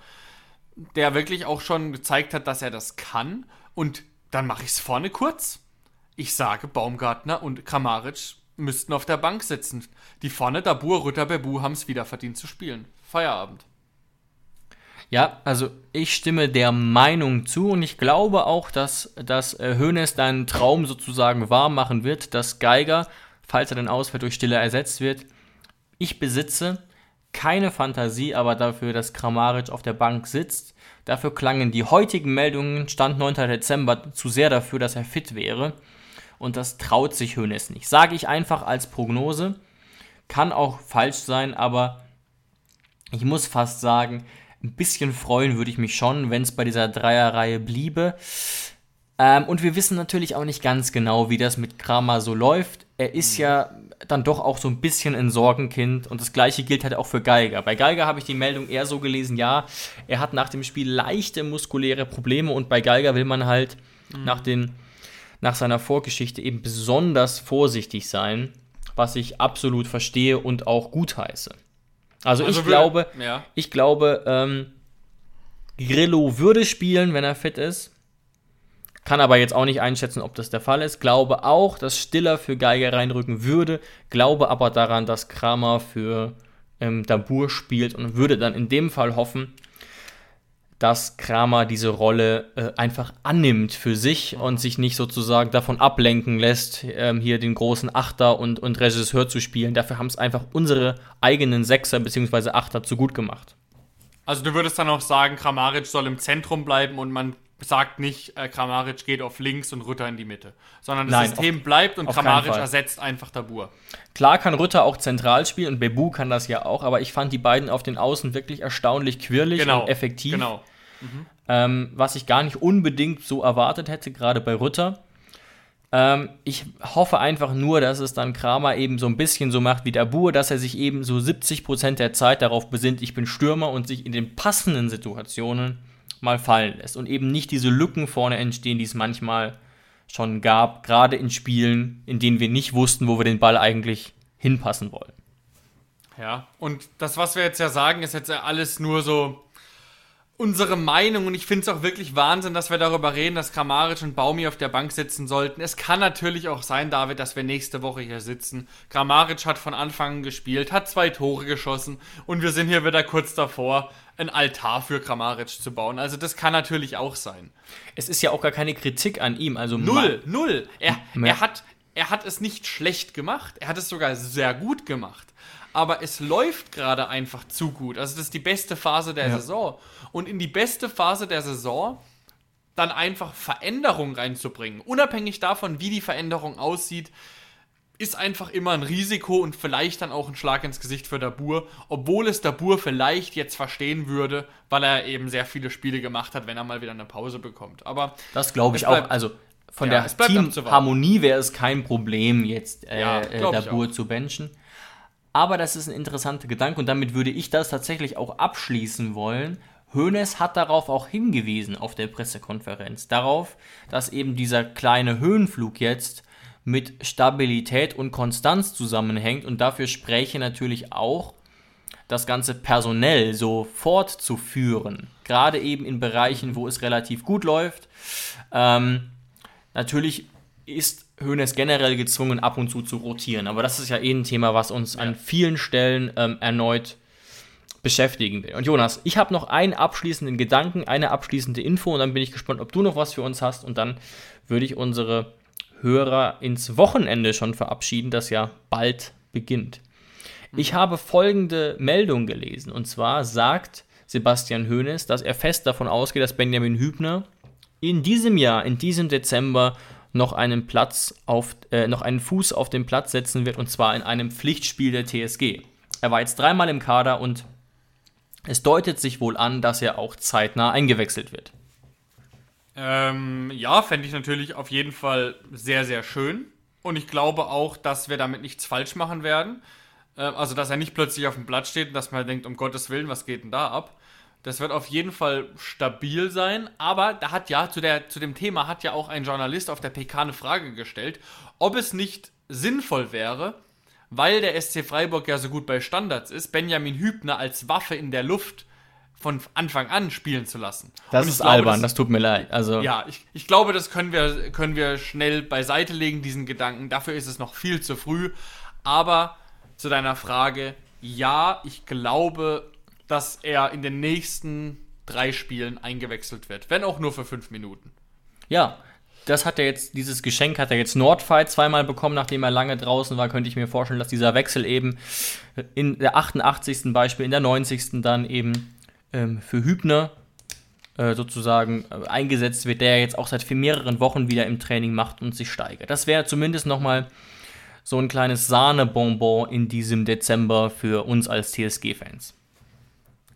der 0.96 1.14
wirklich 1.14 1.46
auch 1.46 1.62
schon 1.62 1.92
gezeigt 1.92 2.34
hat, 2.34 2.48
dass 2.48 2.62
er 2.62 2.72
das 2.72 2.96
kann. 2.96 3.46
Und 3.76 4.04
dann 4.32 4.48
mache 4.48 4.64
ich 4.64 4.70
es 4.70 4.80
vorne 4.80 5.10
kurz. 5.10 5.60
Ich 6.16 6.34
sage, 6.34 6.68
Baumgartner 6.68 7.44
und 7.44 7.66
Kramaric 7.66 8.36
müssten 8.58 8.94
auf 8.94 9.06
der 9.06 9.18
Bank 9.18 9.44
sitzen. 9.44 9.88
Die 10.22 10.30
vorne, 10.30 10.62
Dabur, 10.62 11.04
Rütter, 11.04 11.26
Bebu 11.26 11.62
haben 11.62 11.72
es 11.72 11.88
wieder 11.88 12.06
verdient 12.06 12.38
zu 12.38 12.48
spielen. 12.48 12.86
Feierabend. 13.02 13.66
Ja, 15.10 15.42
also 15.44 15.72
ich 15.92 16.14
stimme 16.14 16.50
der 16.50 16.72
Meinung 16.72 17.48
zu 17.48 17.72
und 17.72 17.82
ich 17.82 17.98
glaube 17.98 18.46
auch, 18.46 18.70
dass, 18.70 19.14
dass 19.16 19.60
äh, 19.60 19.76
Hoeneß 19.80 20.14
deinen 20.14 20.46
Traum 20.46 20.86
sozusagen 20.86 21.50
wahr 21.50 21.70
machen 21.70 22.04
wird, 22.04 22.36
dass 22.36 22.60
Geiger, 22.60 23.08
falls 23.48 23.72
er 23.72 23.76
dann 23.76 23.88
ausfällt, 23.88 24.22
durch 24.22 24.36
Stille 24.36 24.58
ersetzt 24.58 25.02
wird. 25.02 25.26
Ich 25.98 26.20
besitze 26.20 26.84
keine 27.40 27.72
Fantasie, 27.72 28.36
aber 28.36 28.56
dafür, 28.56 28.92
dass 28.92 29.14
Kramaric 29.14 29.70
auf 29.70 29.82
der 29.82 29.94
Bank 29.94 30.28
sitzt. 30.28 30.76
Dafür 31.06 31.34
klangen 31.34 31.72
die 31.72 31.86
heutigen 31.86 32.34
Meldungen, 32.34 32.90
Stand 32.90 33.18
9. 33.18 33.36
Dezember, 33.36 34.12
zu 34.12 34.28
sehr 34.28 34.50
dafür, 34.50 34.78
dass 34.78 34.98
er 34.98 35.06
fit 35.06 35.36
wäre. 35.36 35.72
Und 36.38 36.58
das 36.58 36.78
traut 36.78 37.16
sich 37.16 37.38
Hoeneß 37.38 37.70
nicht. 37.70 37.88
Sage 37.88 38.14
ich 38.14 38.28
einfach 38.28 38.64
als 38.64 38.88
Prognose. 38.88 39.56
Kann 40.28 40.52
auch 40.52 40.82
falsch 40.82 41.16
sein, 41.16 41.54
aber 41.54 42.02
ich 43.14 43.24
muss 43.24 43.48
fast 43.48 43.80
sagen, 43.80 44.26
ein 44.62 44.74
bisschen 44.74 45.14
freuen 45.14 45.56
würde 45.56 45.72
ich 45.72 45.78
mich 45.78 45.96
schon, 45.96 46.30
wenn 46.32 46.42
es 46.42 46.52
bei 46.52 46.66
dieser 46.66 46.90
Dreierreihe 46.90 47.62
bliebe. 47.62 48.16
Ähm, 49.18 49.46
und 49.46 49.64
wir 49.64 49.78
wissen 49.78 49.96
natürlich 49.96 50.36
auch 50.36 50.44
nicht 50.44 50.62
ganz 50.62 50.92
genau, 50.92 51.30
wie 51.30 51.38
das 51.38 51.56
mit 51.56 51.80
Kramer 51.80 52.20
so 52.20 52.36
läuft. 52.36 52.86
Er 52.98 53.16
ist 53.16 53.38
ja 53.38 53.70
dann 54.08 54.24
doch 54.24 54.40
auch 54.40 54.58
so 54.58 54.68
ein 54.70 54.80
bisschen 54.80 55.14
ein 55.16 55.30
Sorgenkind 55.30 56.08
und 56.08 56.22
das 56.22 56.32
gleiche 56.32 56.64
gilt 56.64 56.84
halt 56.84 56.94
auch 56.96 57.06
für 57.06 57.22
Geiger. 57.22 57.62
Bei 57.62 57.76
Geiger 57.76 58.06
habe 58.06 58.20
ich 58.20 58.26
die 58.26 58.34
Meldung 58.34 58.70
eher 58.70 58.86
so 58.86 59.00
gelesen, 59.00 59.36
ja, 59.38 59.66
er 60.08 60.20
hat 60.20 60.34
nach 60.34 60.48
dem 60.50 60.64
Spiel 60.64 60.90
leichte 60.90 61.44
muskuläre 61.44 62.06
Probleme 62.06 62.52
und 62.52 62.70
bei 62.70 62.80
Geiger 62.82 63.14
will 63.16 63.26
man 63.26 63.46
halt 63.46 63.76
nach, 64.24 64.40
den, 64.40 64.72
nach 65.42 65.56
seiner 65.56 65.80
Vorgeschichte 65.80 66.42
eben 66.42 66.62
besonders 66.62 67.40
vorsichtig 67.40 68.08
sein, 68.10 68.54
was 68.96 69.16
ich 69.18 69.40
absolut 69.42 69.88
verstehe 69.88 70.38
und 70.40 70.66
auch 70.66 70.92
gutheiße. 70.92 71.52
Also, 72.24 72.46
Also 72.46 72.48
ich 72.48 72.56
würde- 72.66 72.70
glaube, 72.70 73.08
ja. 73.20 73.44
ich 73.56 73.70
glaube, 73.70 74.24
ähm, 74.26 74.68
Grillo 75.78 76.38
würde 76.38 76.66
spielen, 76.66 77.14
wenn 77.14 77.24
er 77.24 77.36
fit 77.36 77.58
ist. 77.58 77.92
Kann 79.10 79.22
aber 79.22 79.38
jetzt 79.38 79.56
auch 79.56 79.66
nicht 79.66 79.82
einschätzen, 79.82 80.22
ob 80.22 80.36
das 80.36 80.52
der 80.52 80.62
Fall 80.62 80.84
ist. 80.84 81.00
Glaube 81.00 81.44
auch, 81.44 81.80
dass 81.80 81.98
Stiller 81.98 82.38
für 82.38 82.58
Geiger 82.58 82.94
reinrücken 82.94 83.44
würde. 83.44 83.80
Glaube 84.12 84.52
aber 84.52 84.70
daran, 84.70 85.08
dass 85.08 85.30
Kramer 85.30 85.80
für 85.80 86.34
ähm, 86.80 87.04
Dabur 87.08 87.50
spielt 87.50 87.96
und 87.96 88.16
würde 88.16 88.38
dann 88.38 88.54
in 88.54 88.70
dem 88.70 88.92
Fall 88.92 89.16
hoffen, 89.16 89.56
dass 90.78 91.18
Kramer 91.18 91.66
diese 91.66 91.90
Rolle 91.90 92.52
äh, 92.56 92.72
einfach 92.78 93.12
annimmt 93.24 93.74
für 93.74 93.96
sich 93.96 94.38
und 94.38 94.60
sich 94.60 94.78
nicht 94.78 94.96
sozusagen 94.96 95.50
davon 95.50 95.80
ablenken 95.80 96.38
lässt, 96.38 96.86
ähm, 96.88 97.20
hier 97.20 97.40
den 97.40 97.56
großen 97.56 97.90
Achter 97.92 98.40
und, 98.40 98.60
und 98.60 98.80
Regisseur 98.80 99.28
zu 99.28 99.42
spielen. 99.42 99.74
Dafür 99.74 99.98
haben 99.98 100.06
es 100.06 100.20
einfach 100.20 100.46
unsere 100.54 100.94
eigenen 101.20 101.64
Sechser 101.64 102.00
bzw. 102.00 102.52
Achter 102.52 102.84
zu 102.84 102.96
gut 102.96 103.16
gemacht. 103.16 103.56
Also 104.28 104.44
du 104.44 104.54
würdest 104.54 104.78
dann 104.78 104.88
auch 104.88 105.02
sagen, 105.02 105.36
Kramaric 105.36 105.88
soll 105.88 106.06
im 106.06 106.20
Zentrum 106.20 106.64
bleiben 106.64 107.00
und 107.00 107.12
man 107.12 107.36
sagt 107.62 108.00
nicht, 108.00 108.38
äh, 108.38 108.48
Kramaric 108.48 109.06
geht 109.06 109.22
auf 109.22 109.40
links 109.40 109.74
und 109.74 109.82
Rutter 109.82 110.08
in 110.08 110.18
die 110.18 110.26
Mitte. 110.26 110.54
Sondern 110.82 111.08
das 111.08 111.16
Nein, 111.16 111.30
System 111.30 111.62
bleibt 111.62 111.98
und 112.00 112.08
auf 112.08 112.16
Kramaric 112.16 112.56
ersetzt 112.56 113.00
einfach 113.00 113.30
Dabur. 113.30 113.70
Klar 114.14 114.38
kann 114.38 114.54
Rütter 114.54 114.84
auch 114.84 114.98
zentral 114.98 115.46
spielen 115.46 115.74
und 115.76 115.80
Bebu 115.80 116.10
kann 116.12 116.30
das 116.30 116.48
ja 116.48 116.66
auch, 116.66 116.84
aber 116.84 117.02
ich 117.02 117.12
fand 117.14 117.34
die 117.34 117.38
beiden 117.38 117.70
auf 117.70 117.84
den 117.84 117.98
Außen 117.98 118.34
wirklich 118.34 118.62
erstaunlich 118.62 119.20
quirlig 119.20 119.60
Genau. 119.60 119.82
und 119.82 119.90
effektiv. 119.90 120.34
Genau. 120.34 120.64
ähm, 121.48 121.92
was 121.96 122.16
ich 122.16 122.26
gar 122.26 122.44
nicht 122.44 122.58
unbedingt 122.58 123.24
so 123.24 123.42
erwartet 123.44 123.90
hätte, 123.90 124.12
gerade 124.12 124.42
bei 124.42 124.54
Rütter. 124.54 125.00
Ähm, 125.92 126.30
ich 126.44 126.66
hoffe 126.84 127.20
einfach 127.20 127.54
nur, 127.54 127.82
dass 127.82 128.00
es 128.00 128.14
dann 128.14 128.34
Kramer 128.34 128.76
eben 128.76 129.00
so 129.00 129.08
ein 129.08 129.18
bisschen 129.18 129.52
so 129.52 129.60
macht 129.60 129.86
wie 129.86 129.92
der 129.92 130.06
Bur, 130.06 130.32
dass 130.32 130.52
er 130.52 130.60
sich 130.60 130.78
eben 130.78 131.04
so 131.04 131.18
70% 131.18 131.96
der 131.98 132.14
Zeit 132.14 132.42
darauf 132.44 132.70
besinnt, 132.70 133.02
ich 133.02 133.14
bin 133.16 133.26
Stürmer 133.26 133.72
und 133.72 133.88
sich 133.88 134.06
in 134.06 134.12
den 134.12 134.36
passenden 134.36 134.90
Situationen 134.90 135.80
mal 136.22 136.40
fallen 136.40 136.78
lässt 136.78 136.98
und 136.98 137.08
eben 137.08 137.32
nicht 137.32 137.52
diese 137.52 137.70
Lücken 137.70 138.08
vorne 138.08 138.38
entstehen, 138.38 138.78
die 138.78 138.86
es 138.86 138.94
manchmal 138.94 139.58
schon 140.08 140.42
gab, 140.42 140.84
gerade 140.86 141.16
in 141.16 141.30
Spielen, 141.30 142.04
in 142.06 142.20
denen 142.20 142.40
wir 142.40 142.50
nicht 142.50 142.74
wussten, 142.74 143.08
wo 143.08 143.20
wir 143.20 143.26
den 143.26 143.40
Ball 143.40 143.58
eigentlich 143.58 144.14
hinpassen 144.38 144.92
wollen. 144.92 145.14
Ja. 146.18 146.48
Und 146.58 146.90
das, 146.98 147.18
was 147.18 147.36
wir 147.36 147.44
jetzt 147.44 147.60
ja 147.60 147.70
sagen, 147.70 148.04
ist 148.04 148.14
jetzt 148.14 148.30
alles 148.30 148.80
nur 148.80 149.02
so 149.02 149.44
unsere 150.40 150.78
Meinung 150.78 151.28
und 151.28 151.34
ich 151.34 151.46
finde 151.46 151.64
es 151.64 151.68
auch 151.68 151.84
wirklich 151.84 152.16
Wahnsinn, 152.16 152.54
dass 152.54 152.70
wir 152.70 152.78
darüber 152.78 153.14
reden, 153.14 153.36
dass 153.36 153.52
Kramaric 153.52 154.02
und 154.04 154.16
Baumi 154.16 154.48
auf 154.48 154.56
der 154.56 154.70
Bank 154.70 154.94
sitzen 154.94 155.28
sollten. 155.28 155.60
Es 155.60 155.76
kann 155.76 156.00
natürlich 156.00 156.48
auch 156.48 156.64
sein, 156.64 156.90
David, 156.90 157.20
dass 157.20 157.36
wir 157.36 157.44
nächste 157.44 157.82
Woche 157.82 158.00
hier 158.02 158.22
sitzen. 158.22 158.70
Kramaric 158.90 159.46
hat 159.46 159.58
von 159.58 159.74
Anfang 159.74 160.10
an 160.10 160.24
gespielt, 160.24 160.72
hat 160.72 160.88
zwei 160.88 161.10
Tore 161.10 161.44
geschossen 161.44 162.00
und 162.26 162.42
wir 162.42 162.54
sind 162.54 162.70
hier 162.70 162.86
wieder 162.86 163.04
kurz 163.04 163.36
davor, 163.36 163.92
ein 164.16 164.30
Altar 164.30 164.82
für 164.82 165.02
Kramaric 165.02 165.50
zu 165.50 165.72
bauen. 165.72 166.00
Also 166.00 166.16
das 166.16 166.38
kann 166.38 166.54
natürlich 166.54 166.96
auch 166.96 167.18
sein. 167.18 167.52
Es 167.98 168.08
ist 168.08 168.22
ja 168.22 168.32
auch 168.32 168.40
gar 168.40 168.52
keine 168.52 168.74
Kritik 168.74 169.20
an 169.20 169.38
ihm. 169.38 169.58
Also 169.58 169.78
null, 169.78 170.24
null. 170.26 170.70
Er, 170.80 170.98
er, 171.22 171.42
hat, 171.42 171.66
er 171.96 172.10
hat 172.12 172.26
es 172.26 172.40
nicht 172.40 172.66
schlecht 172.66 173.14
gemacht, 173.14 173.56
er 173.60 173.68
hat 173.68 173.78
es 173.78 173.90
sogar 173.90 174.16
sehr 174.16 174.54
gut 174.54 174.86
gemacht 174.86 175.28
aber 175.74 176.02
es 176.02 176.20
läuft 176.20 176.72
gerade 176.72 177.08
einfach 177.10 177.48
zu 177.48 177.72
gut. 177.72 177.98
Also 177.98 178.16
das 178.16 178.26
ist 178.26 178.34
die 178.34 178.40
beste 178.40 178.76
Phase 178.76 179.14
der 179.14 179.28
ja. 179.28 179.36
Saison. 179.38 179.78
Und 180.12 180.28
in 180.28 180.40
die 180.40 180.48
beste 180.48 180.90
Phase 180.90 181.28
der 181.28 181.42
Saison 181.42 182.00
dann 182.76 182.92
einfach 182.92 183.34
Veränderungen 183.34 184.16
reinzubringen, 184.16 184.82
unabhängig 184.82 185.40
davon, 185.40 185.80
wie 185.80 185.90
die 185.90 186.02
Veränderung 186.02 186.58
aussieht, 186.58 187.12
ist 187.98 188.16
einfach 188.16 188.50
immer 188.50 188.72
ein 188.72 188.84
Risiko 188.84 189.38
und 189.40 189.58
vielleicht 189.58 190.02
dann 190.02 190.14
auch 190.14 190.30
ein 190.30 190.36
Schlag 190.36 190.64
ins 190.64 190.80
Gesicht 190.80 191.06
für 191.06 191.20
Dabur, 191.20 191.68
obwohl 191.90 192.30
es 192.30 192.40
Dabur 192.40 192.80
vielleicht 192.80 193.36
jetzt 193.36 193.58
verstehen 193.58 194.08
würde, 194.08 194.48
weil 194.70 194.84
er 194.84 195.06
eben 195.06 195.28
sehr 195.28 195.46
viele 195.46 195.70
Spiele 195.70 196.00
gemacht 196.00 196.34
hat, 196.34 196.48
wenn 196.48 196.56
er 196.56 196.64
mal 196.64 196.82
wieder 196.82 196.92
eine 196.92 197.04
Pause 197.04 197.40
bekommt. 197.40 197.86
Aber 197.86 198.16
das 198.34 198.54
glaube 198.54 198.78
ich 198.78 198.86
bleibt, 198.86 199.08
auch. 199.08 199.12
Also 199.12 199.32
von 199.74 199.92
ja, 199.92 200.08
der 200.08 200.28
Teamharmonie 200.28 201.22
wäre 201.22 201.40
es 201.40 201.52
kein 201.52 201.84
Problem, 201.84 202.46
jetzt 202.46 202.88
äh, 202.88 203.02
ja, 203.02 203.20
äh, 203.20 203.40
Dabur 203.40 203.92
zu 203.92 204.06
benchen. 204.06 204.50
Aber 205.34 205.58
das 205.58 205.76
ist 205.76 205.88
ein 205.88 205.96
interessanter 205.96 206.48
Gedanke 206.48 206.80
und 206.80 206.88
damit 206.88 207.14
würde 207.14 207.30
ich 207.30 207.50
das 207.50 207.70
tatsächlich 207.70 208.18
auch 208.18 208.40
abschließen 208.40 209.16
wollen. 209.16 209.60
Hoeneß 209.94 210.40
hat 210.40 210.58
darauf 210.58 210.90
auch 210.90 211.08
hingewiesen 211.08 211.76
auf 211.76 211.96
der 211.96 212.08
Pressekonferenz. 212.08 213.08
Darauf, 213.08 213.58
dass 213.90 214.10
eben 214.10 214.36
dieser 214.36 214.64
kleine 214.64 215.20
Höhenflug 215.20 215.80
jetzt 215.80 216.24
mit 216.64 217.06
Stabilität 217.06 217.96
und 217.96 218.12
Konstanz 218.12 218.74
zusammenhängt 218.74 219.46
und 219.46 219.60
dafür 219.60 219.88
spräche 219.88 220.38
natürlich 220.40 220.94
auch 220.94 221.34
das 222.08 222.26
Ganze 222.26 222.56
personell 222.56 223.34
so 223.34 223.64
fortzuführen. 223.64 225.08
Gerade 225.24 225.60
eben 225.60 225.86
in 225.86 226.00
Bereichen, 226.00 226.56
wo 226.56 226.68
es 226.68 226.82
relativ 226.82 227.24
gut 227.24 227.44
läuft. 227.44 227.88
Ähm, 228.52 229.12
natürlich 229.74 230.26
ist 230.70 231.06
Hönes 231.20 231.56
generell 231.56 231.96
gezwungen, 231.96 232.40
ab 232.40 232.58
und 232.58 232.70
zu 232.70 232.82
zu 232.82 232.98
rotieren. 232.98 233.48
Aber 233.48 233.64
das 233.64 233.80
ist 233.80 233.90
ja 233.90 233.98
eh 233.98 234.12
ein 234.12 234.24
Thema, 234.24 234.54
was 234.54 234.72
uns 234.72 234.96
ja. 234.96 235.02
an 235.02 235.16
vielen 235.16 235.58
Stellen 235.58 236.12
ähm, 236.16 236.38
erneut 236.40 236.98
beschäftigen 237.82 238.44
will. 238.44 238.56
Und 238.56 238.66
Jonas, 238.66 239.02
ich 239.04 239.18
habe 239.18 239.34
noch 239.34 239.46
einen 239.46 239.74
abschließenden 239.74 240.38
Gedanken, 240.38 240.88
eine 240.88 241.12
abschließende 241.12 241.62
Info 241.62 241.94
und 241.94 242.00
dann 242.00 242.14
bin 242.14 242.24
ich 242.24 242.32
gespannt, 242.32 242.60
ob 242.60 242.72
du 242.72 242.82
noch 242.82 242.96
was 242.96 243.14
für 243.14 243.22
uns 243.22 243.42
hast 243.42 243.64
und 243.64 243.78
dann 243.78 243.98
würde 244.48 244.66
ich 244.66 244.76
unsere 244.76 245.34
Hörer 245.82 246.38
ins 246.42 246.76
Wochenende 246.76 247.34
schon 247.34 247.54
verabschieden, 247.54 248.12
das 248.12 248.30
ja 248.30 248.52
bald 248.70 249.14
beginnt. 249.32 249.80
Ich 250.56 250.74
habe 250.74 250.98
folgende 250.98 251.76
Meldung 251.80 252.26
gelesen 252.26 252.72
und 252.72 252.86
zwar 252.86 253.24
sagt 253.24 253.86
Sebastian 254.08 254.68
Hoeneß, 254.68 255.06
dass 255.06 255.22
er 255.22 255.36
fest 255.36 255.68
davon 255.68 255.88
ausgeht, 255.88 256.24
dass 256.24 256.36
Benjamin 256.36 256.78
Hübner 256.78 257.26
in 257.80 258.04
diesem 258.04 258.38
Jahr, 258.38 258.66
in 258.66 258.78
diesem 258.78 259.08
Dezember 259.08 259.78
noch 260.14 260.34
einen 260.34 260.68
Platz 260.68 261.14
auf, 261.26 261.56
äh, 261.72 261.88
noch 261.88 262.02
einen 262.02 262.20
Fuß 262.20 262.54
auf 262.54 262.70
den 262.70 262.86
Platz 262.86 263.12
setzen 263.12 263.46
wird 263.46 263.58
und 263.58 263.70
zwar 263.70 263.96
in 263.96 264.02
einem 264.02 264.32
Pflichtspiel 264.32 264.92
der 264.92 265.06
TSG. 265.06 265.62
Er 266.02 266.12
war 266.12 266.20
jetzt 266.20 266.40
dreimal 266.40 266.70
im 266.70 266.80
Kader 266.80 267.20
und 267.22 267.46
es 268.48 268.64
deutet 268.64 269.00
sich 269.00 269.22
wohl 269.22 269.38
an, 269.38 269.62
dass 269.62 269.82
er 269.82 270.00
auch 270.00 270.16
zeitnah 270.16 270.72
eingewechselt 270.72 271.32
wird. 271.32 271.52
Ähm, 272.76 273.52
ja, 273.54 273.82
fände 273.82 274.08
ich 274.08 274.14
natürlich 274.14 274.56
auf 274.56 274.72
jeden 274.72 274.94
Fall 274.94 275.36
sehr, 275.52 275.84
sehr 275.84 276.02
schön. 276.02 276.46
Und 276.82 276.96
ich 276.96 277.08
glaube 277.08 277.48
auch, 277.48 277.76
dass 277.76 278.08
wir 278.08 278.18
damit 278.18 278.42
nichts 278.42 278.66
falsch 278.66 278.96
machen 278.96 279.22
werden. 279.22 279.62
Äh, 280.16 280.22
also, 280.22 280.56
dass 280.56 280.70
er 280.70 280.78
nicht 280.78 280.94
plötzlich 280.94 281.28
auf 281.28 281.36
dem 281.36 281.46
Blatt 281.46 281.68
steht 281.68 281.90
und 281.90 281.94
dass 281.94 282.12
man 282.12 282.26
denkt, 282.26 282.46
um 282.46 282.56
Gottes 282.56 282.90
Willen, 282.90 283.10
was 283.10 283.26
geht 283.26 283.44
denn 283.44 283.52
da 283.52 283.68
ab? 283.68 283.99
Das 284.44 284.62
wird 284.62 284.72
auf 284.72 284.88
jeden 284.88 285.12
Fall 285.12 285.50
stabil 285.58 286.32
sein, 286.32 286.70
aber 286.78 287.14
da 287.14 287.32
hat 287.32 287.50
ja 287.50 287.70
zu, 287.70 287.82
der, 287.82 288.08
zu 288.08 288.20
dem 288.20 288.36
Thema 288.36 288.68
hat 288.68 288.84
ja 288.84 288.94
auch 288.94 289.10
ein 289.10 289.26
Journalist 289.26 289.70
auf 289.70 289.82
der 289.82 289.90
PK 289.90 290.22
eine 290.22 290.34
Frage 290.34 290.74
gestellt, 290.74 291.20
ob 291.58 291.76
es 291.76 291.92
nicht 291.92 292.32
sinnvoll 292.48 293.12
wäre, 293.12 293.56
weil 294.10 294.40
der 294.40 294.60
SC 294.60 294.86
Freiburg 294.86 295.28
ja 295.28 295.38
so 295.38 295.50
gut 295.50 295.66
bei 295.66 295.82
Standards 295.82 296.32
ist, 296.32 296.54
Benjamin 296.54 296.98
Hübner 296.98 297.38
als 297.38 297.68
Waffe 297.68 297.96
in 297.96 298.12
der 298.12 298.24
Luft 298.24 298.66
von 299.20 299.42
Anfang 299.54 299.88
an 299.88 300.12
spielen 300.12 300.46
zu 300.46 300.58
lassen. 300.58 300.94
Das 301.12 301.28
ist 301.28 301.38
glaube, 301.38 301.52
albern, 301.52 301.82
das, 301.82 301.92
das, 301.92 301.94
tut 301.96 302.10
mir 302.10 302.20
leid. 302.20 302.52
Also 302.52 302.80
ja, 302.80 303.04
ich, 303.08 303.26
ich 303.34 303.48
glaube, 303.48 303.74
das 303.74 303.92
können 303.92 304.14
wir, 304.14 304.52
können 304.52 304.78
wir 304.78 304.98
schnell 304.98 305.42
beiseite 305.42 305.92
legen, 305.92 306.22
diesen 306.22 306.46
Gedanken. 306.46 306.88
Dafür 306.88 307.14
ist 307.14 307.28
es 307.28 307.38
noch 307.38 307.54
viel 307.54 307.82
zu 307.82 307.98
früh. 307.98 308.32
Aber 308.84 309.36
zu 309.76 309.90
deiner 309.90 310.16
Frage, 310.16 310.74
ja, 311.02 311.62
ich 311.66 311.86
glaube, 311.86 312.72
dass 313.10 313.40
er 313.42 313.72
in 313.72 313.82
den 313.82 314.00
nächsten 314.00 314.78
drei 315.06 315.34
Spielen 315.34 315.78
eingewechselt 315.78 316.48
wird. 316.48 316.70
Wenn 316.70 316.86
auch 316.86 317.00
nur 317.00 317.12
für 317.12 317.26
fünf 317.26 317.52
Minuten. 317.52 317.92
Ja, 318.48 318.78
das 319.26 319.46
hat 319.46 319.60
er 319.60 319.66
jetzt, 319.66 319.96
dieses 319.96 320.24
Geschenk 320.24 320.58
hat 320.60 320.72
er 320.72 320.78
jetzt 320.78 320.96
Nordfight 320.96 321.50
zweimal 321.50 321.84
bekommen, 321.84 322.16
nachdem 322.16 322.44
er 322.44 322.52
lange 322.52 322.78
draußen 322.78 323.18
war, 323.18 323.28
könnte 323.28 323.50
ich 323.50 323.56
mir 323.56 323.68
vorstellen, 323.68 324.00
dass 324.00 324.08
dieser 324.08 324.34
Wechsel 324.34 324.66
eben 324.66 324.98
in 325.76 326.00
der 326.00 326.16
88. 326.16 326.94
Beispiel, 326.94 327.26
in 327.26 327.32
der 327.32 327.42
90. 327.42 328.02
dann 328.02 328.30
eben 328.30 328.76
ähm, 329.12 329.42
für 329.42 329.64
Hübner 329.64 330.12
äh, 330.98 331.16
sozusagen 331.16 331.86
äh, 331.90 332.08
eingesetzt 332.08 332.66
wird, 332.66 332.82
der 332.82 333.00
jetzt 333.00 333.18
auch 333.18 333.28
seit 333.28 333.50
mehreren 333.50 334.00
Wochen 334.00 334.30
wieder 334.30 334.46
im 334.46 334.60
Training 334.60 334.94
macht 334.94 335.22
und 335.22 335.36
sich 335.36 335.52
steigert. 335.52 335.90
Das 335.90 336.08
wäre 336.08 336.26
zumindest 336.26 336.66
nochmal 336.66 337.08
so 337.84 337.98
ein 338.00 338.08
kleines 338.08 338.48
Sahnebonbon 338.48 339.50
in 339.50 339.68
diesem 339.68 340.06
Dezember 340.06 340.70
für 340.70 341.06
uns 341.06 341.28
als 341.28 341.52
TSG-Fans. 341.52 342.39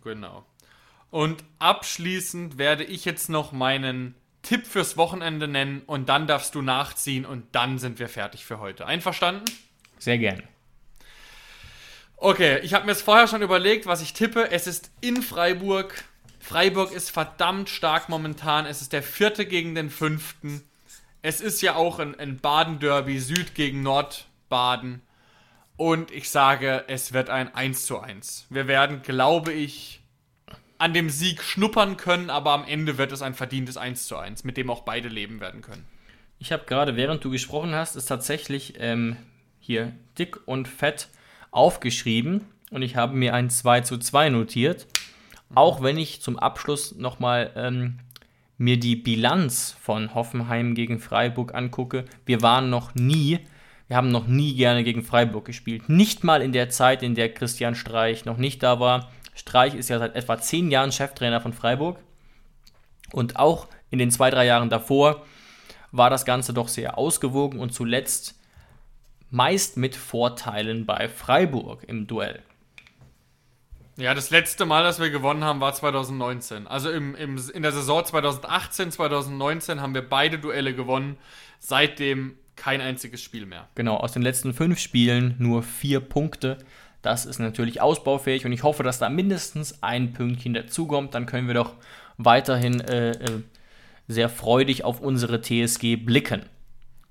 Genau. 0.04 0.44
Und 1.10 1.44
abschließend 1.58 2.58
werde 2.58 2.84
ich 2.84 3.04
jetzt 3.04 3.28
noch 3.28 3.52
meinen 3.52 4.14
Tipp 4.42 4.66
fürs 4.66 4.96
Wochenende 4.96 5.48
nennen 5.48 5.82
und 5.86 6.08
dann 6.08 6.26
darfst 6.26 6.54
du 6.54 6.62
nachziehen 6.62 7.24
und 7.24 7.46
dann 7.52 7.78
sind 7.78 7.98
wir 7.98 8.08
fertig 8.08 8.44
für 8.44 8.60
heute. 8.60 8.86
Einverstanden? 8.86 9.44
Sehr 9.98 10.18
gern. 10.18 10.42
Okay, 12.16 12.60
ich 12.60 12.74
habe 12.74 12.86
mir 12.86 12.92
es 12.92 13.02
vorher 13.02 13.26
schon 13.26 13.42
überlegt, 13.42 13.86
was 13.86 14.02
ich 14.02 14.12
tippe. 14.12 14.50
Es 14.50 14.66
ist 14.66 14.90
in 15.00 15.22
Freiburg. 15.22 16.04
Freiburg 16.40 16.92
ist 16.92 17.10
verdammt 17.10 17.68
stark 17.68 18.08
momentan. 18.08 18.66
Es 18.66 18.82
ist 18.82 18.92
der 18.92 19.02
vierte 19.02 19.46
gegen 19.46 19.74
den 19.74 19.90
fünften. 19.90 20.62
Es 21.22 21.40
ist 21.40 21.62
ja 21.62 21.74
auch 21.74 21.98
ein, 21.98 22.18
ein 22.18 22.38
Baden-Derby, 22.38 23.18
Süd 23.18 23.54
gegen 23.54 23.82
Nordbaden. 23.82 25.00
Und 25.76 26.10
ich 26.10 26.30
sage, 26.30 26.84
es 26.86 27.12
wird 27.12 27.30
ein 27.30 27.52
1 27.54 27.86
zu 27.86 27.98
1. 27.98 28.46
Wir 28.50 28.68
werden, 28.68 29.02
glaube 29.02 29.52
ich, 29.52 30.00
an 30.78 30.94
dem 30.94 31.10
Sieg 31.10 31.42
schnuppern 31.42 31.96
können, 31.96 32.30
aber 32.30 32.52
am 32.52 32.64
Ende 32.64 32.98
wird 32.98 33.12
es 33.12 33.22
ein 33.22 33.34
verdientes 33.34 33.76
1 33.76 34.06
zu 34.06 34.16
1, 34.16 34.44
mit 34.44 34.56
dem 34.56 34.70
auch 34.70 34.82
beide 34.82 35.08
leben 35.08 35.40
werden 35.40 35.62
können. 35.62 35.84
Ich 36.38 36.52
habe 36.52 36.64
gerade, 36.66 36.96
während 36.96 37.24
du 37.24 37.30
gesprochen 37.30 37.74
hast, 37.74 37.96
es 37.96 38.06
tatsächlich 38.06 38.74
ähm, 38.78 39.16
hier 39.60 39.92
dick 40.18 40.46
und 40.46 40.68
fett 40.68 41.08
aufgeschrieben 41.50 42.42
und 42.70 42.82
ich 42.82 42.96
habe 42.96 43.16
mir 43.16 43.34
ein 43.34 43.50
2 43.50 43.80
zu 43.80 43.98
2 43.98 44.30
notiert. 44.30 44.86
Auch 45.54 45.82
wenn 45.82 45.96
ich 45.96 46.20
zum 46.20 46.38
Abschluss 46.38 46.94
nochmal 46.96 47.52
ähm, 47.56 47.98
mir 48.58 48.78
die 48.78 48.96
Bilanz 48.96 49.76
von 49.80 50.14
Hoffenheim 50.14 50.74
gegen 50.74 50.98
Freiburg 50.98 51.54
angucke. 51.54 52.04
Wir 52.26 52.42
waren 52.42 52.70
noch 52.70 52.94
nie 52.94 53.40
wir 53.88 53.96
haben 53.96 54.10
noch 54.10 54.26
nie 54.26 54.54
gerne 54.54 54.82
gegen 54.82 55.02
Freiburg 55.02 55.44
gespielt. 55.44 55.88
Nicht 55.88 56.24
mal 56.24 56.40
in 56.42 56.52
der 56.52 56.70
Zeit, 56.70 57.02
in 57.02 57.14
der 57.14 57.32
Christian 57.32 57.74
Streich 57.74 58.24
noch 58.24 58.38
nicht 58.38 58.62
da 58.62 58.80
war. 58.80 59.10
Streich 59.34 59.74
ist 59.74 59.90
ja 59.90 59.98
seit 59.98 60.16
etwa 60.16 60.38
zehn 60.38 60.70
Jahren 60.70 60.92
Cheftrainer 60.92 61.40
von 61.40 61.52
Freiburg. 61.52 61.98
Und 63.12 63.36
auch 63.36 63.68
in 63.90 63.98
den 63.98 64.10
zwei, 64.10 64.30
drei 64.30 64.46
Jahren 64.46 64.70
davor 64.70 65.24
war 65.92 66.10
das 66.10 66.24
Ganze 66.24 66.52
doch 66.52 66.68
sehr 66.68 66.98
ausgewogen 66.98 67.60
und 67.60 67.72
zuletzt 67.72 68.34
meist 69.30 69.76
mit 69.76 69.96
Vorteilen 69.96 70.86
bei 70.86 71.08
Freiburg 71.08 71.84
im 71.84 72.06
Duell. 72.06 72.42
Ja, 73.96 74.12
das 74.14 74.30
letzte 74.30 74.66
Mal, 74.66 74.82
dass 74.82 74.98
wir 74.98 75.10
gewonnen 75.10 75.44
haben, 75.44 75.60
war 75.60 75.72
2019. 75.72 76.66
Also 76.66 76.90
im, 76.90 77.14
im, 77.14 77.40
in 77.52 77.62
der 77.62 77.70
Saison 77.70 78.04
2018, 78.04 78.90
2019 78.90 79.80
haben 79.80 79.94
wir 79.94 80.08
beide 80.08 80.38
Duelle 80.38 80.74
gewonnen. 80.74 81.16
Seitdem 81.60 82.36
kein 82.56 82.80
einziges 82.80 83.22
Spiel 83.22 83.46
mehr. 83.46 83.68
Genau, 83.74 83.96
aus 83.96 84.12
den 84.12 84.22
letzten 84.22 84.54
fünf 84.54 84.78
Spielen 84.78 85.34
nur 85.38 85.62
vier 85.62 86.00
Punkte. 86.00 86.58
Das 87.02 87.26
ist 87.26 87.38
natürlich 87.38 87.80
ausbaufähig 87.80 88.46
und 88.46 88.52
ich 88.52 88.62
hoffe, 88.62 88.82
dass 88.82 88.98
da 88.98 89.08
mindestens 89.10 89.82
ein 89.82 90.12
Pünktchen 90.12 90.54
dazukommt. 90.54 91.14
Dann 91.14 91.26
können 91.26 91.46
wir 91.46 91.54
doch 91.54 91.74
weiterhin 92.16 92.80
äh, 92.80 93.10
äh, 93.10 93.42
sehr 94.08 94.28
freudig 94.28 94.84
auf 94.84 95.00
unsere 95.00 95.40
TSG 95.42 95.96
blicken. 95.96 96.46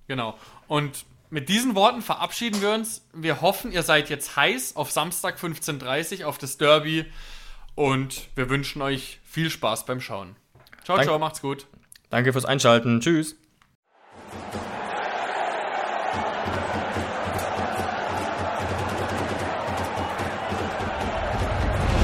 Genau. 0.07 0.37
Und 0.67 1.05
mit 1.29 1.49
diesen 1.49 1.75
Worten 1.75 2.01
verabschieden 2.01 2.61
wir 2.61 2.71
uns. 2.71 3.07
Wir 3.13 3.41
hoffen, 3.41 3.71
ihr 3.71 3.83
seid 3.83 4.09
jetzt 4.09 4.35
heiß 4.35 4.75
auf 4.75 4.91
Samstag 4.91 5.37
15.30 5.37 6.21
Uhr 6.21 6.27
auf 6.27 6.37
das 6.37 6.57
Derby 6.57 7.05
Und 7.75 8.27
wir 8.35 8.49
wünschen 8.49 8.81
euch 8.81 9.19
viel 9.23 9.49
Spaß 9.49 9.85
beim 9.85 9.99
Schauen. 9.99 10.35
Ciao, 10.83 10.97
Dank- 10.97 11.07
ciao, 11.07 11.19
macht's 11.19 11.41
gut. 11.41 11.65
Danke 12.09 12.31
fürs 12.33 12.45
Einschalten. 12.45 12.99
Tschüss. 12.99 13.35